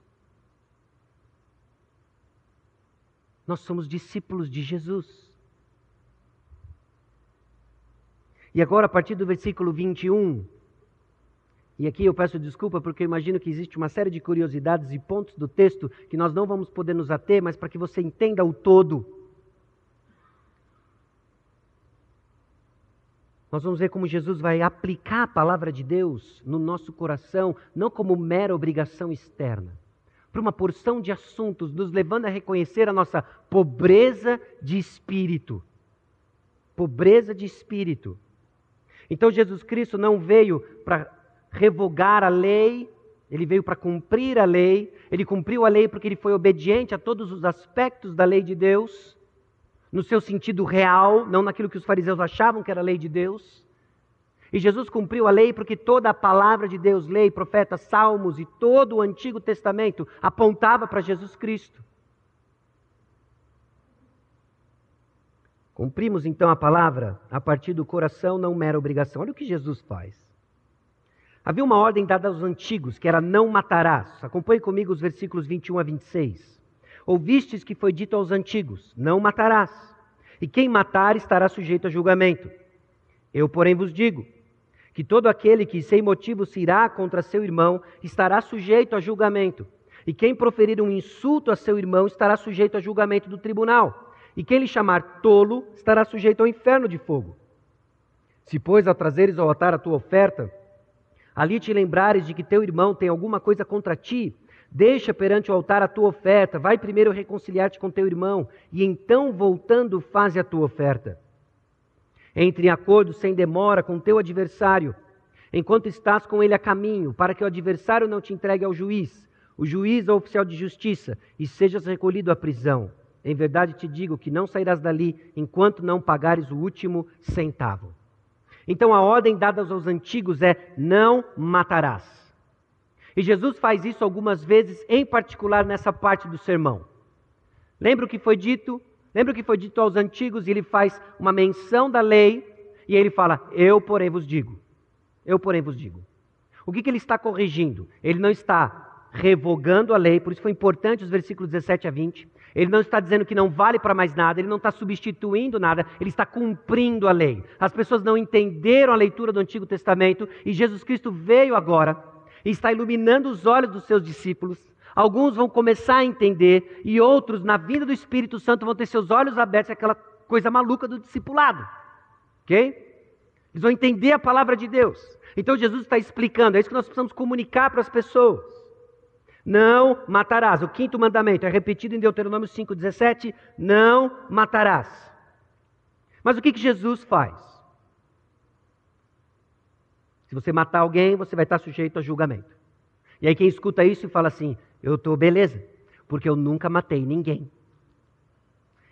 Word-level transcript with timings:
Nós 3.47 3.61
somos 3.61 3.89
discípulos 3.89 4.51
de 4.51 4.63
Jesus. 4.63 5.07
E 8.55 8.63
agora, 8.63 8.87
a 8.87 8.89
partir 8.89 9.15
do 9.15 9.27
versículo 9.27 9.73
21, 9.73 10.45
e 11.79 11.87
aqui 11.87 12.05
eu 12.05 12.15
peço 12.15 12.39
desculpa 12.39 12.81
porque 12.81 13.03
eu 13.03 13.07
imagino 13.07 13.39
que 13.39 13.51
existe 13.51 13.77
uma 13.77 13.89
série 13.89 14.11
de 14.11 14.19
curiosidades 14.19 14.91
e 14.93 14.99
pontos 14.99 15.35
do 15.35 15.47
texto 15.47 15.91
que 16.09 16.17
nós 16.17 16.33
não 16.33 16.47
vamos 16.47 16.71
poder 16.71 16.95
nos 16.95 17.11
ater, 17.11 17.43
mas 17.43 17.57
para 17.57 17.69
que 17.69 17.77
você 17.77 18.01
entenda 18.01 18.45
o 18.45 18.53
todo. 18.53 19.07
Nós 23.53 23.63
vamos 23.63 23.79
ver 23.79 23.91
como 23.91 24.07
Jesus 24.07 24.41
vai 24.41 24.63
aplicar 24.63 25.25
a 25.25 25.29
palavra 25.29 25.71
de 25.71 25.85
Deus 25.85 26.43
no 26.45 26.59
nosso 26.59 26.93
coração, 26.93 27.55
não 27.75 27.91
como 27.91 28.17
mera 28.17 28.55
obrigação 28.55 29.13
externa, 29.13 29.79
para 30.37 30.43
uma 30.43 30.53
porção 30.53 31.01
de 31.01 31.11
assuntos, 31.11 31.73
nos 31.73 31.91
levando 31.91 32.27
a 32.27 32.29
reconhecer 32.29 32.91
a 32.91 32.93
nossa 32.93 33.23
pobreza 33.23 34.39
de 34.61 34.77
espírito. 34.77 35.63
Pobreza 36.77 37.35
de 37.35 37.47
espírito. 37.47 38.19
Então 39.09 39.33
Jesus 39.33 39.63
Cristo 39.63 39.97
não 39.97 40.19
veio 40.19 40.61
para 40.85 41.11
revogar 41.51 42.23
a 42.23 42.29
lei, 42.29 42.87
ele 43.31 43.47
veio 43.47 43.63
para 43.63 43.75
cumprir 43.75 44.39
a 44.39 44.45
lei. 44.45 44.93
Ele 45.11 45.25
cumpriu 45.25 45.65
a 45.65 45.71
lei 45.71 45.89
porque 45.89 46.07
ele 46.07 46.17
foi 46.17 46.35
obediente 46.35 46.95
a 46.95 46.99
todos 46.99 47.33
os 47.33 47.43
aspectos 47.43 48.15
da 48.15 48.27
lei 48.27 48.43
de 48.43 48.55
Deus 48.55 49.17
no 49.91 50.03
seu 50.03 50.21
sentido 50.21 50.65
real, 50.65 51.25
não 51.25 51.41
naquilo 51.41 51.71
que 51.71 51.79
os 51.79 51.85
fariseus 51.87 52.21
achavam 52.21 52.63
que 52.63 52.71
era 52.71 52.83
a 52.83 52.85
lei 52.85 52.99
de 52.99 53.09
Deus. 53.09 53.65
E 54.53 54.59
Jesus 54.59 54.89
cumpriu 54.89 55.27
a 55.27 55.31
lei 55.31 55.53
porque 55.53 55.77
toda 55.77 56.11
a 56.11 56.15
palavra 56.15 56.69
de 56.69 56.79
Deus, 56.79 57.07
lei, 57.09 57.31
profetas, 57.31 57.81
salmos 57.83 58.39
e 58.39 58.45
todo 58.45 58.97
o 58.97 59.01
Antigo 59.01 59.41
Testamento 59.41 60.07
apontava 60.23 60.87
para 60.87 61.01
Jesus 61.01 61.35
Cristo. 61.35 61.83
Cumprimos 65.75 66.25
então 66.25 66.49
a 66.49 66.57
palavra 66.57 67.21
a 67.31 67.41
partir 67.41 67.75
do 67.75 67.85
coração, 67.85 68.39
não 68.39 68.55
mera 68.55 68.79
obrigação. 68.79 69.21
Olha 69.21 69.33
o 69.33 69.35
que 69.35 69.45
Jesus 69.45 69.81
faz. 69.83 70.17
Havia 71.45 71.63
uma 71.63 71.77
ordem 71.77 72.07
dada 72.07 72.29
aos 72.29 72.43
antigos, 72.43 72.99
que 72.99 73.07
era 73.07 73.21
não 73.21 73.47
matarás. 73.49 74.25
Acompanhe 74.25 74.61
comigo 74.61 74.93
os 74.93 75.01
versículos 75.01 75.47
21 75.47 75.79
a 75.79 75.83
26. 75.83 76.61
Ouvistes 77.05 77.63
que 77.63 77.75
foi 77.75 77.93
dito 77.93 78.17
aos 78.17 78.33
antigos: 78.33 78.93
Não 78.97 79.21
matarás, 79.21 79.71
e 80.41 80.49
quem 80.49 80.69
matar 80.69 81.15
estará 81.15 81.49
sujeito 81.49 81.87
a 81.87 81.91
julgamento. 81.91 82.51
Eu, 83.33 83.49
porém, 83.49 83.75
vos 83.75 83.93
digo 83.93 84.27
que 84.97 85.05
todo 85.05 85.27
aquele 85.27 85.67
que 85.67 85.83
sem 85.83 86.01
motivo 86.01 86.47
se 86.47 86.59
irá 86.59 86.89
contra 86.89 87.21
seu 87.21 87.45
irmão 87.45 87.83
estará 88.03 88.41
sujeito 88.41 88.97
a 88.97 88.99
julgamento. 89.01 89.67
E 90.07 90.15
quem 90.15 90.35
proferir 90.35 90.81
um 90.81 90.91
insulto 90.91 91.51
a 91.51 91.55
seu 91.55 91.77
irmão 91.79 92.07
estará 92.07 92.35
sujeito 92.35 92.79
a 92.79 92.81
julgamento 92.81 93.29
do 93.29 93.37
tribunal. 93.37 94.15
E 94.35 94.43
quem 94.43 94.59
lhe 94.59 94.67
chamar 94.67 95.21
tolo 95.21 95.67
estará 95.75 96.03
sujeito 96.03 96.41
ao 96.41 96.47
inferno 96.47 96.89
de 96.89 96.97
fogo. 96.97 97.37
Se, 98.47 98.59
pois, 98.59 98.89
ao 98.89 98.95
trazeres 98.95 99.39
ao 99.39 99.47
altar 99.47 99.75
a 99.75 99.79
tua 99.79 99.97
oferta, 99.97 100.51
ali 101.35 101.61
te 101.61 101.75
lembrares 101.75 102.27
de 102.27 102.33
que 102.33 102.43
teu 102.43 102.63
irmão 102.63 102.95
tem 102.95 103.11
alguma 103.11 103.39
coisa 103.39 103.67
contra 103.67 103.95
ti, 103.95 104.35
Deixa 104.73 105.15
perante 105.15 105.51
o 105.51 105.55
altar 105.55 105.81
a 105.83 105.89
tua 105.89 106.09
oferta, 106.09 106.59
vai 106.59 106.77
primeiro 106.77 107.13
reconciliar-te 107.13 107.79
com 107.79 107.89
teu 107.89 108.05
irmão, 108.05 108.49
e 108.73 108.85
então, 108.85 109.33
voltando, 109.33 110.01
faze 110.01 110.41
a 110.41 110.45
tua 110.45 110.65
oferta. 110.65 111.19
Entre 112.39 112.67
em 112.67 112.71
acordo 112.71 113.15
sem 113.15 113.35
demora 113.35 113.83
com 113.83 113.99
teu 113.99 114.19
adversário, 114.19 114.95
enquanto 115.51 115.87
estás 115.87 116.27
com 116.27 116.43
ele 116.43 116.53
a 116.53 116.59
caminho, 116.59 117.15
para 117.15 117.35
que 117.35 117.43
o 117.43 117.47
adversário 117.47 118.07
não 118.07 118.21
te 118.21 118.35
entregue 118.35 118.63
ao 118.63 118.75
juiz, 118.75 119.27
o 119.57 119.65
juiz 119.65 120.07
ao 120.07 120.19
oficial 120.19 120.45
de 120.45 120.55
justiça, 120.55 121.17
e 121.39 121.47
sejas 121.47 121.87
recolhido 121.87 122.31
à 122.31 122.37
prisão. 122.37 122.93
Em 123.25 123.35
verdade 123.35 123.73
te 123.73 123.89
digo 123.89 124.19
que 124.19 124.31
não 124.31 124.47
sairás 124.47 124.81
dali 124.81 125.19
enquanto 125.35 125.83
não 125.83 125.99
pagares 125.99 126.51
o 126.51 126.57
último 126.57 127.09
centavo. 127.21 127.95
Então 128.69 128.93
a 128.93 129.01
ordem 129.01 129.37
dada 129.37 129.63
aos 129.63 129.87
antigos 129.87 130.43
é: 130.43 130.75
não 130.77 131.25
matarás. 131.37 132.05
E 133.17 133.23
Jesus 133.23 133.59
faz 133.59 133.83
isso 133.87 134.05
algumas 134.05 134.45
vezes, 134.45 134.85
em 134.91 135.07
particular 135.07 135.65
nessa 135.65 135.91
parte 135.91 136.29
do 136.29 136.37
sermão. 136.37 136.85
Lembra 137.81 138.05
o 138.05 138.09
que 138.09 138.19
foi 138.19 138.37
dito? 138.37 138.81
Lembra 139.17 139.33
o 139.33 139.35
que 139.35 139.43
foi 139.43 139.57
dito 139.57 139.81
aos 139.81 139.97
antigos? 139.97 140.47
E 140.47 140.51
ele 140.51 140.63
faz 140.63 141.01
uma 141.19 141.33
menção 141.33 141.91
da 141.91 142.03
lei 142.03 142.47
e 142.87 142.95
ele 142.95 143.09
fala: 143.09 143.49
Eu, 143.51 143.81
porém, 143.81 144.11
vos 144.11 144.27
digo. 144.27 144.61
Eu, 145.25 145.39
porém, 145.39 145.63
vos 145.63 145.75
digo. 145.75 146.05
O 146.67 146.71
que, 146.71 146.83
que 146.83 146.91
ele 146.91 146.99
está 146.99 147.17
corrigindo? 147.17 147.89
Ele 148.05 148.19
não 148.19 148.29
está 148.29 149.07
revogando 149.11 149.95
a 149.95 149.97
lei, 149.97 150.21
por 150.21 150.35
isso 150.35 150.43
foi 150.43 150.51
importante 150.51 151.03
os 151.03 151.09
versículos 151.09 151.51
17 151.51 151.89
a 151.89 151.91
20. 151.91 152.29
Ele 152.55 152.71
não 152.71 152.81
está 152.81 153.01
dizendo 153.01 153.25
que 153.25 153.35
não 153.35 153.49
vale 153.49 153.79
para 153.79 153.95
mais 153.95 154.15
nada, 154.15 154.39
ele 154.39 154.49
não 154.49 154.59
está 154.59 154.71
substituindo 154.71 155.59
nada, 155.59 155.87
ele 155.99 156.11
está 156.11 156.27
cumprindo 156.27 157.09
a 157.09 157.13
lei. 157.13 157.43
As 157.59 157.73
pessoas 157.73 158.03
não 158.03 158.19
entenderam 158.19 158.93
a 158.93 158.97
leitura 158.97 159.33
do 159.33 159.41
Antigo 159.41 159.65
Testamento 159.65 160.29
e 160.45 160.53
Jesus 160.53 160.85
Cristo 160.85 161.11
veio 161.11 161.57
agora 161.57 161.97
e 162.45 162.51
está 162.51 162.71
iluminando 162.71 163.31
os 163.31 163.47
olhos 163.47 163.71
dos 163.71 163.85
seus 163.85 164.03
discípulos. 164.03 164.63
Alguns 164.97 165.37
vão 165.37 165.47
começar 165.47 165.99
a 165.99 166.05
entender 166.07 166.81
e 166.83 166.99
outros, 166.99 167.45
na 167.45 167.59
vinda 167.59 167.85
do 167.85 167.93
Espírito 167.93 168.41
Santo, 168.41 168.65
vão 168.65 168.75
ter 168.75 168.87
seus 168.87 169.11
olhos 169.11 169.37
abertos 169.37 169.71
aquela 169.71 169.95
coisa 169.95 170.51
maluca 170.51 170.89
do 170.89 170.99
discipulado. 170.99 171.69
Ok? 172.43 172.57
Eles 173.53 173.63
vão 173.63 173.71
entender 173.71 174.13
a 174.13 174.19
palavra 174.19 174.57
de 174.57 174.67
Deus. 174.67 174.99
Então 175.37 175.55
Jesus 175.55 175.83
está 175.83 175.99
explicando, 175.99 176.57
é 176.57 176.61
isso 176.61 176.71
que 176.71 176.75
nós 176.75 176.87
precisamos 176.87 177.13
comunicar 177.13 177.71
para 177.71 177.83
as 177.83 177.91
pessoas. 177.91 178.43
Não 179.45 180.03
matarás. 180.09 180.63
O 180.63 180.69
quinto 180.69 180.99
mandamento 180.99 181.45
é 181.45 181.51
repetido 181.51 181.95
em 181.95 182.01
Deuteronômio 182.01 182.49
5,17: 182.49 183.35
Não 183.57 184.11
matarás. 184.31 184.89
Mas 186.25 186.39
o 186.39 186.43
que, 186.43 186.53
que 186.53 186.59
Jesus 186.59 187.05
faz? 187.05 187.37
Se 190.27 190.35
você 190.35 190.53
matar 190.53 190.81
alguém, 190.81 191.15
você 191.17 191.37
vai 191.37 191.45
estar 191.45 191.59
sujeito 191.59 191.99
a 191.99 192.03
julgamento. 192.03 192.57
E 193.21 193.29
aí 193.29 193.35
quem 193.35 193.47
escuta 193.47 193.85
isso 193.85 194.07
e 194.07 194.09
fala 194.09 194.29
assim: 194.29 194.57
Eu 194.83 194.97
estou 194.97 195.17
beleza, 195.17 195.63
porque 196.07 196.29
eu 196.29 196.37
nunca 196.37 196.69
matei 196.69 197.05
ninguém. 197.05 197.51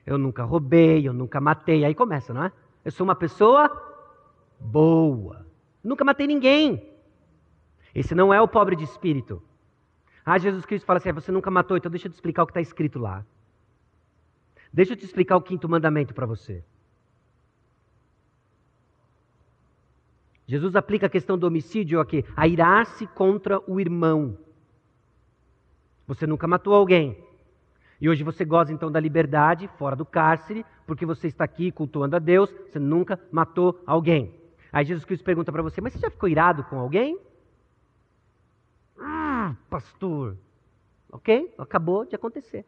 Eu 0.06 0.18
nunca 0.18 0.44
roubei, 0.44 1.06
eu 1.06 1.12
nunca 1.12 1.40
matei. 1.40 1.84
Aí 1.84 1.94
começa, 1.94 2.34
não 2.34 2.44
é? 2.44 2.52
Eu 2.84 2.92
sou 2.92 3.04
uma 3.04 3.14
pessoa 3.14 3.70
boa. 4.60 5.46
Nunca 5.82 6.04
matei 6.04 6.26
ninguém. 6.26 6.90
Esse 7.94 8.14
não 8.14 8.34
é 8.34 8.40
o 8.40 8.48
pobre 8.48 8.76
de 8.76 8.84
espírito. 8.84 9.42
Ah, 10.24 10.38
Jesus 10.38 10.64
Cristo 10.64 10.84
fala 10.84 10.98
assim: 10.98 11.10
ah, 11.10 11.12
você 11.12 11.30
nunca 11.30 11.50
matou, 11.50 11.76
então 11.76 11.90
deixa 11.90 12.08
eu 12.08 12.10
te 12.10 12.14
explicar 12.14 12.42
o 12.42 12.46
que 12.46 12.50
está 12.50 12.60
escrito 12.60 12.98
lá. 12.98 13.24
Deixa 14.72 14.92
eu 14.92 14.96
te 14.96 15.04
explicar 15.04 15.36
o 15.36 15.42
quinto 15.42 15.68
mandamento 15.68 16.12
para 16.12 16.26
você. 16.26 16.64
Jesus 20.46 20.76
aplica 20.76 21.06
a 21.06 21.10
questão 21.10 21.38
do 21.38 21.46
homicídio 21.46 22.00
aqui, 22.00 22.24
a 22.36 22.46
irar-se 22.46 23.06
contra 23.06 23.60
o 23.70 23.80
irmão. 23.80 24.36
Você 26.06 26.26
nunca 26.26 26.46
matou 26.46 26.74
alguém. 26.74 27.16
E 28.00 28.08
hoje 28.08 28.22
você 28.22 28.44
goza 28.44 28.72
então 28.72 28.90
da 28.90 29.00
liberdade, 29.00 29.68
fora 29.78 29.96
do 29.96 30.04
cárcere, 30.04 30.64
porque 30.86 31.06
você 31.06 31.28
está 31.28 31.44
aqui 31.44 31.70
cultuando 31.70 32.16
a 32.16 32.18
Deus, 32.18 32.50
você 32.68 32.78
nunca 32.78 33.18
matou 33.30 33.80
alguém. 33.86 34.34
Aí 34.72 34.84
Jesus 34.84 35.04
Cristo 35.04 35.24
pergunta 35.24 35.52
para 35.52 35.62
você: 35.62 35.80
Mas 35.80 35.92
você 35.92 36.00
já 36.00 36.10
ficou 36.10 36.28
irado 36.28 36.64
com 36.64 36.78
alguém? 36.78 37.18
Ah, 38.98 39.54
pastor. 39.70 40.36
Ok? 41.10 41.54
Acabou 41.56 42.04
de 42.04 42.14
acontecer. 42.14 42.66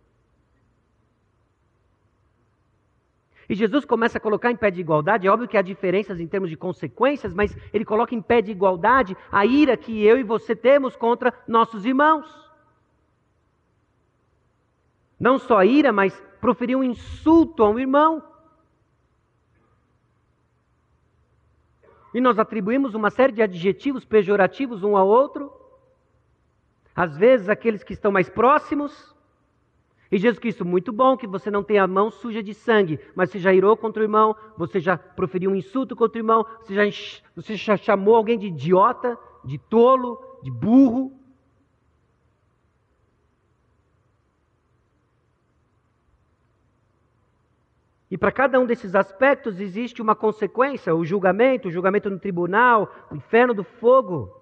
E 3.48 3.54
Jesus 3.54 3.84
começa 3.84 4.18
a 4.18 4.20
colocar 4.20 4.50
em 4.50 4.56
pé 4.56 4.70
de 4.70 4.80
igualdade, 4.80 5.26
é 5.26 5.30
óbvio 5.30 5.48
que 5.48 5.56
há 5.56 5.62
diferenças 5.62 6.18
em 6.18 6.26
termos 6.26 6.50
de 6.50 6.56
consequências, 6.56 7.32
mas 7.32 7.56
ele 7.72 7.84
coloca 7.84 8.14
em 8.14 8.22
pé 8.22 8.42
de 8.42 8.50
igualdade 8.50 9.16
a 9.30 9.46
ira 9.46 9.76
que 9.76 10.04
eu 10.04 10.18
e 10.18 10.22
você 10.22 10.56
temos 10.56 10.96
contra 10.96 11.32
nossos 11.46 11.84
irmãos. 11.84 12.45
Não 15.18 15.38
só 15.38 15.64
ira, 15.64 15.92
mas 15.92 16.22
proferir 16.40 16.76
um 16.76 16.84
insulto 16.84 17.62
a 17.62 17.70
um 17.70 17.78
irmão. 17.78 18.22
E 22.14 22.20
nós 22.20 22.38
atribuímos 22.38 22.94
uma 22.94 23.10
série 23.10 23.32
de 23.32 23.42
adjetivos 23.42 24.04
pejorativos 24.04 24.82
um 24.82 24.96
ao 24.96 25.06
outro. 25.06 25.52
Às 26.94 27.16
vezes, 27.16 27.48
aqueles 27.48 27.84
que 27.84 27.92
estão 27.92 28.10
mais 28.10 28.28
próximos. 28.28 29.14
E 30.10 30.18
Jesus 30.18 30.38
Cristo, 30.38 30.64
muito 30.64 30.92
bom 30.92 31.16
que 31.16 31.26
você 31.26 31.50
não 31.50 31.62
tenha 31.62 31.82
a 31.82 31.86
mão 31.86 32.10
suja 32.10 32.42
de 32.42 32.54
sangue, 32.54 33.00
mas 33.14 33.30
você 33.30 33.38
já 33.38 33.52
irou 33.52 33.76
contra 33.76 34.00
o 34.00 34.04
irmão, 34.04 34.36
você 34.56 34.78
já 34.78 34.96
proferiu 34.96 35.50
um 35.50 35.54
insulto 35.56 35.96
contra 35.96 36.16
o 36.16 36.20
irmão, 36.20 36.46
você 36.62 36.74
já, 36.74 36.82
você 37.34 37.56
já 37.56 37.76
chamou 37.76 38.14
alguém 38.14 38.38
de 38.38 38.46
idiota, 38.46 39.18
de 39.44 39.58
tolo, 39.58 40.18
de 40.42 40.50
burro. 40.50 41.15
E 48.10 48.16
para 48.16 48.30
cada 48.30 48.60
um 48.60 48.66
desses 48.66 48.94
aspectos 48.94 49.60
existe 49.60 50.00
uma 50.00 50.14
consequência: 50.14 50.94
o 50.94 51.04
julgamento, 51.04 51.68
o 51.68 51.72
julgamento 51.72 52.08
no 52.08 52.18
tribunal, 52.18 52.92
o 53.10 53.16
inferno 53.16 53.52
do 53.52 53.64
fogo. 53.64 54.32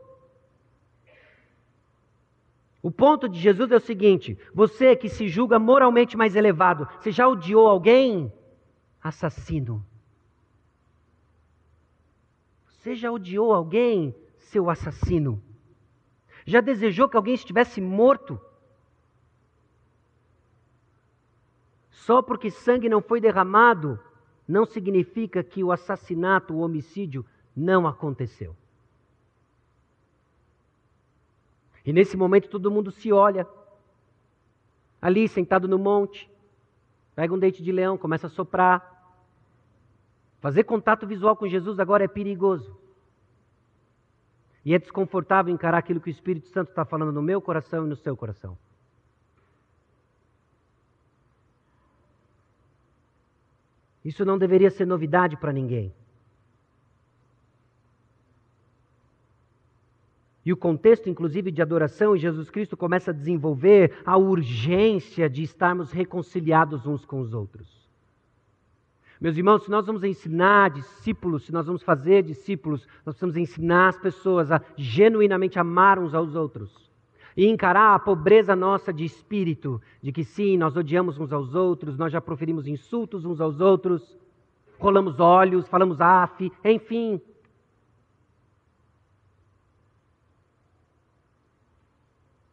O 2.82 2.90
ponto 2.90 3.26
de 3.26 3.38
Jesus 3.38 3.70
é 3.72 3.76
o 3.76 3.80
seguinte: 3.80 4.38
você 4.52 4.94
que 4.94 5.08
se 5.08 5.28
julga 5.28 5.58
moralmente 5.58 6.16
mais 6.16 6.36
elevado, 6.36 6.86
você 7.00 7.10
já 7.10 7.26
odiou 7.26 7.66
alguém? 7.66 8.30
Assassino. 9.02 9.84
Você 12.66 12.94
já 12.94 13.10
odiou 13.10 13.54
alguém, 13.54 14.14
seu 14.36 14.68
assassino? 14.68 15.42
Já 16.44 16.60
desejou 16.60 17.08
que 17.08 17.16
alguém 17.16 17.32
estivesse 17.32 17.80
morto? 17.80 18.38
Só 22.04 22.20
porque 22.20 22.50
sangue 22.50 22.86
não 22.86 23.00
foi 23.00 23.18
derramado, 23.18 23.98
não 24.46 24.66
significa 24.66 25.42
que 25.42 25.64
o 25.64 25.72
assassinato, 25.72 26.52
o 26.52 26.58
homicídio 26.60 27.24
não 27.56 27.86
aconteceu. 27.86 28.54
E 31.82 31.94
nesse 31.94 32.14
momento 32.14 32.50
todo 32.50 32.70
mundo 32.70 32.90
se 32.90 33.10
olha, 33.10 33.48
ali 35.00 35.26
sentado 35.26 35.66
no 35.66 35.78
monte, 35.78 36.30
pega 37.14 37.32
um 37.32 37.38
dente 37.38 37.62
de 37.62 37.72
leão, 37.72 37.96
começa 37.96 38.26
a 38.26 38.30
soprar. 38.30 39.16
Fazer 40.42 40.64
contato 40.64 41.06
visual 41.06 41.34
com 41.34 41.48
Jesus 41.48 41.80
agora 41.80 42.04
é 42.04 42.08
perigoso. 42.08 42.78
E 44.62 44.74
é 44.74 44.78
desconfortável 44.78 45.54
encarar 45.54 45.78
aquilo 45.78 46.02
que 46.02 46.10
o 46.10 46.16
Espírito 46.18 46.48
Santo 46.48 46.68
está 46.68 46.84
falando 46.84 47.12
no 47.12 47.22
meu 47.22 47.40
coração 47.40 47.86
e 47.86 47.88
no 47.88 47.96
seu 47.96 48.14
coração. 48.14 48.58
Isso 54.04 54.24
não 54.24 54.36
deveria 54.36 54.70
ser 54.70 54.86
novidade 54.86 55.36
para 55.36 55.52
ninguém. 55.52 55.92
E 60.44 60.52
o 60.52 60.56
contexto, 60.56 61.08
inclusive, 61.08 61.50
de 61.50 61.62
adoração, 61.62 62.14
e 62.14 62.18
Jesus 62.18 62.50
Cristo 62.50 62.76
começa 62.76 63.10
a 63.10 63.14
desenvolver 63.14 63.96
a 64.04 64.18
urgência 64.18 65.28
de 65.28 65.42
estarmos 65.42 65.90
reconciliados 65.90 66.86
uns 66.86 67.06
com 67.06 67.18
os 67.20 67.32
outros. 67.32 67.82
Meus 69.18 69.38
irmãos, 69.38 69.64
se 69.64 69.70
nós 69.70 69.86
vamos 69.86 70.04
ensinar 70.04 70.68
discípulos, 70.70 71.46
se 71.46 71.52
nós 71.52 71.66
vamos 71.66 71.82
fazer 71.82 72.22
discípulos, 72.22 72.86
nós 73.06 73.14
precisamos 73.14 73.38
ensinar 73.38 73.88
as 73.88 73.98
pessoas 73.98 74.52
a 74.52 74.60
genuinamente 74.76 75.58
amar 75.58 75.98
uns 75.98 76.12
aos 76.12 76.34
outros. 76.34 76.92
E 77.36 77.46
encarar 77.46 77.94
a 77.94 77.98
pobreza 77.98 78.54
nossa 78.54 78.92
de 78.92 79.04
espírito, 79.04 79.80
de 80.00 80.12
que 80.12 80.22
sim, 80.22 80.56
nós 80.56 80.76
odiamos 80.76 81.18
uns 81.18 81.32
aos 81.32 81.54
outros, 81.54 81.98
nós 81.98 82.12
já 82.12 82.20
proferimos 82.20 82.66
insultos 82.66 83.24
uns 83.24 83.40
aos 83.40 83.60
outros, 83.60 84.16
rolamos 84.78 85.18
olhos, 85.18 85.66
falamos 85.66 86.00
af, 86.00 86.52
enfim, 86.64 87.20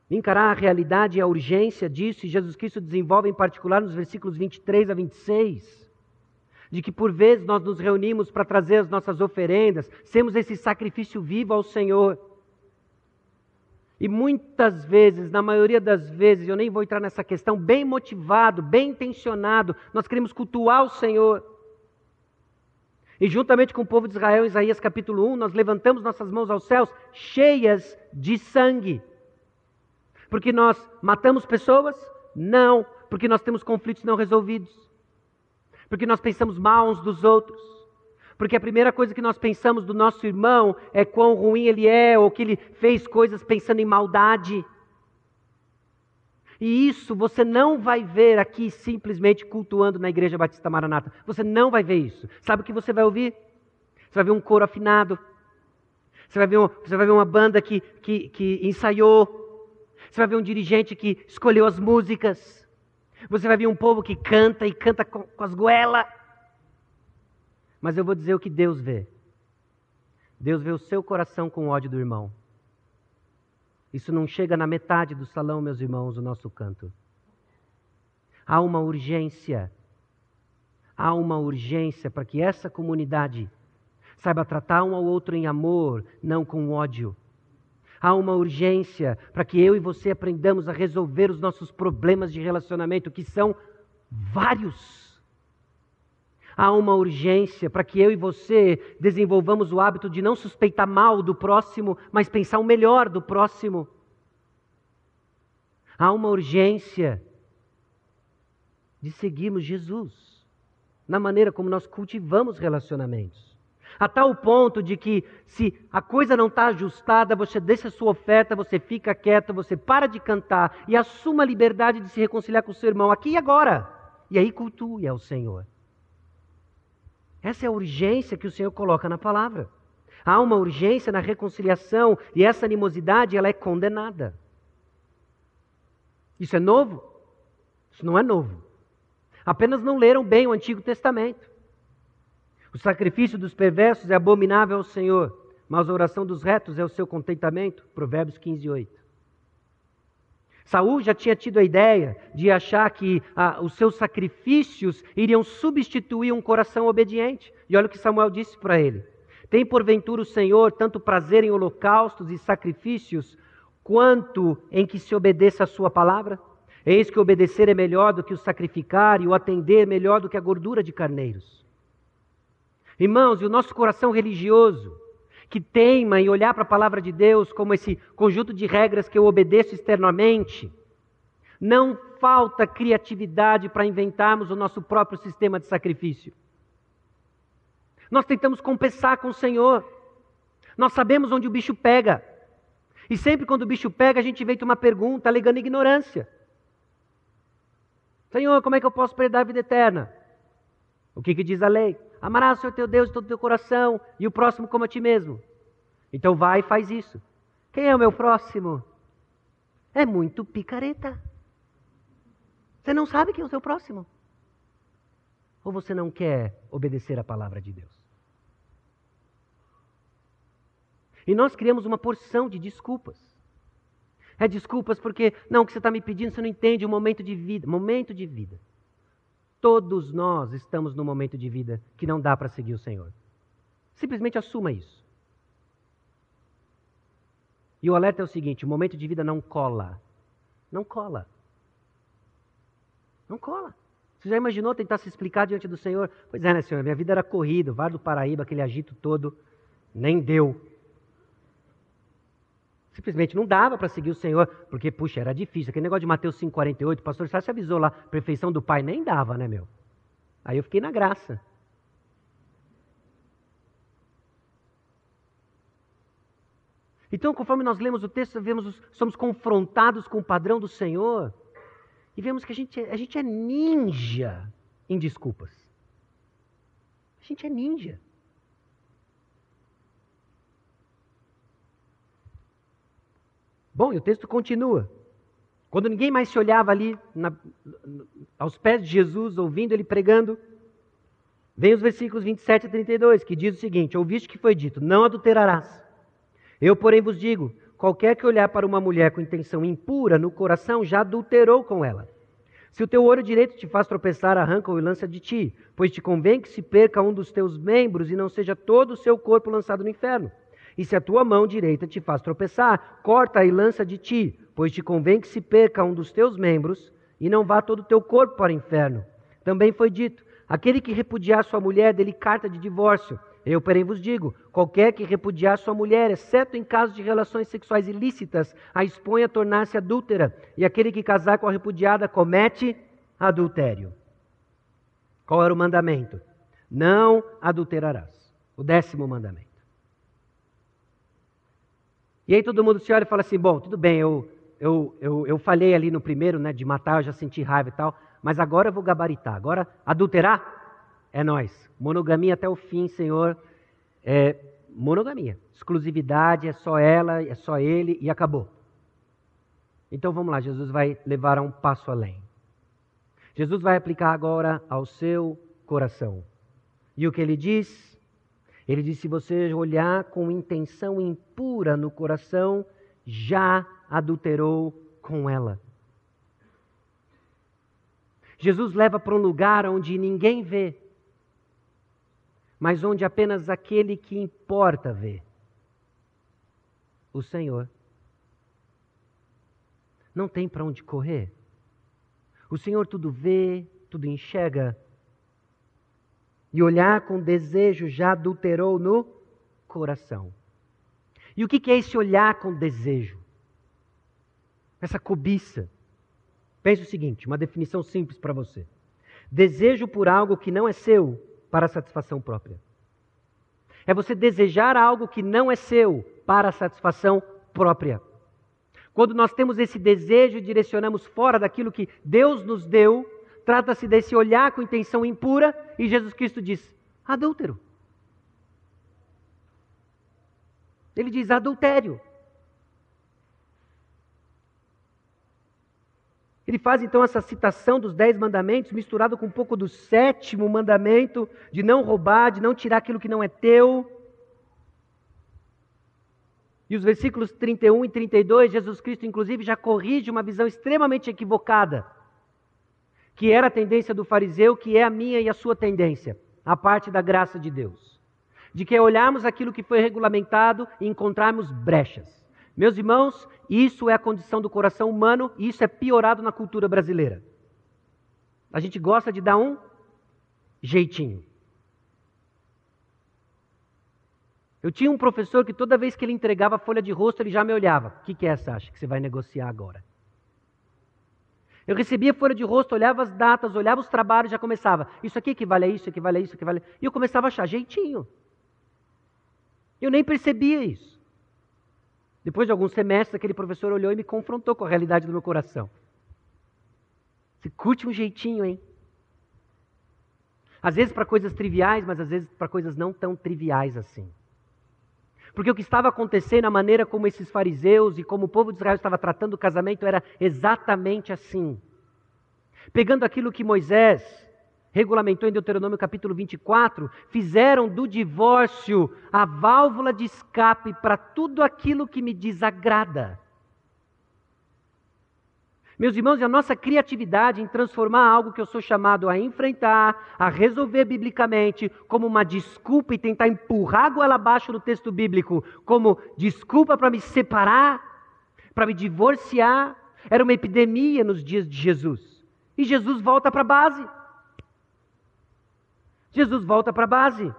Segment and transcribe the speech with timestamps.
[0.10, 4.38] encarar a realidade e a urgência disso, e Jesus Cristo desenvolve em particular nos versículos
[4.38, 5.90] 23 a 26,
[6.70, 11.22] de que por vezes nós nos reunimos para trazer as nossas oferendas, sermos esse sacrifício
[11.22, 12.31] vivo ao Senhor.
[14.02, 18.60] E muitas vezes, na maioria das vezes, eu nem vou entrar nessa questão, bem motivado,
[18.60, 21.46] bem intencionado, nós queremos cultuar o Senhor.
[23.20, 26.64] E juntamente com o povo de Israel, Isaías capítulo 1, nós levantamos nossas mãos aos
[26.64, 29.04] céus cheias de sangue.
[30.32, 31.96] Porque nós matamos pessoas?
[32.36, 32.84] Não.
[33.08, 34.76] Porque nós temos conflitos não resolvidos.
[35.88, 37.62] Porque nós pensamos mal uns dos outros.
[38.42, 42.18] Porque a primeira coisa que nós pensamos do nosso irmão é quão ruim ele é,
[42.18, 44.66] ou que ele fez coisas pensando em maldade.
[46.60, 51.14] E isso você não vai ver aqui simplesmente cultuando na Igreja Batista Maranata.
[51.28, 52.28] Você não vai ver isso.
[52.42, 53.32] Sabe o que você vai ouvir?
[54.10, 55.20] Você vai ver um coro afinado.
[56.28, 59.70] Você vai ver, um, você vai ver uma banda que, que, que ensaiou.
[60.10, 62.68] Você vai ver um dirigente que escolheu as músicas.
[63.30, 66.08] Você vai ver um povo que canta e canta com, com as goelas.
[67.82, 69.08] Mas eu vou dizer o que Deus vê.
[70.40, 72.32] Deus vê o seu coração com ódio do irmão.
[73.92, 76.94] Isso não chega na metade do salão, meus irmãos, o nosso canto.
[78.46, 79.72] Há uma urgência.
[80.96, 83.50] Há uma urgência para que essa comunidade
[84.18, 87.16] saiba tratar um ao outro em amor, não com ódio.
[88.00, 92.40] Há uma urgência para que eu e você aprendamos a resolver os nossos problemas de
[92.40, 93.56] relacionamento, que são
[94.10, 95.01] vários.
[96.62, 101.24] Há uma urgência para que eu e você desenvolvamos o hábito de não suspeitar mal
[101.24, 103.88] do próximo, mas pensar o melhor do próximo.
[105.98, 107.20] Há uma urgência
[109.02, 110.46] de seguirmos Jesus
[111.08, 113.58] na maneira como nós cultivamos relacionamentos.
[114.00, 118.12] A tal ponto de que, se a coisa não está ajustada, você deixa a sua
[118.12, 122.62] oferta, você fica quieto, você para de cantar e assuma a liberdade de se reconciliar
[122.62, 123.92] com o seu irmão aqui e agora.
[124.30, 125.66] E aí cultue ao Senhor.
[127.42, 129.70] Essa é a urgência que o Senhor coloca na palavra.
[130.24, 134.36] Há uma urgência na reconciliação e essa animosidade ela é condenada.
[136.40, 137.04] Isso é novo?
[137.92, 138.64] Isso não é novo.
[139.46, 141.50] Apenas não leram bem o Antigo Testamento.
[142.74, 145.38] O sacrifício dos perversos é abominável ao Senhor,
[145.68, 147.84] mas a oração dos retos é o seu contentamento.
[147.94, 149.01] Provérbios 15, 8.
[150.66, 156.32] Saul já tinha tido a ideia de achar que ah, os seus sacrifícios iriam substituir
[156.32, 157.54] um coração obediente.
[157.70, 159.04] E olha o que Samuel disse para ele:
[159.50, 163.38] Tem porventura o Senhor tanto prazer em holocaustos e sacrifícios,
[163.84, 166.40] quanto em que se obedeça a sua palavra?
[166.86, 170.30] Eis que obedecer é melhor do que o sacrificar, e o atender é melhor do
[170.30, 171.66] que a gordura de carneiros.
[173.00, 174.96] Irmãos, e o nosso coração religioso,
[175.52, 179.18] que teima em olhar para a palavra de Deus como esse conjunto de regras que
[179.18, 180.72] eu obedeço externamente.
[181.60, 186.34] Não falta criatividade para inventarmos o nosso próprio sistema de sacrifício.
[188.10, 189.86] Nós tentamos compensar com o Senhor.
[190.78, 192.24] Nós sabemos onde o bicho pega.
[193.10, 196.30] E sempre quando o bicho pega, a gente inventa uma pergunta alegando ignorância.
[198.30, 200.10] Senhor, como é que eu posso perder a vida eterna?
[201.14, 201.98] O que, que diz a lei?
[202.22, 204.88] Amarás o Senhor teu Deus de todo o teu coração e o próximo como a
[204.88, 205.42] ti mesmo.
[206.14, 207.22] Então vai e faz isso.
[207.72, 208.84] Quem é o meu próximo?
[209.94, 211.20] É muito picareta.
[212.84, 214.06] Você não sabe quem é o seu próximo.
[215.64, 217.92] Ou você não quer obedecer a palavra de Deus?
[221.26, 223.20] E nós criamos uma porção de desculpas.
[224.40, 227.22] É desculpas porque, não, o que você está me pedindo, você não entende o momento
[227.22, 227.68] de vida.
[227.68, 228.60] Momento de vida.
[229.62, 233.14] Todos nós estamos num momento de vida que não dá para seguir o Senhor.
[233.94, 235.06] Simplesmente assuma isso.
[237.82, 240.02] E o alerta é o seguinte: o momento de vida não cola.
[240.72, 241.28] Não cola.
[243.30, 243.74] Não cola.
[244.20, 246.10] Você já imaginou tentar se explicar diante do Senhor?
[246.30, 246.84] Pois é, né, Senhor?
[246.84, 249.36] Minha vida era corrida, Vale do Paraíba, aquele agito todo,
[249.94, 250.60] nem deu.
[252.92, 255.70] Simplesmente não dava para seguir o Senhor, porque, puxa, era difícil.
[255.70, 259.04] Aquele negócio de Mateus 5,48, o pastor Sá se avisou lá, perfeição do Pai, nem
[259.04, 259.68] dava, né, meu?
[260.44, 261.40] Aí eu fiquei na graça.
[267.12, 271.34] Então, conforme nós lemos o texto, vemos, somos confrontados com o padrão do Senhor
[272.16, 274.52] e vemos que a gente, a gente é ninja
[274.90, 275.52] em desculpas.
[277.22, 278.00] A gente é ninja.
[283.82, 284.88] Bom, e o texto continua.
[285.68, 287.34] Quando ninguém mais se olhava ali na,
[288.38, 290.38] aos pés de Jesus, ouvindo ele pregando,
[291.58, 295.04] vem os versículos 27 a 32, que diz o seguinte: Ouviste que foi dito, não
[295.04, 295.84] adulterarás.
[296.62, 300.86] Eu, porém, vos digo: qualquer que olhar para uma mulher com intenção impura no coração
[300.86, 302.08] já adulterou com ela.
[302.72, 306.04] Se o teu olho direito te faz tropeçar, arranca-o e lança de ti, pois te
[306.04, 309.50] convém que se perca um dos teus membros e não seja todo o seu corpo
[309.50, 310.32] lançado no inferno.
[310.78, 314.72] E se a tua mão direita te faz tropeçar, corta e lança de ti, pois
[314.72, 318.02] te convém que se perca um dos teus membros e não vá todo o teu
[318.02, 319.06] corpo para o inferno.
[319.44, 323.20] Também foi dito: aquele que repudiar sua mulher, dele carta de divórcio.
[323.46, 327.88] Eu, porém, vos digo: qualquer que repudiar sua mulher, exceto em caso de relações sexuais
[327.88, 332.76] ilícitas, a expõe a tornar-se adúltera, e aquele que casar com a repudiada comete
[333.20, 333.94] adultério.
[335.26, 336.20] Qual era o mandamento?
[336.70, 338.32] Não adulterarás.
[338.56, 339.51] O décimo mandamento.
[342.28, 345.28] E aí todo mundo se olha e fala assim: bom, tudo bem, eu, eu, eu,
[345.28, 348.40] eu falhei ali no primeiro, né, de matar, eu já senti raiva e tal, mas
[348.40, 349.36] agora eu vou gabaritar.
[349.36, 350.60] Agora, adulterar?
[351.12, 351.70] É nós.
[351.80, 353.38] Monogamia até o fim, Senhor.
[354.04, 354.36] É
[354.70, 355.38] monogamia.
[355.54, 358.48] Exclusividade, é só ela, é só ele e acabou.
[359.92, 362.22] Então vamos lá, Jesus vai levar a um passo além.
[363.36, 366.24] Jesus vai aplicar agora ao seu coração.
[366.96, 368.00] E o que ele diz?
[368.68, 372.66] Ele diz: se você olhar com intenção impura no coração,
[373.06, 375.60] já adulterou com ela.
[378.38, 380.76] Jesus leva para um lugar onde ninguém vê,
[382.60, 385.22] mas onde apenas aquele que importa vê
[387.14, 387.70] o Senhor.
[390.14, 391.32] Não tem para onde correr.
[392.50, 394.78] O Senhor tudo vê, tudo enxerga.
[396.54, 399.08] E olhar com desejo já adulterou no
[399.68, 400.34] coração.
[401.36, 403.18] E o que é esse olhar com desejo?
[404.82, 405.70] Essa cobiça.
[406.62, 408.66] Pense o seguinte: uma definição simples para você.
[409.32, 412.60] Desejo por algo que não é seu para satisfação própria.
[413.86, 417.22] É você desejar algo que não é seu para satisfação
[417.54, 418.02] própria.
[418.94, 423.06] Quando nós temos esse desejo e direcionamos fora daquilo que Deus nos deu,
[423.46, 426.62] trata-se desse olhar com intenção impura e Jesus Cristo diz:
[427.06, 427.60] adúltero.
[430.96, 432.00] Ele diz adultério.
[436.46, 441.30] Ele faz então essa citação dos dez mandamentos, misturado com um pouco do sétimo mandamento,
[441.52, 443.90] de não roubar, de não tirar aquilo que não é teu.
[446.70, 451.86] E os versículos 31 e 32, Jesus Cristo, inclusive, já corrige uma visão extremamente equivocada,
[453.22, 456.58] que era a tendência do fariseu, que é a minha e a sua tendência, a
[456.58, 458.02] parte da graça de Deus.
[458.52, 462.10] De que é olharmos aquilo que foi regulamentado e encontrarmos brechas.
[462.58, 466.68] Meus irmãos, isso é a condição do coração humano e isso é piorado na cultura
[466.68, 467.22] brasileira.
[468.52, 469.56] A gente gosta de dar um
[470.60, 471.24] jeitinho.
[474.64, 477.30] Eu tinha um professor que toda vez que ele entregava a folha de rosto, ele
[477.30, 477.90] já me olhava.
[478.02, 479.91] O que, que é essa, acha que você vai negociar agora?
[481.68, 484.88] Eu recebia folha de rosto, olhava as datas, olhava os trabalhos, já começava.
[485.04, 486.62] Isso aqui equivale a isso, equivale a isso, equivale a.
[486.82, 488.08] E eu começava a achar jeitinho.
[489.80, 491.00] Eu nem percebia isso.
[492.24, 495.22] Depois de alguns semestres, aquele professor olhou e me confrontou com a realidade do meu
[495.22, 495.70] coração.
[497.40, 498.60] Você curte um jeitinho, hein?
[500.62, 504.12] Às vezes para coisas triviais, mas às vezes para coisas não tão triviais assim.
[505.34, 508.58] Porque o que estava acontecendo, a maneira como esses fariseus e como o povo de
[508.58, 511.60] Israel estava tratando o casamento era exatamente assim.
[512.74, 514.04] Pegando aquilo que Moisés
[514.72, 521.88] regulamentou em Deuteronômio capítulo 24, fizeram do divórcio a válvula de escape para tudo aquilo
[521.88, 523.21] que me desagrada.
[525.82, 530.30] Meus irmãos, a nossa criatividade em transformar algo que eu sou chamado a enfrentar, a
[530.30, 536.78] resolver biblicamente, como uma desculpa e tentar empurrar goela abaixo no texto bíblico, como desculpa
[536.78, 537.82] para me separar,
[538.54, 539.76] para me divorciar,
[540.08, 542.24] era uma epidemia nos dias de Jesus.
[542.56, 543.90] E Jesus volta para a base.
[546.12, 547.34] Jesus volta para a base.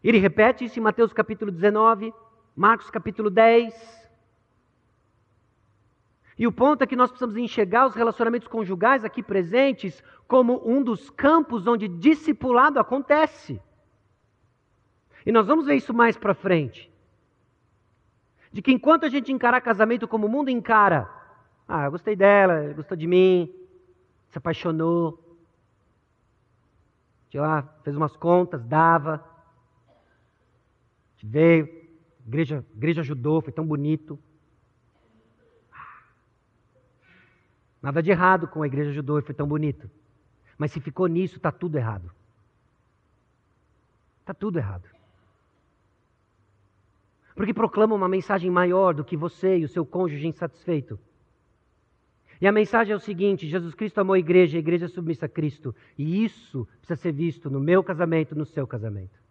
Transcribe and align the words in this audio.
Ele 0.00 0.18
repete 0.18 0.64
isso 0.64 0.78
em 0.78 0.82
Mateus 0.82 1.12
capítulo 1.12 1.50
19, 1.50 2.14
Marcos 2.54 2.88
capítulo 2.88 3.28
10. 3.28 4.03
E 6.38 6.46
o 6.46 6.52
ponto 6.52 6.82
é 6.82 6.86
que 6.86 6.96
nós 6.96 7.10
precisamos 7.10 7.36
enxergar 7.36 7.86
os 7.86 7.94
relacionamentos 7.94 8.48
conjugais 8.48 9.04
aqui 9.04 9.22
presentes 9.22 10.02
como 10.26 10.60
um 10.68 10.82
dos 10.82 11.08
campos 11.10 11.66
onde 11.66 11.86
discipulado 11.86 12.78
acontece. 12.80 13.60
E 15.24 15.30
nós 15.30 15.46
vamos 15.46 15.66
ver 15.66 15.76
isso 15.76 15.94
mais 15.94 16.16
para 16.16 16.34
frente. 16.34 16.90
De 18.52 18.60
que 18.60 18.72
enquanto 18.72 19.04
a 19.04 19.08
gente 19.08 19.32
encarar 19.32 19.60
casamento 19.60 20.08
como 20.08 20.26
o 20.26 20.30
mundo 20.30 20.48
encara, 20.48 21.08
ah, 21.66 21.84
eu 21.84 21.92
gostei 21.92 22.14
dela, 22.14 22.72
gostou 22.74 22.96
de 22.96 23.06
mim, 23.06 23.52
se 24.28 24.38
apaixonou, 24.38 25.38
sei 27.30 27.40
lá, 27.40 27.62
fez 27.82 27.96
umas 27.96 28.16
contas, 28.16 28.64
dava, 28.64 29.24
veio, 31.22 31.64
a 32.24 32.28
igreja, 32.28 32.64
a 32.72 32.76
igreja 32.76 33.00
ajudou, 33.00 33.40
foi 33.40 33.52
tão 33.52 33.66
bonito. 33.66 34.18
Nada 37.84 38.02
de 38.02 38.10
errado 38.10 38.48
com 38.48 38.62
a 38.62 38.66
igreja 38.66 38.88
ajudou, 38.88 39.20
foi 39.20 39.34
tão 39.34 39.46
bonito. 39.46 39.90
Mas 40.56 40.72
se 40.72 40.80
ficou 40.80 41.06
nisso, 41.06 41.36
está 41.36 41.52
tudo 41.52 41.76
errado. 41.76 42.10
Está 44.20 44.32
tudo 44.32 44.58
errado. 44.58 44.88
Porque 47.34 47.52
proclama 47.52 47.94
uma 47.94 48.08
mensagem 48.08 48.50
maior 48.50 48.94
do 48.94 49.04
que 49.04 49.18
você 49.18 49.58
e 49.58 49.64
o 49.66 49.68
seu 49.68 49.84
cônjuge 49.84 50.26
insatisfeito. 50.26 50.98
E 52.40 52.46
a 52.46 52.52
mensagem 52.52 52.94
é 52.94 52.96
o 52.96 53.00
seguinte: 53.00 53.46
Jesus 53.46 53.74
Cristo 53.74 53.98
amou 53.98 54.14
a 54.14 54.18
igreja, 54.18 54.56
a 54.56 54.60
igreja 54.60 54.86
é 54.86 54.88
submissa 54.88 55.26
a 55.26 55.28
Cristo. 55.28 55.76
E 55.98 56.24
isso 56.24 56.66
precisa 56.78 56.96
ser 56.96 57.12
visto 57.12 57.50
no 57.50 57.60
meu 57.60 57.84
casamento, 57.84 58.34
no 58.34 58.46
seu 58.46 58.66
casamento. 58.66 59.23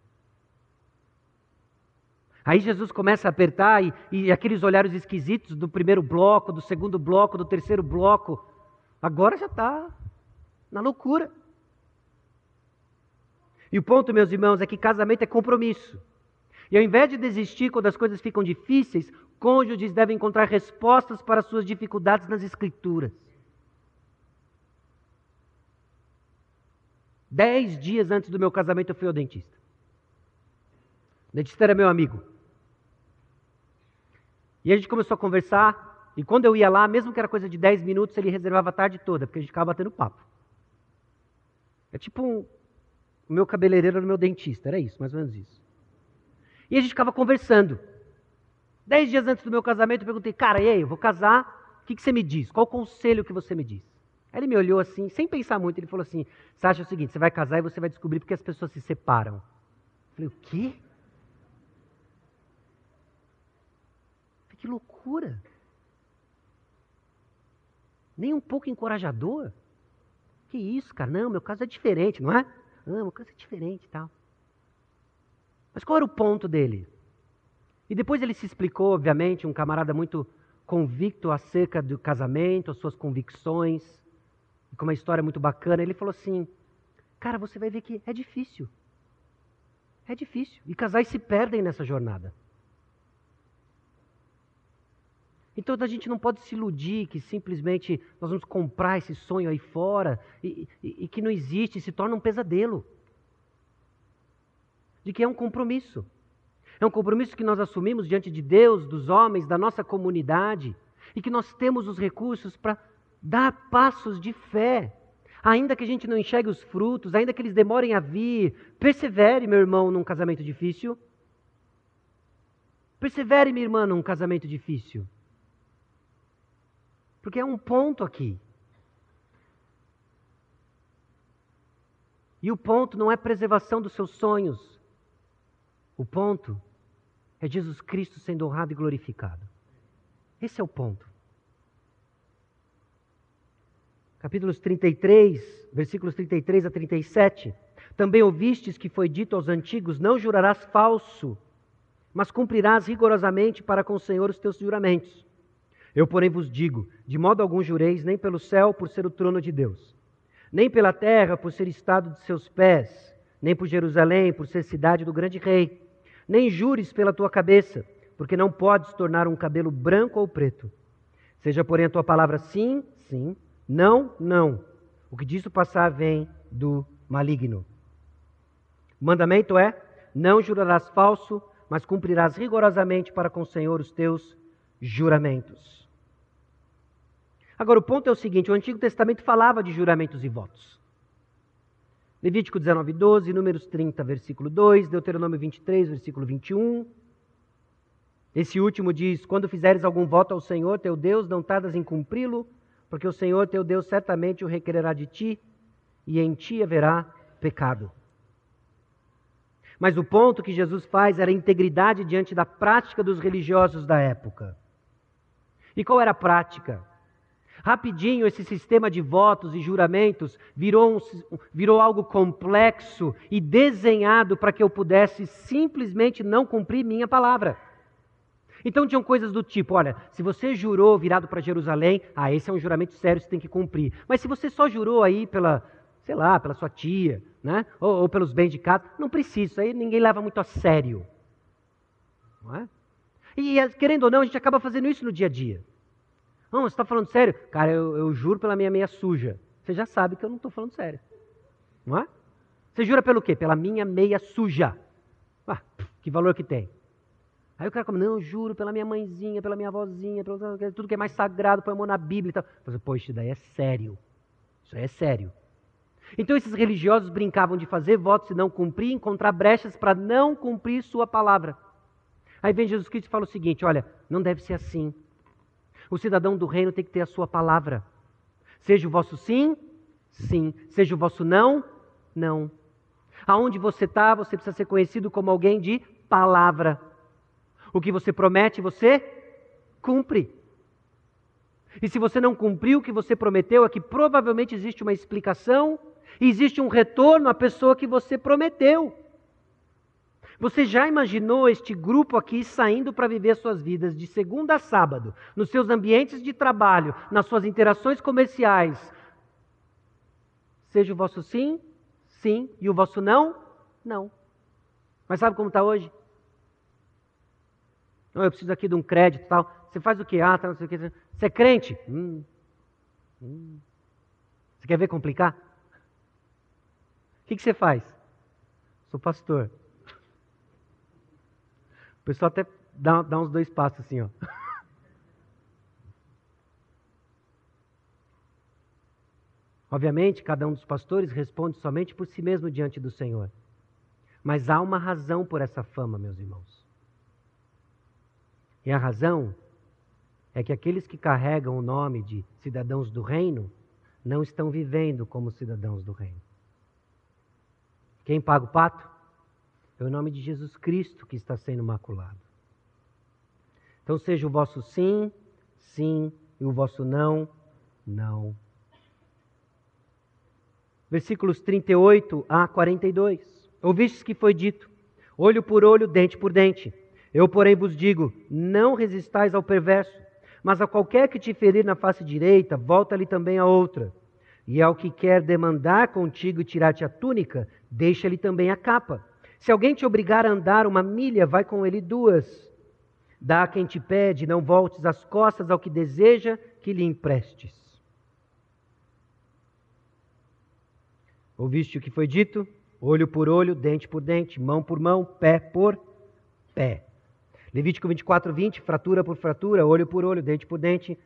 Aí 2.44 2.60
Jesus 2.60 2.92
começa 2.92 3.26
a 3.26 3.30
apertar 3.30 3.82
e, 3.82 3.92
e 4.12 4.30
aqueles 4.30 4.62
olhares 4.62 4.92
esquisitos 4.92 5.56
do 5.56 5.66
primeiro 5.66 6.02
bloco, 6.02 6.52
do 6.52 6.60
segundo 6.60 6.98
bloco, 6.98 7.38
do 7.38 7.44
terceiro 7.44 7.82
bloco, 7.82 8.44
agora 9.00 9.36
já 9.36 9.46
está 9.46 9.88
na 10.70 10.80
loucura. 10.80 11.30
E 13.72 13.78
o 13.78 13.82
ponto, 13.82 14.12
meus 14.12 14.30
irmãos, 14.30 14.60
é 14.60 14.66
que 14.66 14.76
casamento 14.76 15.22
é 15.22 15.26
compromisso. 15.26 15.98
E 16.70 16.76
ao 16.76 16.82
invés 16.82 17.08
de 17.08 17.16
desistir 17.16 17.70
quando 17.70 17.86
as 17.86 17.96
coisas 17.96 18.20
ficam 18.20 18.42
difíceis, 18.42 19.10
cônjuges 19.38 19.92
devem 19.92 20.16
encontrar 20.16 20.44
respostas 20.46 21.22
para 21.22 21.42
suas 21.42 21.64
dificuldades 21.64 22.28
nas 22.28 22.42
Escrituras. 22.42 23.10
Dez 27.30 27.78
dias 27.80 28.10
antes 28.10 28.30
do 28.30 28.38
meu 28.38 28.50
casamento 28.50 28.90
eu 28.90 28.94
fui 28.94 29.08
ao 29.08 29.12
dentista. 29.12 29.56
O 31.32 31.36
dentista 31.36 31.64
era 31.64 31.74
meu 31.74 31.88
amigo. 31.88 32.33
E 34.64 34.72
a 34.72 34.76
gente 34.76 34.88
começou 34.88 35.14
a 35.14 35.18
conversar, 35.18 36.12
e 36.16 36.24
quando 36.24 36.44
eu 36.44 36.56
ia 36.56 36.68
lá, 36.68 36.88
mesmo 36.88 37.12
que 37.12 37.18
era 37.18 37.28
coisa 37.28 37.48
de 37.48 37.58
dez 37.58 37.82
minutos, 37.82 38.16
ele 38.16 38.30
reservava 38.30 38.70
a 38.70 38.72
tarde 38.72 38.98
toda, 38.98 39.26
porque 39.26 39.38
a 39.38 39.42
gente 39.42 39.50
ficava 39.50 39.66
batendo 39.66 39.90
papo. 39.90 40.24
É 41.92 41.98
tipo 41.98 42.22
um, 42.22 42.46
o 43.28 43.32
meu 43.32 43.46
cabeleireiro 43.46 43.98
era 43.98 44.04
o 44.04 44.08
meu 44.08 44.16
dentista, 44.16 44.68
era 44.68 44.78
isso, 44.78 44.96
mais 44.98 45.12
ou 45.12 45.20
menos 45.20 45.34
isso. 45.34 45.62
E 46.70 46.76
a 46.76 46.80
gente 46.80 46.90
ficava 46.90 47.12
conversando. 47.12 47.78
Dez 48.86 49.10
dias 49.10 49.26
antes 49.26 49.44
do 49.44 49.50
meu 49.50 49.62
casamento, 49.62 50.02
eu 50.02 50.06
perguntei, 50.06 50.32
cara, 50.32 50.60
e 50.60 50.68
aí, 50.68 50.80
eu 50.80 50.86
vou 50.86 50.98
casar, 50.98 51.80
o 51.82 51.86
que, 51.86 51.94
que 51.94 52.02
você 52.02 52.12
me 52.12 52.22
diz? 52.22 52.50
Qual 52.50 52.64
o 52.64 52.66
conselho 52.66 53.24
que 53.24 53.32
você 53.32 53.54
me 53.54 53.64
diz? 53.64 53.82
Aí 54.32 54.40
ele 54.40 54.46
me 54.46 54.56
olhou 54.56 54.80
assim, 54.80 55.08
sem 55.08 55.28
pensar 55.28 55.58
muito, 55.58 55.78
ele 55.78 55.86
falou 55.86 56.02
assim: 56.02 56.26
Você 56.56 56.66
acha 56.66 56.82
o 56.82 56.86
seguinte, 56.86 57.12
você 57.12 57.18
vai 57.20 57.30
casar 57.30 57.58
e 57.58 57.62
você 57.62 57.78
vai 57.78 57.88
descobrir 57.88 58.18
porque 58.18 58.34
as 58.34 58.42
pessoas 58.42 58.72
se 58.72 58.80
separam. 58.80 59.36
Eu 59.36 59.42
falei, 60.16 60.28
o 60.28 60.32
quê? 60.42 60.74
Que 64.64 64.68
loucura! 64.70 65.42
Nem 68.16 68.32
um 68.32 68.40
pouco 68.40 68.70
encorajador. 68.70 69.52
Que 70.48 70.56
isso, 70.56 70.94
cara? 70.94 71.10
Não, 71.10 71.28
meu 71.28 71.42
caso 71.42 71.64
é 71.64 71.66
diferente, 71.66 72.22
não 72.22 72.32
é? 72.32 72.46
Não, 72.86 72.94
meu 72.94 73.12
caso 73.12 73.28
é 73.28 73.34
diferente 73.34 73.84
e 73.84 73.88
tal. 73.88 74.10
Mas 75.74 75.84
qual 75.84 75.98
era 75.98 76.04
o 76.06 76.08
ponto 76.08 76.48
dele? 76.48 76.88
E 77.90 77.94
depois 77.94 78.22
ele 78.22 78.32
se 78.32 78.46
explicou, 78.46 78.94
obviamente, 78.94 79.46
um 79.46 79.52
camarada 79.52 79.92
muito 79.92 80.26
convicto 80.64 81.30
acerca 81.30 81.82
do 81.82 81.98
casamento, 81.98 82.70
as 82.70 82.78
suas 82.78 82.94
convicções 82.94 83.82
com 84.78 84.86
uma 84.86 84.94
história 84.94 85.22
muito 85.22 85.38
bacana, 85.38 85.82
ele 85.82 85.92
falou 85.92 86.10
assim: 86.10 86.48
Cara, 87.20 87.36
você 87.36 87.58
vai 87.58 87.68
ver 87.68 87.82
que 87.82 88.00
é 88.06 88.14
difícil. 88.14 88.66
É 90.08 90.14
difícil. 90.14 90.62
E 90.64 90.74
casais 90.74 91.08
se 91.08 91.18
perdem 91.18 91.60
nessa 91.60 91.84
jornada. 91.84 92.32
Então 95.56 95.76
a 95.78 95.86
gente 95.86 96.08
não 96.08 96.18
pode 96.18 96.40
se 96.40 96.54
iludir 96.54 97.06
que 97.06 97.20
simplesmente 97.20 98.00
nós 98.20 98.30
vamos 98.30 98.44
comprar 98.44 98.98
esse 98.98 99.14
sonho 99.14 99.48
aí 99.48 99.58
fora 99.58 100.18
e, 100.42 100.68
e, 100.82 101.04
e 101.04 101.08
que 101.08 101.22
não 101.22 101.30
existe, 101.30 101.80
se 101.80 101.92
torna 101.92 102.16
um 102.16 102.20
pesadelo. 102.20 102.84
De 105.04 105.12
que 105.12 105.22
é 105.22 105.28
um 105.28 105.34
compromisso. 105.34 106.04
É 106.80 106.86
um 106.86 106.90
compromisso 106.90 107.36
que 107.36 107.44
nós 107.44 107.60
assumimos 107.60 108.08
diante 108.08 108.30
de 108.30 108.42
Deus, 108.42 108.86
dos 108.86 109.08
homens, 109.08 109.46
da 109.46 109.56
nossa 109.56 109.84
comunidade, 109.84 110.74
e 111.14 111.22
que 111.22 111.30
nós 111.30 111.52
temos 111.54 111.86
os 111.86 111.98
recursos 111.98 112.56
para 112.56 112.76
Dá 113.26 113.50
passos 113.50 114.20
de 114.20 114.34
fé. 114.34 114.94
Ainda 115.42 115.74
que 115.74 115.82
a 115.82 115.86
gente 115.86 116.06
não 116.06 116.18
enxergue 116.18 116.50
os 116.50 116.62
frutos, 116.64 117.14
ainda 117.14 117.32
que 117.32 117.40
eles 117.40 117.54
demorem 117.54 117.94
a 117.94 118.00
vir, 118.00 118.54
persevere, 118.78 119.46
meu 119.46 119.58
irmão, 119.58 119.90
num 119.90 120.04
casamento 120.04 120.44
difícil. 120.44 120.98
Persevere, 123.00 123.50
minha 123.50 123.64
irmã, 123.64 123.86
num 123.86 124.02
casamento 124.02 124.46
difícil. 124.46 125.06
Porque 127.24 127.40
é 127.40 127.44
um 127.44 127.56
ponto 127.56 128.04
aqui. 128.04 128.38
E 132.42 132.52
o 132.52 132.56
ponto 132.56 132.98
não 132.98 133.10
é 133.10 133.16
preservação 133.16 133.80
dos 133.80 133.94
seus 133.94 134.10
sonhos. 134.10 134.78
O 135.96 136.04
ponto 136.04 136.60
é 137.40 137.48
Jesus 137.48 137.80
Cristo 137.80 138.20
sendo 138.20 138.46
honrado 138.46 138.72
e 138.72 138.74
glorificado. 138.74 139.40
Esse 140.38 140.60
é 140.60 140.64
o 140.64 140.68
ponto. 140.68 141.08
capítulos 144.18 144.58
33, 144.58 145.68
versículos 145.72 146.14
33 146.14 146.66
a 146.66 146.70
37. 146.70 147.54
Também 147.96 148.22
ouvistes 148.22 148.76
que 148.76 148.90
foi 148.90 149.08
dito 149.08 149.34
aos 149.34 149.48
antigos: 149.48 149.98
Não 149.98 150.18
jurarás 150.18 150.62
falso, 150.64 151.38
mas 152.12 152.30
cumprirás 152.30 152.86
rigorosamente 152.86 153.62
para 153.62 153.82
com 153.82 153.94
o 153.94 154.00
Senhor 154.00 154.28
os 154.28 154.38
teus 154.38 154.58
juramentos. 154.58 155.24
Eu, 155.94 156.06
porém, 156.06 156.28
vos 156.28 156.50
digo: 156.50 156.88
de 157.06 157.16
modo 157.16 157.42
algum 157.42 157.62
jureis, 157.62 158.04
nem 158.04 158.18
pelo 158.18 158.38
céu, 158.38 158.74
por 158.74 158.88
ser 158.88 159.06
o 159.06 159.10
trono 159.10 159.40
de 159.40 159.52
Deus, 159.52 159.94
nem 160.52 160.68
pela 160.68 160.92
terra, 160.92 161.36
por 161.36 161.52
ser 161.52 161.68
estado 161.68 162.10
de 162.10 162.20
seus 162.20 162.48
pés, 162.48 163.14
nem 163.40 163.54
por 163.54 163.66
Jerusalém, 163.66 164.32
por 164.32 164.46
ser 164.46 164.62
cidade 164.62 165.04
do 165.04 165.12
grande 165.12 165.38
rei, 165.38 165.80
nem 166.26 166.50
jures 166.50 166.92
pela 166.92 167.12
tua 167.12 167.30
cabeça, 167.30 167.84
porque 168.16 168.36
não 168.36 168.50
podes 168.50 168.92
tornar 168.94 169.28
um 169.28 169.36
cabelo 169.36 169.70
branco 169.70 170.18
ou 170.18 170.26
preto. 170.26 170.70
Seja, 171.40 171.62
porém, 171.62 171.86
a 171.86 171.90
tua 171.90 172.02
palavra 172.02 172.38
sim, 172.38 172.82
sim, 173.08 173.36
não, 173.68 174.12
não. 174.18 174.64
O 175.10 175.16
que 175.16 175.24
disso 175.24 175.50
passar 175.50 175.90
vem 175.90 176.28
do 176.50 176.84
maligno. 177.08 177.64
O 179.00 179.04
mandamento 179.04 179.58
é: 179.58 179.76
não 180.14 180.40
jurarás 180.40 180.88
falso, 180.90 181.42
mas 181.68 181.84
cumprirás 181.84 182.36
rigorosamente 182.36 183.12
para 183.12 183.30
com 183.30 183.42
o 183.42 183.46
Senhor 183.46 183.80
os 183.80 183.90
teus 183.90 184.36
juramentos. 184.80 185.83
Agora, 187.64 187.78
o 187.78 187.82
ponto 187.82 188.10
é 188.10 188.12
o 188.12 188.14
seguinte: 188.14 188.50
o 188.50 188.54
Antigo 188.54 188.78
Testamento 188.78 189.22
falava 189.22 189.62
de 189.62 189.72
juramentos 189.72 190.22
e 190.22 190.28
votos. 190.28 190.78
Levítico 192.22 192.58
19, 192.58 192.92
12, 192.92 193.32
Números 193.32 193.66
30, 193.66 194.04
versículo 194.04 194.50
2, 194.50 194.86
Deuteronômio 194.90 195.38
23, 195.38 195.88
versículo 195.88 196.26
21. 196.26 196.86
Esse 198.34 198.60
último 198.60 198.92
diz: 198.92 199.24
Quando 199.24 199.48
fizeres 199.48 199.82
algum 199.82 200.04
voto 200.04 200.34
ao 200.34 200.42
Senhor 200.42 200.78
teu 200.78 200.94
Deus, 200.94 201.26
não 201.26 201.42
tardas 201.42 201.74
em 201.74 201.82
cumpri-lo, 201.82 202.46
porque 202.90 203.08
o 203.08 203.12
Senhor 203.14 203.48
teu 203.48 203.64
Deus 203.64 203.86
certamente 203.86 204.44
o 204.44 204.46
requererá 204.46 204.92
de 204.92 205.06
ti, 205.06 205.40
e 206.06 206.20
em 206.20 206.34
ti 206.34 206.62
haverá 206.62 207.10
pecado. 207.40 207.90
Mas 209.80 209.96
o 209.96 210.04
ponto 210.04 210.42
que 210.42 210.52
Jesus 210.52 210.84
faz 210.84 211.18
era 211.18 211.30
a 211.30 211.34
integridade 211.34 212.04
diante 212.04 212.34
da 212.34 212.44
prática 212.44 213.02
dos 213.02 213.18
religiosos 213.18 213.86
da 213.86 213.98
época. 213.98 214.54
E 215.74 215.82
qual 215.82 215.98
era 215.98 216.10
a 216.10 216.14
prática? 216.14 216.92
Rapidinho, 217.62 218.26
esse 218.26 218.44
sistema 218.44 218.90
de 218.90 219.00
votos 219.00 219.54
e 219.54 219.60
juramentos 219.60 220.38
virou, 220.54 220.96
um, 220.96 221.38
virou 221.52 221.80
algo 221.80 222.04
complexo 222.04 223.14
e 223.30 223.40
desenhado 223.40 224.36
para 224.36 224.52
que 224.52 224.62
eu 224.62 224.68
pudesse 224.68 225.26
simplesmente 225.26 226.22
não 226.22 226.44
cumprir 226.44 226.84
minha 226.84 227.08
palavra. 227.08 227.56
Então 228.64 228.86
tinham 228.86 229.02
coisas 229.02 229.32
do 229.32 229.42
tipo: 229.42 229.74
olha, 229.74 229.96
se 230.10 230.22
você 230.22 230.54
jurou 230.54 230.98
virado 230.98 231.28
para 231.28 231.40
Jerusalém, 231.40 232.00
ah, 232.16 232.32
esse 232.32 232.50
é 232.50 232.52
um 232.52 232.58
juramento 232.58 232.94
sério, 232.94 233.20
você 233.20 233.28
tem 233.28 233.40
que 233.40 233.48
cumprir. 233.48 233.92
Mas 234.08 234.20
se 234.20 234.28
você 234.28 234.48
só 234.48 234.68
jurou 234.68 235.02
aí 235.02 235.26
pela, 235.26 235.62
sei 236.02 236.14
lá, 236.14 236.40
pela 236.40 236.54
sua 236.54 236.68
tia, 236.68 237.22
né? 237.42 237.66
Ou, 237.78 238.02
ou 238.02 238.08
pelos 238.08 238.32
bens 238.32 238.50
de 238.50 238.58
casa, 238.58 238.84
não 238.98 239.08
precisa, 239.08 239.52
isso 239.52 239.60
aí 239.60 239.74
ninguém 239.74 240.00
leva 240.00 240.22
muito 240.22 240.38
a 240.38 240.44
sério. 240.44 241.06
Não 242.42 242.56
é? 242.56 242.68
E 243.36 243.68
querendo 243.78 244.04
ou 244.04 244.10
não, 244.10 244.20
a 244.20 244.24
gente 244.24 244.36
acaba 244.36 244.60
fazendo 244.60 244.88
isso 244.88 245.04
no 245.04 245.12
dia 245.12 245.26
a 245.26 245.30
dia. 245.30 245.62
Não, 246.54 246.62
você 246.62 246.74
está 246.74 246.84
falando 246.84 247.08
sério? 247.08 247.34
Cara, 247.50 247.72
eu, 247.72 247.96
eu, 247.96 248.14
juro 248.14 248.38
pela 248.38 248.54
minha 248.54 248.70
meia 248.70 248.86
suja. 248.86 249.36
Você 249.60 249.74
já 249.74 249.84
sabe 249.84 250.14
que 250.14 250.24
eu 250.24 250.28
não 250.28 250.36
estou 250.36 250.52
falando 250.52 250.70
sério. 250.70 251.00
Não 251.84 251.98
é? 251.98 252.06
Você 252.72 252.84
jura 252.84 253.02
pelo 253.02 253.20
quê? 253.20 253.34
Pela 253.34 253.56
minha 253.56 253.84
meia 253.84 254.20
suja. 254.20 254.78
Ah, 255.48 255.60
que 256.00 256.12
valor 256.12 256.32
que 256.32 256.44
tem? 256.44 256.70
Aí 257.58 257.66
o 257.66 257.72
cara 257.72 257.84
come, 257.84 257.98
não, 257.98 258.20
juro 258.20 258.54
pela 258.54 258.70
minha 258.70 258.84
mãezinha, 258.84 259.42
pela 259.42 259.56
minha 259.56 259.66
avózinha, 259.66 260.22
pelo, 260.22 260.38
tudo 260.72 260.86
que 260.86 260.94
é 260.94 260.96
mais 260.96 261.10
sagrado, 261.10 261.60
põe 261.60 261.72
a 261.72 261.76
mão 261.76 261.86
na 261.86 261.98
Bíblia 261.98 262.30
e 262.30 262.32
tal. 262.32 262.44
Você, 262.64 262.78
pô, 262.78 262.94
isso 262.94 263.12
daí 263.12 263.30
é 263.30 263.34
sério. 263.34 263.98
Isso 264.62 264.76
aí 264.76 264.84
é 264.84 264.88
sério. 264.88 265.32
Então 266.16 266.36
esses 266.36 266.54
religiosos 266.54 267.10
brincavam 267.10 267.56
de 267.56 267.66
fazer 267.66 267.96
votos 267.96 268.30
e 268.30 268.34
não 268.34 268.48
cumprir, 268.48 268.92
encontrar 268.92 269.32
brechas 269.32 269.76
para 269.76 269.92
não 269.92 270.36
cumprir 270.36 270.84
sua 270.84 271.04
palavra. 271.04 271.58
Aí 272.40 272.52
vem 272.52 272.68
Jesus 272.68 272.88
Cristo 272.88 273.08
e 273.08 273.10
fala 273.10 273.24
o 273.24 273.26
seguinte: 273.26 273.64
olha, 273.64 273.84
não 274.08 274.22
deve 274.22 274.40
ser 274.40 274.54
assim. 274.54 274.94
O 275.90 275.98
cidadão 275.98 276.36
do 276.36 276.46
reino 276.46 276.72
tem 276.72 276.84
que 276.84 276.90
ter 276.90 277.00
a 277.00 277.06
sua 277.06 277.26
palavra. 277.26 277.84
Seja 278.60 278.86
o 278.88 278.90
vosso 278.90 279.16
sim, 279.16 279.56
sim. 280.10 280.54
Seja 280.70 280.94
o 280.94 280.98
vosso 280.98 281.24
não, 281.24 281.62
não. 282.14 282.50
Aonde 283.26 283.58
você 283.58 283.84
está, 283.84 284.14
você 284.14 284.36
precisa 284.36 284.56
ser 284.56 284.66
conhecido 284.66 285.10
como 285.10 285.30
alguém 285.30 285.60
de 285.60 285.80
palavra. 286.08 286.80
O 287.72 287.80
que 287.80 287.92
você 287.92 288.12
promete, 288.12 288.60
você 288.60 289.02
cumpre. 289.80 290.32
E 291.82 291.88
se 291.88 291.98
você 291.98 292.20
não 292.20 292.34
cumpriu 292.34 292.78
o 292.78 292.82
que 292.82 292.92
você 292.92 293.16
prometeu, 293.16 293.64
é 293.64 293.68
que 293.68 293.80
provavelmente 293.80 294.54
existe 294.54 294.82
uma 294.82 294.92
explicação 294.92 295.78
existe 296.20 296.60
um 296.60 296.68
retorno 296.68 297.28
à 297.28 297.34
pessoa 297.34 297.76
que 297.76 297.86
você 297.86 298.16
prometeu. 298.16 298.96
Você 300.44 300.66
já 300.66 300.86
imaginou 300.86 301.48
este 301.48 301.72
grupo 301.72 302.18
aqui 302.18 302.44
saindo 302.44 302.92
para 302.92 303.08
viver 303.08 303.34
suas 303.34 303.62
vidas 303.62 303.96
de 303.96 304.06
segunda 304.06 304.56
a 304.56 304.58
sábado, 304.58 305.14
nos 305.34 305.48
seus 305.48 305.70
ambientes 305.70 306.22
de 306.22 306.34
trabalho, 306.34 306.94
nas 307.10 307.24
suas 307.24 307.46
interações 307.46 307.98
comerciais? 307.98 308.78
Seja 310.68 310.92
o 310.92 310.96
vosso 310.96 311.22
sim, 311.22 311.58
sim, 312.20 312.50
e 312.60 312.68
o 312.68 312.74
vosso 312.74 313.00
não, 313.00 313.34
não. 313.82 314.10
Mas 315.08 315.18
sabe 315.18 315.34
como 315.34 315.48
está 315.48 315.62
hoje? 315.62 315.90
Eu 318.12 318.30
preciso 318.30 318.52
aqui 318.52 318.68
de 318.68 318.74
um 318.74 318.82
crédito 318.82 319.26
tal. 319.26 319.50
Você 319.72 319.80
faz 319.80 319.98
o 319.98 320.04
que? 320.04 320.20
Ah, 320.20 320.36
tá, 320.36 320.48
não 320.48 320.56
sei 320.56 320.66
o 320.66 320.68
que. 320.68 320.76
Você 320.76 321.24
é 321.24 321.30
crente? 321.30 321.74
Hum. 321.88 322.22
Hum. 323.22 323.58
Você 324.60 324.66
quer 324.68 324.76
ver 324.76 324.88
complicar? 324.88 325.34
O 327.22 327.28
que, 327.28 327.34
que 327.34 327.40
você 327.40 327.54
faz? 327.54 327.82
Sou 328.90 329.00
pastor. 329.00 329.50
O 332.04 332.06
pessoal 332.06 332.28
até 332.28 332.46
dá, 332.74 333.00
dá 333.00 333.18
uns 333.18 333.30
dois 333.30 333.48
passos 333.48 333.80
assim, 333.80 334.02
ó. 334.02 334.10
Obviamente, 339.70 340.22
cada 340.22 340.46
um 340.46 340.52
dos 340.52 340.66
pastores 340.66 341.10
responde 341.10 341.56
somente 341.56 341.94
por 341.94 342.06
si 342.06 342.20
mesmo 342.20 342.50
diante 342.50 342.78
do 342.78 342.90
Senhor. 342.90 343.30
Mas 344.22 344.50
há 344.50 344.60
uma 344.60 344.76
razão 344.76 345.24
por 345.24 345.40
essa 345.40 345.62
fama, 345.62 345.98
meus 345.98 346.18
irmãos. 346.18 346.62
E 348.66 348.70
a 348.70 348.76
razão 348.76 349.34
é 350.34 350.42
que 350.42 350.52
aqueles 350.52 350.86
que 350.86 350.98
carregam 350.98 351.56
o 351.56 351.62
nome 351.62 352.02
de 352.02 352.22
cidadãos 352.42 352.90
do 352.90 353.00
reino 353.00 353.50
não 354.04 354.22
estão 354.22 354.50
vivendo 354.50 355.06
como 355.06 355.30
cidadãos 355.30 355.82
do 355.82 355.92
reino. 355.92 356.20
Quem 358.04 358.20
paga 358.20 358.44
o 358.44 358.48
pato? 358.48 358.93
É 359.78 359.84
o 359.84 359.90
nome 359.90 360.10
de 360.10 360.20
Jesus 360.20 360.56
Cristo 360.56 361.06
que 361.06 361.16
está 361.16 361.36
sendo 361.36 361.62
maculado. 361.62 362.18
Então, 363.82 363.98
seja 363.98 364.26
o 364.26 364.30
vosso 364.30 364.62
sim, 364.62 365.10
sim, 365.58 366.12
e 366.40 366.44
o 366.44 366.52
vosso 366.52 366.84
não, 366.84 367.28
não. 367.86 368.34
Versículos 370.90 371.40
38 371.40 372.24
a 372.28 372.46
42. 372.46 373.20
Ouvistes 373.60 374.02
que 374.02 374.14
foi 374.14 374.32
dito: 374.32 374.70
olho 375.18 375.42
por 375.42 375.64
olho, 375.64 375.88
dente 375.88 376.16
por 376.16 376.32
dente. 376.32 376.72
Eu, 377.12 377.28
porém, 377.28 377.56
vos 377.56 377.76
digo: 377.76 378.12
não 378.30 378.74
resistais 378.74 379.34
ao 379.34 379.42
perverso, 379.42 379.92
mas 380.42 380.60
a 380.60 380.66
qualquer 380.66 381.08
que 381.08 381.18
te 381.18 381.34
ferir 381.34 381.64
na 381.64 381.74
face 381.74 382.04
direita, 382.04 382.56
volta-lhe 382.56 383.06
também 383.06 383.38
a 383.38 383.44
outra. 383.44 383.92
E 384.46 384.62
ao 384.62 384.74
que 384.74 384.90
quer 384.90 385.22
demandar 385.22 385.88
contigo 385.88 386.40
e 386.40 386.44
tirar-te 386.44 386.84
a 386.84 386.88
túnica, 386.88 387.48
deixa-lhe 387.70 388.16
também 388.18 388.50
a 388.50 388.56
capa. 388.56 389.04
Se 389.38 389.52
alguém 389.52 389.74
te 389.74 389.84
obrigar 389.84 390.24
a 390.24 390.30
andar 390.30 390.66
uma 390.66 390.82
milha, 390.82 391.26
vai 391.26 391.44
com 391.44 391.66
ele 391.66 391.80
duas. 391.80 392.52
Dá 393.20 393.42
a 393.42 393.48
quem 393.48 393.64
te 393.64 393.80
pede, 393.80 394.26
não 394.26 394.42
voltes 394.42 394.84
as 394.84 395.04
costas 395.04 395.50
ao 395.50 395.58
que 395.58 395.70
deseja 395.70 396.36
que 396.60 396.72
lhe 396.72 396.84
emprestes. 396.84 397.54
Ouviste 401.36 401.78
o 401.78 401.80
que 401.80 401.90
foi 401.90 402.06
dito? 402.06 402.46
Olho 402.80 403.08
por 403.08 403.28
olho, 403.28 403.54
dente 403.54 403.88
por 403.88 404.00
dente, 404.00 404.40
mão 404.40 404.62
por 404.62 404.78
mão, 404.78 405.04
pé 405.04 405.38
por 405.38 405.78
pé. 406.54 406.84
Levítico 407.52 407.88
24, 407.88 408.32
20, 408.32 408.60
fratura 408.60 409.02
por 409.02 409.16
fratura, 409.16 409.66
olho 409.66 409.86
por 409.86 410.04
olho, 410.04 410.22
dente 410.22 410.46
por 410.46 410.58
dente. 410.58 410.98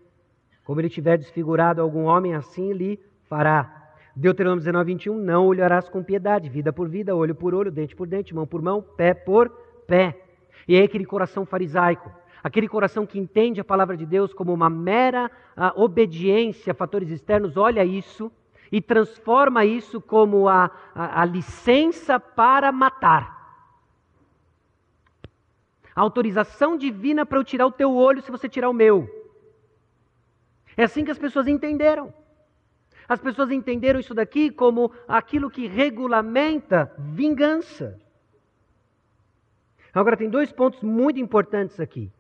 Como 0.65 0.81
ele 0.81 0.89
tiver 0.89 1.19
desfigurado 1.19 1.81
algum 1.81 2.05
homem, 2.05 2.35
assim 2.35 2.73
lhe 2.73 2.99
fará. 3.25 3.78
Deuteronômio 4.19 4.65
19, 4.65 4.93
21, 4.95 5.17
não 5.17 5.47
olharás 5.47 5.89
com 5.89 6.03
piedade, 6.03 6.49
vida 6.49 6.73
por 6.73 6.89
vida, 6.89 7.15
olho 7.15 7.37
por 7.37 7.55
olho, 7.55 7.71
dente 7.71 7.95
por 7.95 8.09
dente, 8.09 8.35
mão 8.35 8.45
por 8.45 8.61
mão, 8.61 8.83
pé 8.83 9.15
por 9.15 9.49
pé. 9.87 10.21
E 10.67 10.75
é 10.75 10.83
aquele 10.83 11.05
coração 11.05 11.47
farisaico, 11.47 12.13
aquele 12.43 12.67
coração 12.67 13.07
que 13.07 13.17
entende 13.17 13.61
a 13.61 13.65
palavra 13.65 13.97
de 13.97 14.05
Deus 14.05 14.35
como 14.35 14.53
uma 14.53 14.69
mera 14.69 15.31
uh, 15.57 15.81
obediência 15.81 16.73
a 16.73 16.75
fatores 16.75 17.11
externos, 17.11 17.57
olha 17.57 17.85
isso 17.85 18.33
e 18.73 18.81
transforma 18.83 19.65
isso 19.65 20.01
como 20.01 20.49
a, 20.49 20.69
a, 20.93 21.23
a 21.23 21.25
licença 21.25 22.19
para 22.19 22.73
matar. 22.73 23.39
A 25.95 26.01
autorização 26.01 26.77
divina 26.77 27.25
para 27.25 27.39
eu 27.39 27.45
tirar 27.45 27.69
o 27.69 27.73
teu 27.73 27.95
olho 27.95 28.21
se 28.21 28.33
você 28.33 28.49
tirar 28.49 28.69
o 28.69 28.75
meu. 28.75 29.09
É 30.77 30.83
assim 30.83 31.05
que 31.05 31.11
as 31.13 31.19
pessoas 31.19 31.47
entenderam. 31.47 32.13
As 33.09 33.21
pessoas 33.21 33.51
entenderam 33.51 33.99
isso 33.99 34.13
daqui 34.15 34.51
como 34.51 34.93
aquilo 35.09 35.51
que 35.51 35.67
regulamenta 35.67 36.93
vingança. 36.99 37.99
Agora, 39.95 40.17
tem 40.17 40.29
dois 40.29 40.53
pontos 40.53 40.83
muito 40.83 41.19
importantes 41.19 41.81
aqui. 41.81 42.13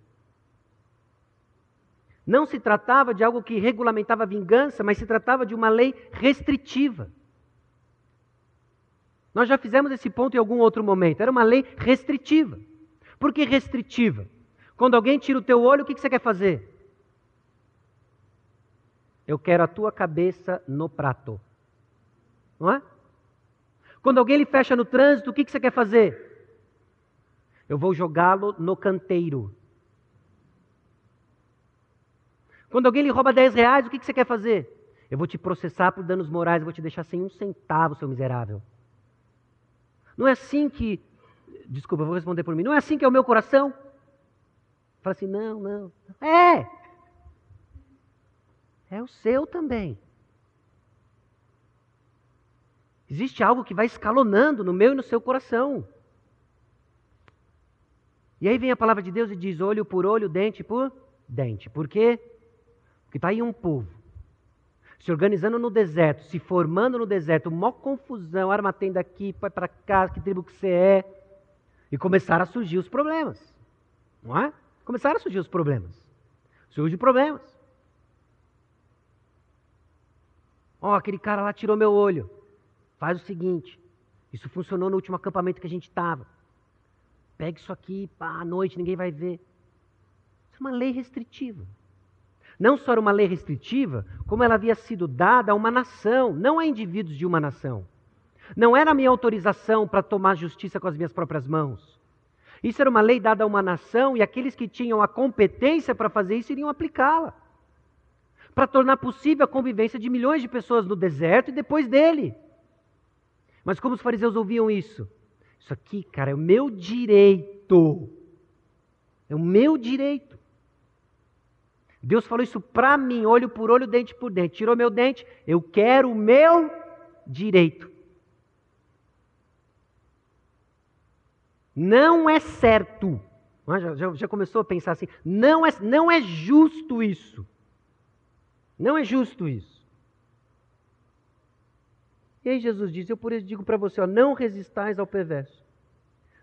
Não 2.26 2.46
se 2.46 2.58
tratava 2.58 3.12
de 3.12 3.22
algo 3.22 3.42
que 3.42 3.58
regulamentava 3.58 4.24
vingança, 4.24 4.82
mas 4.82 4.96
se 4.96 5.06
tratava 5.06 5.44
de 5.44 5.54
uma 5.54 5.68
lei 5.68 5.94
restritiva. 6.12 7.10
Nós 9.34 9.48
já 9.48 9.56
fizemos 9.58 9.92
esse 9.92 10.08
ponto 10.10 10.34
em 10.34 10.38
algum 10.38 10.58
outro 10.58 10.82
momento. 10.82 11.20
Era 11.20 11.30
uma 11.30 11.42
lei 11.42 11.64
restritiva. 11.76 12.58
Por 13.18 13.32
que 13.32 13.44
restritiva? 13.44 14.26
Quando 14.76 14.94
alguém 14.94 15.18
tira 15.18 15.38
o 15.38 15.42
teu 15.42 15.62
olho, 15.62 15.82
o 15.82 15.86
que 15.86 15.98
você 15.98 16.08
quer 16.08 16.20
fazer? 16.20 16.67
Eu 19.28 19.38
quero 19.38 19.62
a 19.62 19.68
tua 19.68 19.92
cabeça 19.92 20.62
no 20.66 20.88
prato. 20.88 21.38
Não 22.58 22.72
é? 22.72 22.82
Quando 24.00 24.16
alguém 24.16 24.38
lhe 24.38 24.46
fecha 24.46 24.74
no 24.74 24.86
trânsito, 24.86 25.28
o 25.28 25.34
que 25.34 25.44
você 25.44 25.60
quer 25.60 25.70
fazer? 25.70 26.26
Eu 27.68 27.76
vou 27.76 27.92
jogá-lo 27.92 28.54
no 28.58 28.74
canteiro. 28.74 29.54
Quando 32.70 32.86
alguém 32.86 33.02
lhe 33.02 33.10
rouba 33.10 33.30
10 33.30 33.54
reais, 33.54 33.86
o 33.86 33.90
que, 33.90 34.02
você 34.02 34.14
quer 34.14 34.24
fazer? 34.24 34.66
Eu 35.10 35.18
vou 35.18 35.26
te 35.26 35.36
processar 35.36 35.92
por 35.92 36.02
danos 36.02 36.28
morais, 36.30 36.62
eu 36.62 36.64
vou 36.64 36.72
te 36.72 36.80
deixar 36.80 37.04
sem 37.04 37.22
um 37.22 37.28
centavo, 37.28 37.94
seu 37.96 38.08
miserável. 38.08 38.62
Não 40.16 40.26
é 40.26 40.32
assim 40.32 40.70
que. 40.70 41.02
Desculpa, 41.66 42.02
eu 42.02 42.06
vou 42.06 42.14
responder 42.14 42.44
por 42.44 42.56
mim. 42.56 42.62
Não 42.62 42.72
é 42.72 42.78
assim 42.78 42.96
que 42.96 43.04
é 43.04 43.08
o 43.08 43.12
meu 43.12 43.24
coração? 43.24 43.74
Fala 45.02 45.12
assim, 45.12 45.26
não, 45.26 45.60
não. 45.60 45.92
É! 46.20 46.66
É 48.90 49.02
o 49.02 49.08
seu 49.08 49.46
também. 49.46 49.98
Existe 53.10 53.42
algo 53.42 53.64
que 53.64 53.74
vai 53.74 53.86
escalonando 53.86 54.62
no 54.62 54.72
meu 54.72 54.92
e 54.92 54.94
no 54.94 55.02
seu 55.02 55.20
coração. 55.20 55.86
E 58.40 58.48
aí 58.48 58.58
vem 58.58 58.70
a 58.70 58.76
palavra 58.76 59.02
de 59.02 59.10
Deus 59.10 59.30
e 59.30 59.36
diz: 59.36 59.60
olho 59.60 59.84
por 59.84 60.04
olho, 60.04 60.28
dente 60.28 60.62
por 60.62 60.92
dente. 61.26 61.68
Por 61.70 61.88
quê? 61.88 62.18
Porque 63.04 63.18
está 63.18 63.28
aí 63.28 63.42
um 63.42 63.52
povo 63.52 63.98
se 64.98 65.12
organizando 65.12 65.58
no 65.58 65.70
deserto, 65.70 66.24
se 66.24 66.38
formando 66.38 66.98
no 66.98 67.06
deserto, 67.06 67.48
uma 67.48 67.72
confusão, 67.72 68.50
arma 68.50 68.72
tenda 68.72 69.00
aqui, 69.00 69.34
vai 69.40 69.48
para 69.48 69.68
cá, 69.68 70.08
que 70.08 70.20
tribo 70.20 70.42
que 70.42 70.52
você 70.52 70.68
é. 70.68 71.04
E 71.90 71.96
começaram 71.96 72.42
a 72.42 72.46
surgir 72.46 72.78
os 72.78 72.88
problemas. 72.88 73.54
Não 74.22 74.36
é? 74.36 74.52
Começaram 74.84 75.16
a 75.16 75.20
surgir 75.20 75.38
os 75.38 75.48
problemas. 75.48 76.06
Surgem 76.70 76.98
problemas. 76.98 77.57
Ó, 80.80 80.92
oh, 80.92 80.94
aquele 80.94 81.18
cara 81.18 81.42
lá 81.42 81.52
tirou 81.52 81.76
meu 81.76 81.92
olho. 81.92 82.30
Faz 82.98 83.20
o 83.20 83.24
seguinte. 83.24 83.78
Isso 84.32 84.48
funcionou 84.48 84.90
no 84.90 84.96
último 84.96 85.16
acampamento 85.16 85.60
que 85.60 85.66
a 85.66 85.70
gente 85.70 85.88
estava. 85.88 86.26
Pega 87.36 87.58
isso 87.58 87.72
aqui, 87.72 88.08
pá, 88.18 88.40
à 88.40 88.44
noite, 88.44 88.76
ninguém 88.76 88.96
vai 88.96 89.10
ver. 89.10 89.40
Isso 90.52 90.56
é 90.56 90.60
uma 90.60 90.70
lei 90.70 90.90
restritiva. 90.90 91.64
Não 92.58 92.76
só 92.76 92.92
era 92.92 93.00
uma 93.00 93.12
lei 93.12 93.26
restritiva, 93.26 94.04
como 94.26 94.42
ela 94.42 94.54
havia 94.54 94.74
sido 94.74 95.06
dada 95.06 95.52
a 95.52 95.54
uma 95.54 95.70
nação, 95.70 96.32
não 96.32 96.58
a 96.58 96.66
indivíduos 96.66 97.16
de 97.16 97.24
uma 97.24 97.40
nação. 97.40 97.86
Não 98.56 98.76
era 98.76 98.90
a 98.90 98.94
minha 98.94 99.10
autorização 99.10 99.86
para 99.86 100.02
tomar 100.02 100.34
justiça 100.34 100.80
com 100.80 100.88
as 100.88 100.96
minhas 100.96 101.12
próprias 101.12 101.46
mãos. 101.46 101.98
Isso 102.62 102.82
era 102.82 102.90
uma 102.90 103.00
lei 103.00 103.20
dada 103.20 103.44
a 103.44 103.46
uma 103.46 103.62
nação 103.62 104.16
e 104.16 104.22
aqueles 104.22 104.56
que 104.56 104.66
tinham 104.66 105.00
a 105.00 105.06
competência 105.06 105.94
para 105.94 106.10
fazer 106.10 106.36
isso 106.36 106.50
iriam 106.50 106.68
aplicá-la. 106.68 107.32
Para 108.58 108.66
tornar 108.66 108.96
possível 108.96 109.44
a 109.44 109.48
convivência 109.48 110.00
de 110.00 110.10
milhões 110.10 110.42
de 110.42 110.48
pessoas 110.48 110.84
no 110.84 110.96
deserto 110.96 111.50
e 111.50 111.52
depois 111.52 111.86
dele. 111.86 112.34
Mas 113.64 113.78
como 113.78 113.94
os 113.94 114.00
fariseus 114.00 114.34
ouviam 114.34 114.68
isso? 114.68 115.08
Isso 115.60 115.72
aqui, 115.72 116.02
cara, 116.02 116.32
é 116.32 116.34
o 116.34 116.38
meu 116.38 116.68
direito. 116.68 118.10
É 119.28 119.34
o 119.36 119.38
meu 119.38 119.78
direito. 119.78 120.36
Deus 122.02 122.26
falou 122.26 122.42
isso 122.42 122.60
para 122.60 122.98
mim, 122.98 123.24
olho 123.24 123.48
por 123.48 123.70
olho, 123.70 123.86
dente 123.86 124.12
por 124.12 124.28
dente. 124.28 124.56
Tirou 124.56 124.74
meu 124.74 124.90
dente, 124.90 125.24
eu 125.46 125.62
quero 125.62 126.10
o 126.10 126.14
meu 126.16 126.68
direito. 127.24 127.88
Não 131.76 132.28
é 132.28 132.40
certo. 132.40 133.20
Ah, 133.68 133.78
já, 133.78 133.94
já, 133.94 134.12
já, 134.14 134.26
começou 134.26 134.62
a 134.62 134.64
pensar 134.64 134.90
assim: 134.90 135.06
não 135.24 135.64
é, 135.64 135.70
não 135.80 136.10
é 136.10 136.20
justo 136.20 137.00
isso. 137.00 137.46
Não 138.78 138.96
é 138.96 139.04
justo 139.04 139.48
isso. 139.48 139.78
E 142.44 142.50
aí 142.50 142.60
Jesus 142.60 142.92
diz: 142.92 143.10
Eu 143.10 143.16
por 143.16 143.32
isso 143.32 143.44
digo 143.44 143.64
para 143.64 143.76
você: 143.76 144.00
ó, 144.00 144.06
não 144.06 144.34
resistais 144.34 144.98
ao 144.98 145.06
perverso. 145.06 145.62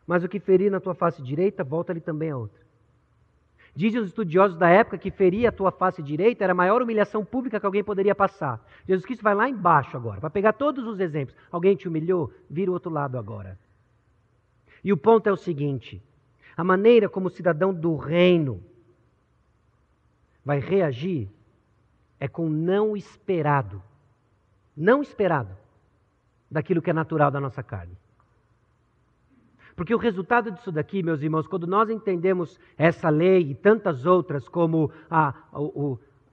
Mas 0.06 0.24
o 0.24 0.30
que 0.30 0.40
ferir 0.40 0.70
na 0.70 0.80
tua 0.80 0.94
face 0.94 1.22
direita, 1.22 1.64
volta-lhe 1.64 2.02
também 2.02 2.30
a 2.30 2.38
outra. 2.38 2.64
Dizem 3.76 4.00
os 4.00 4.08
estudiosos 4.08 4.58
da 4.58 4.70
época 4.70 4.98
que 4.98 5.12
ferir 5.12 5.48
a 5.48 5.52
tua 5.52 5.72
face 5.72 6.02
direita 6.02 6.44
era 6.44 6.54
a 6.54 6.56
maior 6.56 6.82
humilhação 6.82 7.26
pública 7.26 7.60
que 7.60 7.66
alguém 7.66 7.84
poderia 7.84 8.16
passar. 8.16 8.64
Jesus 8.88 9.06
Cristo 9.06 9.24
vai 9.24 9.36
lá 9.36 9.50
embaixo 9.50 9.98
agora, 9.98 10.22
para 10.22 10.30
pegar 10.30 10.54
todos 10.54 10.86
os 10.86 11.00
exemplos. 11.00 11.36
Alguém 11.52 11.76
te 11.76 11.88
humilhou? 11.88 12.32
Vira 12.50 12.72
o 12.72 12.74
outro 12.74 12.92
lado 12.92 13.18
agora. 13.18 13.58
E 14.84 14.94
o 14.94 14.98
ponto 14.98 15.28
é 15.28 15.32
o 15.32 15.38
seguinte: 15.38 16.02
a 16.56 16.64
maneira 16.64 17.10
como 17.10 17.28
o 17.28 17.32
cidadão 17.32 17.74
do 17.74 17.96
reino 17.96 18.64
vai 20.46 20.60
reagir 20.60 21.28
é 22.26 22.28
com 22.28 22.50
não 22.50 22.98
esperado. 22.98 23.82
Não 24.76 25.02
esperado. 25.02 25.56
daquilo 26.50 26.82
que 26.82 26.90
é 26.90 26.94
natural 26.94 27.32
da 27.32 27.40
nossa 27.40 27.62
carne. 27.64 27.98
Porque 29.76 29.94
o 29.94 29.98
resultado 29.98 30.52
disso 30.52 30.72
daqui, 30.72 31.04
meus 31.04 31.22
irmãos, 31.22 31.48
quando 31.48 31.68
nós 31.68 31.90
entendemos 31.90 32.58
essa 32.78 33.10
lei 33.10 33.42
e 33.52 33.56
tantas 33.56 34.06
outras, 34.06 34.48
como 34.48 34.90
a, 35.10 35.30
a, 35.30 35.34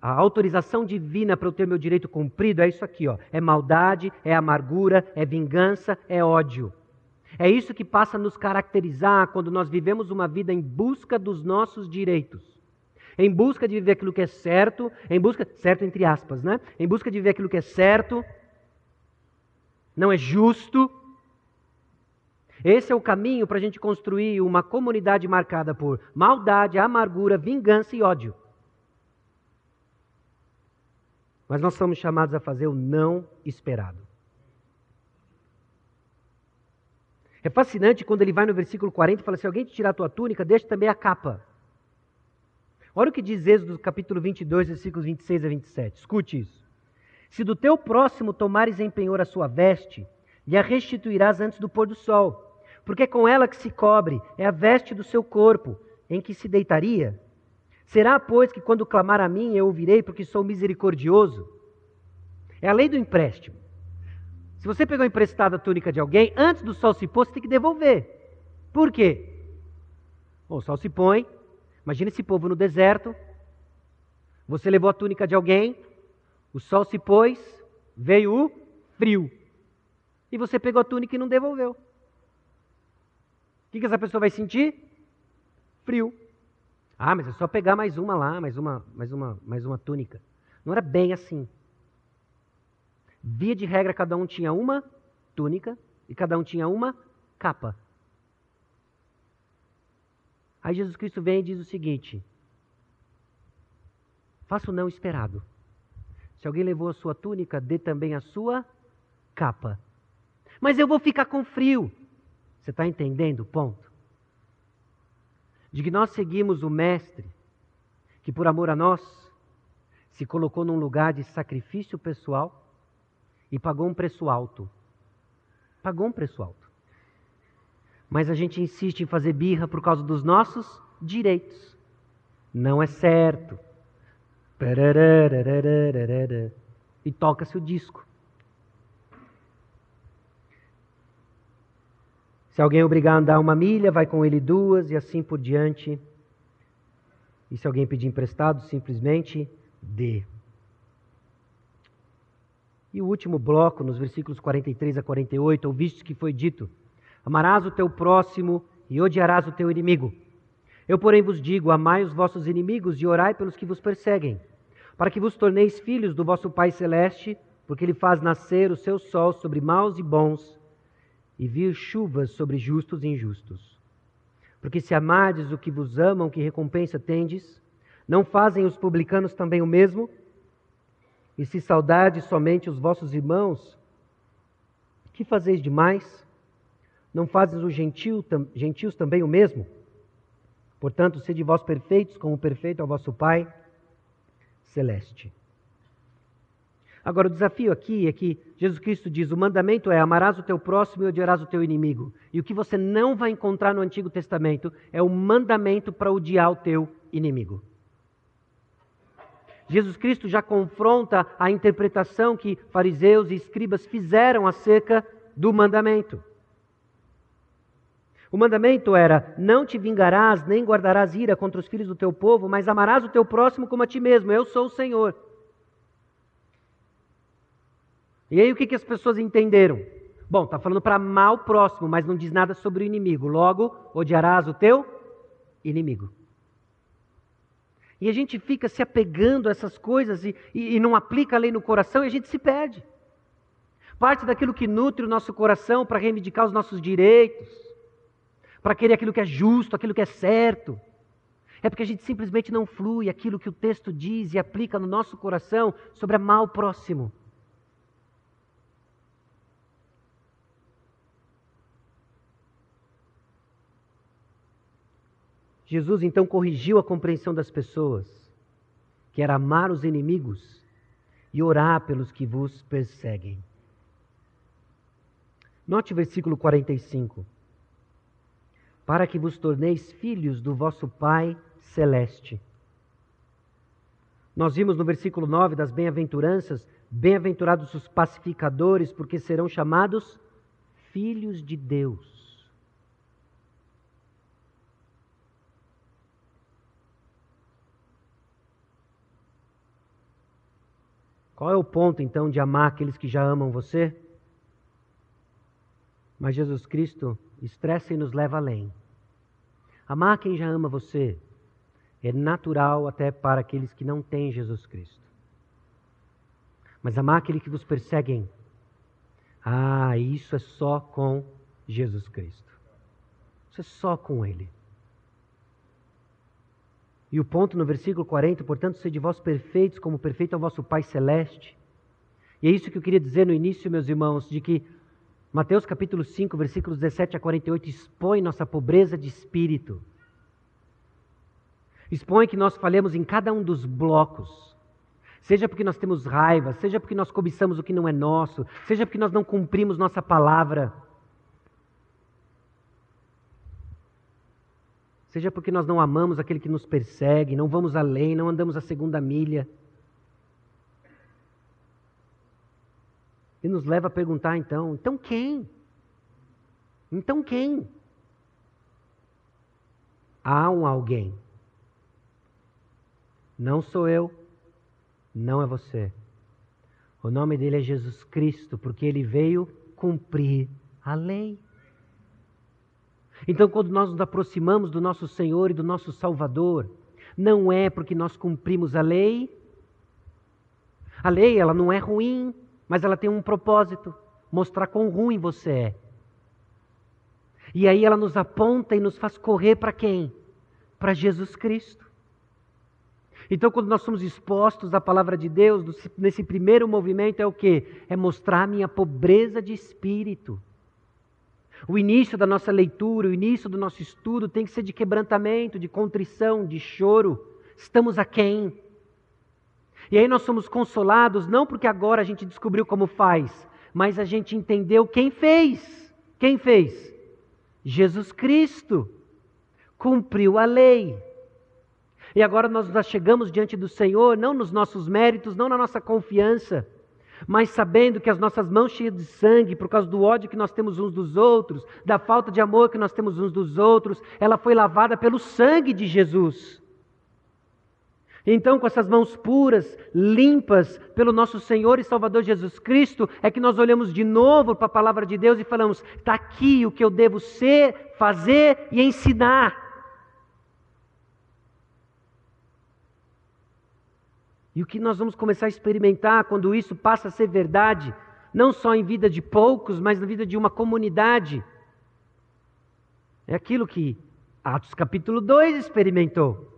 a 0.00 0.12
autorização 0.12 0.84
divina 0.84 1.36
para 1.36 1.48
eu 1.48 1.52
ter 1.52 1.66
meu 1.66 1.78
direito 1.78 2.08
cumprido, 2.08 2.62
é 2.62 2.68
isso 2.68 2.84
aqui, 2.84 3.08
ó. 3.08 3.18
É 3.32 3.40
maldade, 3.40 4.12
é 4.24 4.34
amargura, 4.34 5.04
é 5.16 5.24
vingança, 5.24 5.98
é 6.08 6.22
ódio. 6.22 6.72
É 7.38 7.50
isso 7.50 7.74
que 7.74 7.84
passa 7.84 8.16
a 8.16 8.20
nos 8.20 8.36
caracterizar 8.36 9.28
quando 9.28 9.50
nós 9.50 9.68
vivemos 9.68 10.10
uma 10.10 10.28
vida 10.28 10.52
em 10.52 10.60
busca 10.60 11.18
dos 11.18 11.42
nossos 11.42 11.88
direitos. 11.88 12.51
Em 13.18 13.30
busca 13.30 13.68
de 13.68 13.74
viver 13.74 13.92
aquilo 13.92 14.12
que 14.12 14.22
é 14.22 14.26
certo, 14.26 14.90
em 15.08 15.20
busca, 15.20 15.46
certo 15.56 15.84
entre 15.84 16.04
aspas, 16.04 16.42
né? 16.42 16.60
Em 16.78 16.88
busca 16.88 17.10
de 17.10 17.18
viver 17.18 17.30
aquilo 17.30 17.48
que 17.48 17.56
é 17.56 17.62
certo, 17.62 18.24
não 19.96 20.10
é 20.10 20.16
justo. 20.16 20.90
Esse 22.64 22.92
é 22.92 22.94
o 22.94 23.00
caminho 23.00 23.46
para 23.46 23.58
a 23.58 23.60
gente 23.60 23.78
construir 23.78 24.40
uma 24.40 24.62
comunidade 24.62 25.26
marcada 25.26 25.74
por 25.74 26.00
maldade, 26.14 26.78
amargura, 26.78 27.36
vingança 27.36 27.94
e 27.96 28.02
ódio. 28.02 28.34
Mas 31.48 31.60
nós 31.60 31.74
somos 31.74 31.98
chamados 31.98 32.34
a 32.34 32.40
fazer 32.40 32.66
o 32.66 32.74
não 32.74 33.28
esperado. 33.44 33.98
É 37.44 37.50
fascinante 37.50 38.04
quando 38.04 38.22
ele 38.22 38.32
vai 38.32 38.46
no 38.46 38.54
versículo 38.54 38.92
40 38.92 39.20
e 39.20 39.24
fala: 39.24 39.36
Se 39.36 39.46
alguém 39.46 39.64
te 39.64 39.74
tirar 39.74 39.90
a 39.90 39.94
tua 39.94 40.08
túnica, 40.08 40.44
deixa 40.44 40.66
também 40.66 40.88
a 40.88 40.94
capa. 40.94 41.44
Olha 42.94 43.08
o 43.08 43.12
que 43.12 43.22
diz 43.22 43.46
Êxodo 43.46 43.78
capítulo 43.78 44.20
22, 44.20 44.68
versículos 44.68 45.06
26 45.06 45.44
a 45.44 45.48
27. 45.48 45.96
Escute 45.96 46.38
isso. 46.40 46.62
Se 47.30 47.42
do 47.42 47.56
teu 47.56 47.78
próximo 47.78 48.34
tomares 48.34 48.78
em 48.78 48.90
penhor 48.90 49.18
a 49.18 49.24
sua 49.24 49.46
veste, 49.46 50.06
lhe 50.46 50.58
a 50.58 50.62
restituirás 50.62 51.40
antes 51.40 51.58
do 51.58 51.70
pôr 51.70 51.86
do 51.86 51.94
sol, 51.94 52.62
porque 52.84 53.04
é 53.04 53.06
com 53.06 53.26
ela 53.26 53.48
que 53.48 53.56
se 53.56 53.70
cobre, 53.70 54.20
é 54.36 54.44
a 54.44 54.50
veste 54.50 54.94
do 54.94 55.02
seu 55.02 55.24
corpo, 55.24 55.78
em 56.10 56.20
que 56.20 56.34
se 56.34 56.46
deitaria. 56.46 57.18
Será, 57.86 58.20
pois, 58.20 58.52
que 58.52 58.60
quando 58.60 58.84
clamar 58.84 59.20
a 59.22 59.28
mim 59.28 59.56
eu 59.56 59.66
ouvirei, 59.66 60.02
porque 60.02 60.24
sou 60.24 60.44
misericordioso? 60.44 61.48
É 62.60 62.68
a 62.68 62.72
lei 62.74 62.90
do 62.90 62.96
empréstimo. 62.96 63.56
Se 64.58 64.66
você 64.66 64.84
pegou 64.84 65.06
emprestada 65.06 65.56
a 65.56 65.58
túnica 65.58 65.90
de 65.90 65.98
alguém, 65.98 66.32
antes 66.36 66.62
do 66.62 66.74
sol 66.74 66.92
se 66.92 67.06
pôr, 67.06 67.26
você 67.26 67.32
tem 67.32 67.42
que 67.42 67.48
devolver. 67.48 68.06
Por 68.70 68.92
quê? 68.92 69.46
Bom, 70.46 70.56
o 70.56 70.60
sol 70.60 70.76
se 70.76 70.88
põe, 70.88 71.26
imagina 71.84 72.08
esse 72.08 72.22
povo 72.22 72.48
no 72.48 72.56
deserto, 72.56 73.14
você 74.46 74.70
levou 74.70 74.90
a 74.90 74.94
túnica 74.94 75.26
de 75.26 75.34
alguém, 75.34 75.76
o 76.52 76.60
sol 76.60 76.84
se 76.84 76.98
pôs, 76.98 77.38
veio 77.96 78.34
o 78.34 78.52
frio. 78.98 79.30
E 80.30 80.38
você 80.38 80.58
pegou 80.58 80.80
a 80.80 80.84
túnica 80.84 81.14
e 81.14 81.18
não 81.18 81.28
devolveu. 81.28 81.72
O 81.72 81.76
que, 83.70 83.80
que 83.80 83.86
essa 83.86 83.98
pessoa 83.98 84.20
vai 84.20 84.30
sentir? 84.30 84.74
Frio. 85.84 86.12
Ah, 86.98 87.14
mas 87.14 87.26
é 87.26 87.32
só 87.32 87.48
pegar 87.48 87.74
mais 87.74 87.98
uma 87.98 88.14
lá, 88.14 88.40
mais 88.40 88.56
uma, 88.56 88.84
mais 88.94 89.12
uma, 89.12 89.38
mais 89.44 89.64
uma 89.64 89.78
túnica. 89.78 90.20
Não 90.64 90.72
era 90.72 90.80
bem 90.82 91.12
assim. 91.12 91.48
Via 93.22 93.54
de 93.54 93.66
regra, 93.66 93.94
cada 93.94 94.16
um 94.16 94.26
tinha 94.26 94.52
uma 94.52 94.84
túnica 95.34 95.78
e 96.08 96.14
cada 96.14 96.38
um 96.38 96.42
tinha 96.42 96.68
uma 96.68 96.94
capa. 97.38 97.76
Aí 100.62 100.74
Jesus 100.74 100.96
Cristo 100.96 101.20
vem 101.20 101.40
e 101.40 101.42
diz 101.42 101.58
o 101.58 101.64
seguinte: 101.64 102.22
faça 104.46 104.70
o 104.70 104.74
não 104.74 104.88
esperado. 104.88 105.42
Se 106.38 106.46
alguém 106.46 106.62
levou 106.62 106.88
a 106.88 106.94
sua 106.94 107.14
túnica, 107.14 107.60
dê 107.60 107.78
também 107.78 108.14
a 108.14 108.20
sua 108.20 108.64
capa. 109.34 109.78
Mas 110.60 110.78
eu 110.78 110.86
vou 110.86 110.98
ficar 110.98 111.26
com 111.26 111.44
frio. 111.44 111.90
Você 112.60 112.70
está 112.70 112.86
entendendo 112.86 113.40
o 113.40 113.44
ponto? 113.44 113.90
De 115.72 115.82
que 115.82 115.90
nós 115.90 116.10
seguimos 116.10 116.62
o 116.62 116.70
Mestre, 116.70 117.28
que 118.22 118.30
por 118.30 118.46
amor 118.46 118.70
a 118.70 118.76
nós, 118.76 119.00
se 120.12 120.26
colocou 120.26 120.64
num 120.64 120.78
lugar 120.78 121.12
de 121.12 121.24
sacrifício 121.24 121.98
pessoal 121.98 122.62
e 123.50 123.58
pagou 123.58 123.88
um 123.88 123.94
preço 123.94 124.28
alto. 124.28 124.68
Pagou 125.82 126.06
um 126.06 126.12
preço 126.12 126.42
alto. 126.42 126.61
Mas 128.12 128.28
a 128.28 128.34
gente 128.34 128.60
insiste 128.60 129.00
em 129.00 129.06
fazer 129.06 129.32
birra 129.32 129.66
por 129.66 129.80
causa 129.80 130.02
dos 130.02 130.22
nossos 130.22 130.66
direitos. 131.00 131.74
Não 132.52 132.82
é 132.82 132.86
certo. 132.86 133.58
E 137.06 137.10
toca-se 137.10 137.56
o 137.56 137.60
disco. 137.60 138.06
Se 142.50 142.60
alguém 142.60 142.84
obrigar 142.84 143.14
a 143.14 143.18
andar 143.18 143.40
uma 143.40 143.56
milha, 143.56 143.90
vai 143.90 144.04
com 144.04 144.26
ele 144.26 144.40
duas 144.40 144.90
e 144.90 144.94
assim 144.94 145.22
por 145.22 145.38
diante. 145.38 145.98
E 147.50 147.56
se 147.56 147.66
alguém 147.66 147.86
pedir 147.86 148.08
emprestado, 148.08 148.60
simplesmente 148.64 149.48
dê. 149.80 150.22
E 152.92 153.00
o 153.00 153.06
último 153.06 153.38
bloco, 153.38 153.82
nos 153.82 153.96
versículos 153.96 154.38
43 154.38 154.98
a 154.98 155.02
48, 155.02 155.64
ouviste 155.64 156.04
que 156.04 156.12
foi 156.12 156.30
dito: 156.30 156.68
Amarás 157.24 157.64
o 157.66 157.70
teu 157.70 157.88
próximo 157.88 158.64
e 158.88 159.00
odiarás 159.00 159.46
o 159.46 159.52
teu 159.52 159.70
inimigo. 159.70 160.12
Eu, 160.88 160.98
porém, 160.98 161.22
vos 161.22 161.40
digo: 161.40 161.70
amai 161.70 162.02
os 162.02 162.12
vossos 162.12 162.46
inimigos 162.46 163.00
e 163.00 163.06
orai 163.06 163.34
pelos 163.34 163.56
que 163.56 163.66
vos 163.66 163.80
perseguem 163.80 164.40
para 164.96 165.10
que 165.10 165.20
vos 165.20 165.36
torneis 165.36 165.80
filhos 165.80 166.14
do 166.14 166.24
vosso 166.24 166.50
Pai 166.50 166.70
Celeste, 166.70 167.36
porque 167.66 167.84
Ele 167.84 167.94
faz 167.94 168.20
nascer 168.20 168.70
o 168.70 168.76
seu 168.76 168.98
sol 168.98 169.32
sobre 169.32 169.60
maus 169.60 169.98
e 169.98 170.02
bons, 170.02 170.58
e 171.38 171.48
vir 171.48 171.74
chuvas 171.74 172.30
sobre 172.30 172.56
justos 172.56 173.02
e 173.02 173.08
injustos. 173.08 173.76
Porque 174.60 174.80
se 174.80 174.94
amardes 174.94 175.50
o 175.50 175.58
que 175.58 175.70
vos 175.70 175.98
amam, 175.98 176.30
que 176.30 176.40
recompensa 176.40 176.98
tendes? 176.98 177.60
Não 178.06 178.24
fazem 178.24 178.64
os 178.64 178.76
publicanos 178.76 179.34
também 179.34 179.60
o 179.60 179.66
mesmo? 179.66 180.08
E 181.36 181.44
se 181.44 181.60
saudardes 181.60 182.24
somente 182.26 182.70
os 182.70 182.78
vossos 182.78 183.12
irmãos, 183.14 183.76
que 185.12 185.24
fazeis 185.24 185.60
demais? 185.60 186.24
Não 187.12 187.26
fazem 187.26 187.62
os 187.62 187.74
gentios 187.74 188.94
também 188.94 189.22
o 189.22 189.28
mesmo? 189.28 189.66
Portanto, 190.80 191.20
sede 191.20 191.42
vós 191.42 191.62
perfeitos, 191.62 192.16
como 192.16 192.36
perfeito 192.38 192.80
é 192.80 192.84
o 192.84 192.88
vosso 192.88 193.12
Pai 193.12 193.46
celeste. 194.64 195.32
Agora, 197.04 197.26
o 197.26 197.30
desafio 197.30 197.72
aqui 197.72 198.06
é 198.06 198.12
que 198.12 198.38
Jesus 198.56 198.78
Cristo 198.78 199.10
diz: 199.10 199.30
o 199.30 199.36
mandamento 199.36 199.90
é 199.90 199.98
amarás 200.00 200.38
o 200.38 200.42
teu 200.42 200.58
próximo 200.58 201.04
e 201.04 201.06
odiarás 201.06 201.42
o 201.42 201.46
teu 201.46 201.62
inimigo. 201.62 202.12
E 202.32 202.40
o 202.40 202.44
que 202.44 202.54
você 202.54 202.78
não 202.78 203.14
vai 203.16 203.30
encontrar 203.30 203.74
no 203.74 203.80
Antigo 203.80 204.08
Testamento 204.08 204.72
é 204.92 205.02
o 205.02 205.08
mandamento 205.08 205.92
para 205.92 206.12
odiar 206.12 206.50
o 206.50 206.56
teu 206.56 206.88
inimigo. 207.12 207.62
Jesus 209.68 209.96
Cristo 209.96 210.28
já 210.28 210.42
confronta 210.42 211.26
a 211.38 211.50
interpretação 211.50 212.36
que 212.36 212.58
fariseus 212.70 213.30
e 213.30 213.34
escribas 213.34 213.86
fizeram 213.86 214.46
acerca 214.46 215.04
do 215.36 215.52
mandamento. 215.52 216.22
O 218.32 218.38
mandamento 218.38 218.96
era: 218.96 219.34
não 219.36 219.66
te 219.66 219.76
vingarás, 219.76 220.44
nem 220.46 220.64
guardarás 220.64 221.14
ira 221.14 221.36
contra 221.36 221.60
os 221.60 221.68
filhos 221.68 221.86
do 221.86 221.94
teu 221.94 222.10
povo, 222.10 222.48
mas 222.48 222.66
amarás 222.66 223.04
o 223.04 223.10
teu 223.10 223.26
próximo 223.26 223.68
como 223.68 223.82
a 223.82 223.86
ti 223.86 224.00
mesmo. 224.00 224.32
Eu 224.32 224.46
sou 224.46 224.66
o 224.66 224.70
Senhor. 224.70 225.14
E 228.30 228.40
aí 228.40 228.50
o 228.50 228.56
que, 228.56 228.66
que 228.66 228.74
as 228.74 228.82
pessoas 228.82 229.18
entenderam? 229.18 229.78
Bom, 230.30 230.44
está 230.44 230.58
falando 230.58 230.80
para 230.80 230.94
amar 230.94 231.34
o 231.34 231.38
próximo, 231.38 231.86
mas 231.86 232.06
não 232.06 232.16
diz 232.16 232.32
nada 232.32 232.54
sobre 232.54 232.82
o 232.82 232.86
inimigo. 232.86 233.28
Logo, 233.28 233.76
odiarás 233.92 234.48
o 234.48 234.54
teu 234.54 234.86
inimigo. 235.62 236.10
E 238.00 238.08
a 238.08 238.12
gente 238.12 238.38
fica 238.38 238.66
se 238.66 238.82
apegando 238.82 239.46
a 239.46 239.52
essas 239.52 239.76
coisas 239.76 240.24
e, 240.24 240.34
e, 240.54 240.76
e 240.76 240.80
não 240.80 240.96
aplica 240.96 241.36
a 241.36 241.38
lei 241.38 241.52
no 241.52 241.60
coração 241.60 242.02
e 242.02 242.06
a 242.06 242.10
gente 242.10 242.28
se 242.28 242.38
perde. 242.38 242.82
Parte 243.98 244.24
daquilo 244.24 244.54
que 244.54 244.66
nutre 244.66 245.04
o 245.04 245.08
nosso 245.08 245.34
coração 245.34 245.84
para 245.84 245.98
reivindicar 245.98 246.46
os 246.46 246.52
nossos 246.52 246.80
direitos 246.80 247.61
para 248.62 248.74
querer 248.74 248.94
aquilo 248.94 249.12
que 249.12 249.20
é 249.20 249.24
justo, 249.24 249.74
aquilo 249.74 249.92
que 249.92 250.00
é 250.00 250.06
certo. 250.06 250.80
É 251.62 251.68
porque 251.68 251.82
a 251.82 251.86
gente 251.86 252.02
simplesmente 252.02 252.52
não 252.52 252.64
flui 252.64 253.08
aquilo 253.08 253.38
que 253.38 253.48
o 253.48 253.52
texto 253.52 253.92
diz 253.92 254.32
e 254.34 254.38
aplica 254.38 254.78
no 254.78 254.86
nosso 254.86 255.16
coração 255.16 255.74
sobre 255.94 256.16
amar 256.16 256.42
o 256.42 256.48
próximo. 256.48 257.10
Jesus 265.66 266.02
então 266.02 266.26
corrigiu 266.26 266.78
a 266.78 266.84
compreensão 266.84 267.32
das 267.32 267.50
pessoas, 267.50 268.06
que 269.12 269.22
era 269.22 269.36
amar 269.36 269.70
os 269.70 269.84
inimigos 269.84 270.62
e 271.32 271.42
orar 271.42 271.80
pelos 271.86 272.12
que 272.12 272.26
vos 272.26 272.60
perseguem. 272.62 273.42
Note 275.66 275.94
o 275.94 275.96
versículo 275.96 276.36
45 276.36 277.24
para 278.84 279.06
que 279.06 279.18
vos 279.18 279.38
torneis 279.38 279.92
filhos 279.92 280.40
do 280.40 280.54
vosso 280.54 280.88
Pai 280.88 281.36
celeste. 281.60 282.40
Nós 284.34 284.56
vimos 284.56 284.76
no 284.76 284.84
versículo 284.84 285.26
9 285.26 285.54
das 285.54 285.70
bem-aventuranças 285.70 286.66
Bem-aventurados 286.94 287.72
os 287.72 287.88
pacificadores, 287.88 288.92
porque 288.92 289.18
serão 289.18 289.48
chamados 289.48 290.20
filhos 290.90 291.42
de 291.42 291.56
Deus. 291.56 292.46
Qual 301.34 301.50
é 301.50 301.56
o 301.56 301.64
ponto 301.64 302.02
então 302.02 302.28
de 302.28 302.38
amar 302.38 302.68
aqueles 302.68 302.98
que 302.98 303.08
já 303.08 303.22
amam 303.24 303.50
você? 303.50 303.96
Mas 306.22 306.36
Jesus 306.36 306.64
Cristo 306.66 307.18
estressa 307.42 307.92
e 307.92 307.96
nos 307.96 308.12
leva 308.12 308.36
além. 308.36 308.72
Amar 309.88 310.16
quem 310.18 310.36
já 310.36 310.46
ama 310.46 310.68
você 310.68 311.18
é 312.00 312.12
natural 312.12 312.86
até 312.86 313.10
para 313.10 313.40
aqueles 313.40 313.72
que 313.72 313.84
não 313.84 314.00
têm 314.00 314.30
Jesus 314.30 314.64
Cristo. 314.64 315.02
Mas 316.80 316.96
amar 316.96 317.18
aqueles 317.18 317.42
que 317.42 317.50
vos 317.50 317.64
perseguem, 317.64 318.30
ah, 319.44 319.98
isso 319.98 320.36
é 320.36 320.38
só 320.38 320.78
com 320.78 321.24
Jesus 321.66 322.06
Cristo. 322.06 322.52
Isso 323.50 323.60
é 323.60 323.64
só 323.64 323.96
com 323.96 324.24
Ele. 324.24 324.48
E 327.10 327.18
o 327.18 327.24
ponto 327.24 327.58
no 327.58 327.64
versículo 327.64 328.06
40, 328.06 328.44
portanto, 328.44 328.78
sede 328.78 329.00
vós 329.00 329.18
perfeitos, 329.18 329.80
como 329.80 329.98
perfeito 329.98 330.34
é 330.34 330.36
o 330.36 330.40
vosso 330.40 330.62
Pai 330.62 330.84
Celeste. 330.84 331.58
E 332.40 332.46
é 332.46 332.50
isso 332.52 332.70
que 332.70 332.78
eu 332.78 332.82
queria 332.82 333.00
dizer 333.00 333.26
no 333.26 333.34
início, 333.34 333.68
meus 333.68 333.88
irmãos, 333.88 334.30
de 334.30 334.40
que 334.40 334.64
Mateus 335.32 335.64
capítulo 335.64 336.04
5, 336.04 336.36
versículos 336.36 336.78
17 336.78 337.16
a 337.16 337.20
48 337.20 337.68
expõe 337.68 338.20
nossa 338.20 338.44
pobreza 338.44 338.98
de 338.98 339.08
espírito. 339.08 339.80
Expõe 341.90 342.26
que 342.26 342.36
nós 342.36 342.56
falhamos 342.56 342.94
em 342.94 343.02
cada 343.02 343.32
um 343.32 343.42
dos 343.42 343.64
blocos. 343.64 344.54
Seja 345.22 345.48
porque 345.48 345.64
nós 345.64 345.78
temos 345.78 346.04
raiva, 346.04 346.52
seja 346.54 346.78
porque 346.78 346.94
nós 346.94 347.10
cobiçamos 347.10 347.58
o 347.58 347.62
que 347.62 347.72
não 347.72 347.88
é 347.88 347.92
nosso, 347.92 348.46
seja 348.66 348.84
porque 348.84 348.98
nós 348.98 349.12
não 349.12 349.24
cumprimos 349.24 349.78
nossa 349.78 350.02
palavra. 350.02 350.72
Seja 355.08 355.30
porque 355.30 355.50
nós 355.50 355.66
não 355.66 355.80
amamos 355.80 356.18
aquele 356.18 356.40
que 356.40 356.48
nos 356.48 356.66
persegue, 356.66 357.36
não 357.36 357.48
vamos 357.48 357.76
além, 357.76 358.16
não 358.16 358.28
andamos 358.28 358.56
a 358.56 358.60
segunda 358.60 359.00
milha. 359.00 359.48
E 363.42 363.48
nos 363.48 363.64
leva 363.64 363.88
a 363.88 363.90
perguntar 363.90 364.36
então: 364.36 364.74
então 364.74 364.96
quem? 364.96 365.48
Então 366.90 367.22
quem? 367.22 367.66
Há 370.22 370.48
um 370.50 370.66
alguém. 370.66 371.12
Não 373.38 373.60
sou 373.60 373.88
eu, 373.88 374.12
não 375.14 375.42
é 375.42 375.46
você. 375.46 375.92
O 377.02 377.10
nome 377.10 377.36
dele 377.36 377.56
é 377.56 377.60
Jesus 377.60 378.04
Cristo, 378.04 378.56
porque 378.56 378.86
ele 378.86 379.02
veio 379.02 379.48
cumprir 379.74 380.48
a 380.84 380.94
lei. 380.94 381.36
Então, 383.26 383.48
quando 383.48 383.70
nós 383.70 383.90
nos 383.90 384.00
aproximamos 384.00 384.70
do 384.70 384.80
nosso 384.80 385.08
Senhor 385.08 385.50
e 385.50 385.54
do 385.54 385.64
nosso 385.64 385.90
Salvador, 385.92 386.70
não 387.16 387.50
é 387.50 387.68
porque 387.68 387.94
nós 387.94 388.16
cumprimos 388.16 388.76
a 388.76 388.80
lei. 388.80 389.28
A 391.02 391.08
lei, 391.08 391.38
ela 391.38 391.52
não 391.52 391.72
é 391.72 391.78
ruim, 391.78 392.32
mas 392.72 392.82
ela 392.84 392.96
tem 392.96 393.10
um 393.10 393.20
propósito: 393.20 393.94
mostrar 394.32 394.66
quão 394.66 394.88
ruim 394.88 395.18
você 395.18 395.50
é. 395.50 395.74
E 397.54 397.68
aí 397.68 397.84
ela 397.84 397.98
nos 397.98 398.16
aponta 398.16 398.74
e 398.74 398.80
nos 398.80 398.96
faz 398.96 399.18
correr 399.18 399.56
para 399.56 399.74
quem? 399.74 400.10
Para 400.78 400.94
Jesus 400.94 401.36
Cristo. 401.36 401.84
Então, 403.30 403.50
quando 403.50 403.68
nós 403.68 403.82
somos 403.82 404.02
expostos 404.02 404.72
à 404.72 404.80
palavra 404.80 405.18
de 405.18 405.28
Deus, 405.28 405.86
nesse 405.98 406.24
primeiro 406.24 406.66
movimento 406.66 407.20
é 407.20 407.26
o 407.26 407.32
que? 407.32 407.66
É 407.90 407.94
mostrar 407.94 408.44
a 408.44 408.46
minha 408.46 408.66
pobreza 408.66 409.42
de 409.42 409.52
espírito. 409.52 410.40
O 411.68 411.76
início 411.76 412.16
da 412.16 412.26
nossa 412.26 412.50
leitura, 412.50 413.08
o 413.08 413.12
início 413.12 413.50
do 413.50 413.58
nosso 413.58 413.82
estudo 413.82 414.30
tem 414.30 414.46
que 414.46 414.50
ser 414.50 414.62
de 414.62 414.72
quebrantamento, 414.72 415.58
de 415.58 415.68
contrição, 415.68 416.46
de 416.46 416.58
choro. 416.58 417.22
Estamos 417.54 417.98
a 417.98 418.04
quem? 418.06 418.50
E 419.92 419.98
aí 419.98 420.08
nós 420.08 420.22
somos 420.22 420.48
consolados 420.48 421.28
não 421.28 421.46
porque 421.46 421.66
agora 421.66 422.00
a 422.00 422.04
gente 422.04 422.24
descobriu 422.24 422.64
como 422.64 422.86
faz, 422.86 423.46
mas 423.74 423.98
a 423.98 424.06
gente 424.06 424.34
entendeu 424.34 424.86
quem 424.86 425.10
fez. 425.10 425.92
Quem 426.18 426.38
fez? 426.38 426.94
Jesus 427.62 428.10
Cristo. 428.10 428.88
Cumpriu 429.76 430.38
a 430.38 430.46
lei. 430.46 430.96
E 432.16 432.22
agora 432.22 432.48
nós 432.48 432.68
já 432.68 432.82
chegamos 432.82 433.30
diante 433.30 433.54
do 433.54 433.68
Senhor, 433.68 434.16
não 434.16 434.32
nos 434.32 434.50
nossos 434.50 434.88
méritos, 434.88 435.36
não 435.36 435.46
na 435.46 435.58
nossa 435.58 435.78
confiança, 435.80 436.66
mas 437.26 437.50
sabendo 437.50 438.00
que 438.00 438.08
as 438.08 438.18
nossas 438.18 438.50
mãos 438.50 438.72
cheias 438.72 438.94
de 438.94 439.04
sangue, 439.04 439.54
por 439.54 439.68
causa 439.68 439.86
do 439.86 440.02
ódio 440.02 440.30
que 440.30 440.36
nós 440.36 440.52
temos 440.52 440.78
uns 440.78 440.92
dos 440.92 441.18
outros, 441.18 441.66
da 441.84 441.98
falta 441.98 442.32
de 442.32 442.40
amor 442.40 442.70
que 442.70 442.78
nós 442.78 442.92
temos 442.92 443.18
uns 443.18 443.30
dos 443.30 443.58
outros, 443.58 444.00
ela 444.18 444.38
foi 444.38 444.54
lavada 444.54 444.96
pelo 444.96 445.18
sangue 445.18 445.74
de 445.74 445.86
Jesus. 445.86 446.61
Então, 448.24 448.58
com 448.58 448.66
essas 448.66 448.88
mãos 448.88 449.16
puras, 449.16 449.76
limpas 449.92 450.78
pelo 450.94 451.12
nosso 451.12 451.40
Senhor 451.40 451.80
e 451.80 451.84
Salvador 451.84 452.22
Jesus 452.22 452.58
Cristo, 452.58 453.08
é 453.20 453.30
que 453.30 453.40
nós 453.40 453.58
olhamos 453.58 453.92
de 453.92 454.04
novo 454.04 454.54
para 454.54 454.66
a 454.66 454.70
palavra 454.70 455.04
de 455.04 455.18
Deus 455.18 455.40
e 455.40 455.44
falamos: 455.44 455.82
está 455.96 456.14
aqui 456.14 456.64
o 456.64 456.70
que 456.70 456.84
eu 456.84 456.90
devo 456.90 457.18
ser, 457.18 457.94
fazer 457.98 458.68
e 458.70 458.80
ensinar. 458.80 459.60
E 464.54 464.62
o 464.62 464.66
que 464.66 464.78
nós 464.78 464.98
vamos 464.98 465.14
começar 465.16 465.46
a 465.46 465.48
experimentar 465.48 466.24
quando 466.24 466.54
isso 466.54 466.76
passa 466.76 467.08
a 467.08 467.10
ser 467.10 467.26
verdade, 467.26 467.92
não 468.32 468.52
só 468.52 468.74
em 468.74 468.84
vida 468.84 469.08
de 469.10 469.20
poucos, 469.20 469.80
mas 469.80 469.98
na 469.98 470.06
vida 470.06 470.26
de 470.26 470.36
uma 470.36 470.50
comunidade, 470.50 471.42
é 473.26 473.34
aquilo 473.34 473.66
que 473.66 473.96
Atos 474.44 474.74
capítulo 474.74 475.20
2 475.20 475.56
experimentou. 475.56 476.51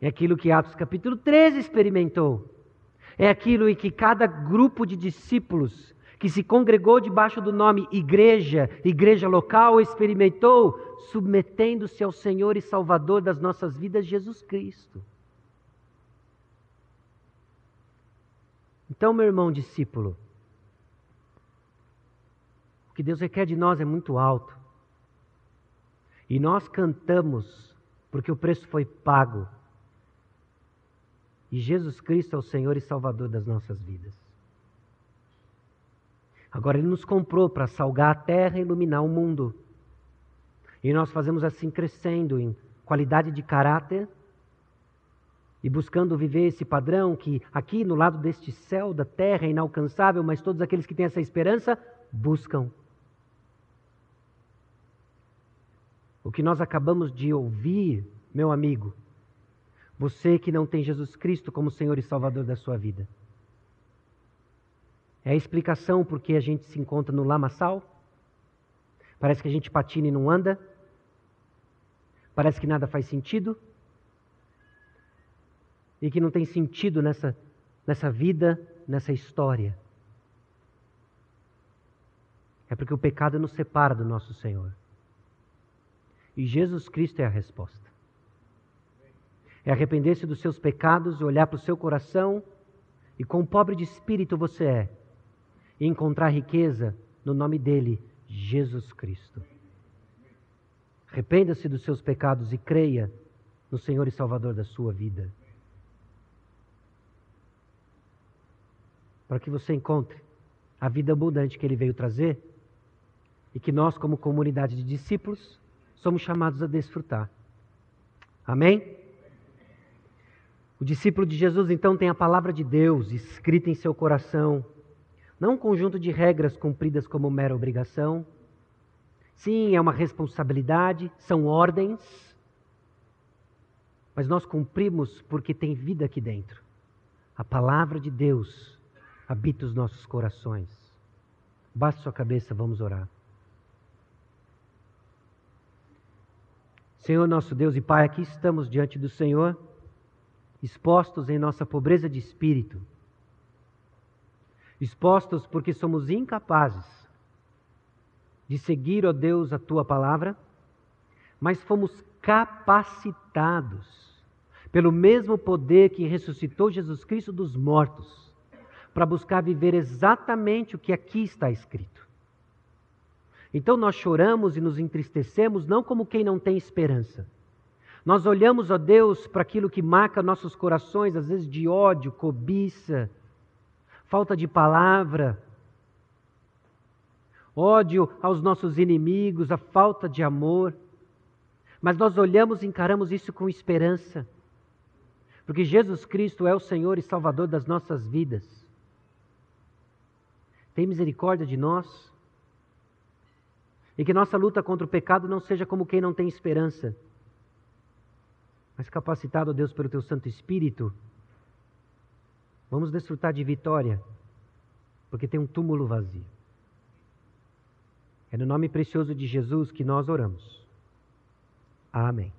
É 0.00 0.08
aquilo 0.08 0.36
que 0.36 0.52
Atos 0.52 0.74
capítulo 0.74 1.16
13 1.16 1.58
experimentou. 1.58 2.54
É 3.18 3.28
aquilo 3.28 3.68
em 3.68 3.74
que 3.74 3.90
cada 3.90 4.26
grupo 4.26 4.86
de 4.86 4.96
discípulos 4.96 5.94
que 6.18 6.28
se 6.28 6.42
congregou 6.42 7.00
debaixo 7.00 7.40
do 7.40 7.52
nome 7.52 7.88
igreja, 7.90 8.70
igreja 8.84 9.28
local, 9.28 9.80
experimentou, 9.80 10.96
submetendo-se 11.10 12.02
ao 12.02 12.12
Senhor 12.12 12.56
e 12.56 12.60
Salvador 12.60 13.20
das 13.20 13.40
nossas 13.40 13.76
vidas, 13.76 14.06
Jesus 14.06 14.42
Cristo. 14.42 15.02
Então, 18.90 19.12
meu 19.12 19.26
irmão 19.26 19.52
discípulo, 19.52 20.16
o 22.90 22.94
que 22.94 23.02
Deus 23.02 23.20
requer 23.20 23.46
de 23.46 23.54
nós 23.54 23.80
é 23.80 23.84
muito 23.84 24.18
alto. 24.18 24.56
E 26.28 26.38
nós 26.40 26.68
cantamos 26.68 27.76
porque 28.10 28.30
o 28.32 28.36
preço 28.36 28.66
foi 28.68 28.84
pago 28.84 29.46
e 31.50 31.58
Jesus 31.60 32.00
Cristo 32.00 32.36
é 32.36 32.38
o 32.38 32.42
Senhor 32.42 32.76
e 32.76 32.80
Salvador 32.80 33.28
das 33.28 33.46
nossas 33.46 33.80
vidas. 33.80 34.14
Agora 36.50 36.78
Ele 36.78 36.88
nos 36.88 37.04
comprou 37.04 37.48
para 37.48 37.66
salgar 37.66 38.10
a 38.10 38.14
terra 38.14 38.58
e 38.58 38.62
iluminar 38.62 39.02
o 39.02 39.08
mundo. 39.08 39.54
E 40.82 40.92
nós 40.92 41.10
fazemos 41.10 41.42
assim 41.42 41.70
crescendo 41.70 42.38
em 42.38 42.56
qualidade 42.84 43.30
de 43.30 43.42
caráter 43.42 44.08
e 45.62 45.68
buscando 45.68 46.16
viver 46.16 46.46
esse 46.46 46.64
padrão 46.64 47.16
que 47.16 47.42
aqui 47.52 47.84
no 47.84 47.94
lado 47.94 48.18
deste 48.18 48.52
céu 48.52 48.94
da 48.94 49.04
terra 49.04 49.46
é 49.46 49.50
inalcançável, 49.50 50.22
mas 50.22 50.40
todos 50.40 50.62
aqueles 50.62 50.86
que 50.86 50.94
têm 50.94 51.06
essa 51.06 51.20
esperança 51.20 51.78
buscam. 52.12 52.70
O 56.22 56.30
que 56.30 56.42
nós 56.42 56.60
acabamos 56.60 57.12
de 57.12 57.32
ouvir, 57.32 58.06
meu 58.32 58.52
amigo, 58.52 58.94
você 59.98 60.38
que 60.38 60.52
não 60.52 60.64
tem 60.64 60.84
Jesus 60.84 61.16
Cristo 61.16 61.50
como 61.50 61.70
Senhor 61.70 61.98
e 61.98 62.02
Salvador 62.02 62.44
da 62.44 62.54
sua 62.54 62.76
vida. 62.76 63.06
É 65.24 65.32
a 65.32 65.34
explicação 65.34 66.04
por 66.04 66.20
que 66.20 66.36
a 66.36 66.40
gente 66.40 66.64
se 66.66 66.78
encontra 66.78 67.14
no 67.14 67.24
lamaçal? 67.24 67.82
Parece 69.18 69.42
que 69.42 69.48
a 69.48 69.50
gente 69.50 69.70
patina 69.70 70.06
e 70.06 70.10
não 70.10 70.30
anda? 70.30 70.58
Parece 72.34 72.60
que 72.60 72.66
nada 72.66 72.86
faz 72.86 73.06
sentido? 73.06 73.58
E 76.00 76.08
que 76.10 76.20
não 76.20 76.30
tem 76.30 76.44
sentido 76.44 77.02
nessa, 77.02 77.36
nessa 77.84 78.08
vida, 78.08 78.60
nessa 78.86 79.12
história? 79.12 79.76
É 82.70 82.76
porque 82.76 82.94
o 82.94 82.98
pecado 82.98 83.38
nos 83.38 83.50
separa 83.52 83.94
do 83.96 84.04
nosso 84.04 84.32
Senhor. 84.34 84.72
E 86.36 86.46
Jesus 86.46 86.88
Cristo 86.88 87.18
é 87.18 87.24
a 87.24 87.28
resposta 87.28 87.97
é 89.64 89.72
arrepender-se 89.72 90.26
dos 90.26 90.40
seus 90.40 90.58
pecados, 90.58 91.20
olhar 91.20 91.46
para 91.46 91.56
o 91.56 91.60
seu 91.60 91.76
coração 91.76 92.42
e 93.18 93.24
quão 93.24 93.44
pobre 93.44 93.74
de 93.74 93.84
espírito 93.84 94.36
você 94.36 94.64
é, 94.64 94.88
e 95.80 95.86
encontrar 95.86 96.28
riqueza 96.28 96.94
no 97.24 97.34
nome 97.34 97.58
dele, 97.58 98.00
Jesus 98.26 98.92
Cristo. 98.92 99.42
Arrependa-se 101.10 101.68
dos 101.68 101.82
seus 101.82 102.00
pecados 102.00 102.52
e 102.52 102.58
creia 102.58 103.10
no 103.70 103.78
Senhor 103.78 104.06
e 104.06 104.10
Salvador 104.10 104.54
da 104.54 104.64
sua 104.64 104.92
vida. 104.92 105.30
para 109.28 109.38
que 109.38 109.50
você 109.50 109.74
encontre 109.74 110.16
a 110.80 110.88
vida 110.88 111.12
abundante 111.12 111.58
que 111.58 111.66
ele 111.66 111.76
veio 111.76 111.92
trazer 111.92 112.38
e 113.54 113.60
que 113.60 113.70
nós, 113.70 113.98
como 113.98 114.16
comunidade 114.16 114.74
de 114.74 114.82
discípulos, 114.82 115.60
somos 115.96 116.22
chamados 116.22 116.62
a 116.62 116.66
desfrutar. 116.66 117.30
Amém? 118.46 118.96
O 120.80 120.84
discípulo 120.84 121.26
de 121.26 121.36
Jesus 121.36 121.70
então 121.70 121.96
tem 121.96 122.08
a 122.08 122.14
palavra 122.14 122.52
de 122.52 122.62
Deus 122.62 123.10
escrita 123.10 123.68
em 123.68 123.74
seu 123.74 123.92
coração, 123.92 124.64
não 125.38 125.54
um 125.54 125.58
conjunto 125.58 125.98
de 125.98 126.10
regras 126.10 126.56
cumpridas 126.56 127.06
como 127.06 127.30
mera 127.30 127.54
obrigação. 127.54 128.24
Sim, 129.34 129.74
é 129.74 129.80
uma 129.80 129.92
responsabilidade, 129.92 131.10
são 131.18 131.46
ordens, 131.46 132.00
mas 134.14 134.26
nós 134.26 134.44
cumprimos 134.44 135.22
porque 135.22 135.54
tem 135.54 135.74
vida 135.74 136.04
aqui 136.04 136.20
dentro. 136.20 136.62
A 137.36 137.44
palavra 137.44 138.00
de 138.00 138.10
Deus 138.10 138.78
habita 139.28 139.64
os 139.64 139.74
nossos 139.74 140.04
corações. 140.06 140.68
Baixe 141.72 142.02
sua 142.02 142.12
cabeça, 142.12 142.54
vamos 142.54 142.80
orar. 142.80 143.08
Senhor 146.98 147.28
nosso 147.28 147.54
Deus 147.54 147.76
e 147.76 147.80
Pai, 147.80 148.04
aqui 148.04 148.22
estamos 148.22 148.68
diante 148.68 148.98
do 148.98 149.08
Senhor, 149.08 149.56
expostos 150.62 151.28
em 151.28 151.38
nossa 151.38 151.64
pobreza 151.64 152.08
de 152.08 152.18
espírito, 152.18 152.80
expostos 154.80 155.46
porque 155.46 155.72
somos 155.72 156.10
incapazes 156.10 156.86
de 158.48 158.58
seguir, 158.58 159.04
ó 159.04 159.12
Deus, 159.12 159.52
a 159.52 159.58
tua 159.58 159.84
palavra, 159.84 160.36
mas 161.40 161.62
fomos 161.62 162.04
capacitados 162.20 164.08
pelo 164.72 164.92
mesmo 164.92 165.38
poder 165.38 165.90
que 165.90 166.06
ressuscitou 166.06 166.70
Jesus 166.70 167.04
Cristo 167.04 167.32
dos 167.32 167.56
mortos, 167.56 168.32
para 168.92 169.06
buscar 169.06 169.42
viver 169.42 169.74
exatamente 169.74 170.74
o 170.74 170.78
que 170.78 170.92
aqui 170.92 171.22
está 171.22 171.50
escrito. 171.50 172.06
Então 173.52 173.76
nós 173.76 173.94
choramos 173.94 174.56
e 174.56 174.60
nos 174.60 174.78
entristecemos 174.78 175.66
não 175.66 175.82
como 175.82 176.04
quem 176.04 176.24
não 176.24 176.38
tem 176.38 176.56
esperança. 176.56 177.26
Nós 178.08 178.24
olhamos, 178.24 178.70
ó 178.70 178.78
Deus, 178.78 179.26
para 179.26 179.42
aquilo 179.42 179.68
que 179.68 179.82
marca 179.82 180.22
nossos 180.22 180.56
corações, 180.56 181.14
às 181.14 181.28
vezes 181.28 181.46
de 181.46 181.68
ódio, 181.68 182.10
cobiça, 182.10 183.10
falta 184.06 184.34
de 184.34 184.48
palavra, 184.48 185.38
ódio 187.54 188.10
aos 188.22 188.40
nossos 188.40 188.78
inimigos, 188.78 189.52
a 189.52 189.58
falta 189.58 190.08
de 190.08 190.22
amor. 190.22 190.74
Mas 191.82 191.98
nós 191.98 192.16
olhamos 192.16 192.62
e 192.62 192.66
encaramos 192.66 193.12
isso 193.12 193.30
com 193.32 193.48
esperança 193.48 194.26
porque 195.48 195.64
Jesus 195.64 196.04
Cristo 196.04 196.46
é 196.46 196.54
o 196.54 196.60
Senhor 196.60 196.98
e 196.98 197.02
Salvador 197.02 197.46
das 197.46 197.64
nossas 197.64 198.06
vidas. 198.06 198.44
Tem 200.74 200.86
misericórdia 200.86 201.46
de 201.46 201.56
nós. 201.56 202.12
E 203.96 204.04
que 204.04 204.12
nossa 204.12 204.36
luta 204.36 204.62
contra 204.62 204.84
o 204.84 204.90
pecado 204.90 205.26
não 205.26 205.40
seja 205.40 205.64
como 205.64 205.86
quem 205.86 206.02
não 206.02 206.12
tem 206.12 206.28
esperança, 206.28 206.94
mas 208.78 208.88
capacitado, 208.88 209.52
Deus, 209.52 209.72
pelo 209.72 209.88
Teu 209.88 210.00
Santo 210.00 210.28
Espírito, 210.28 210.94
vamos 212.70 212.92
desfrutar 212.92 213.32
de 213.32 213.42
vitória, 213.42 214.00
porque 215.10 215.26
tem 215.26 215.40
um 215.40 215.48
túmulo 215.48 215.84
vazio. 215.84 216.24
É 218.30 218.36
no 218.36 218.46
nome 218.46 218.68
precioso 218.68 219.16
de 219.16 219.26
Jesus 219.26 219.72
que 219.72 219.82
nós 219.82 220.08
oramos. 220.08 220.64
Amém. 221.92 222.32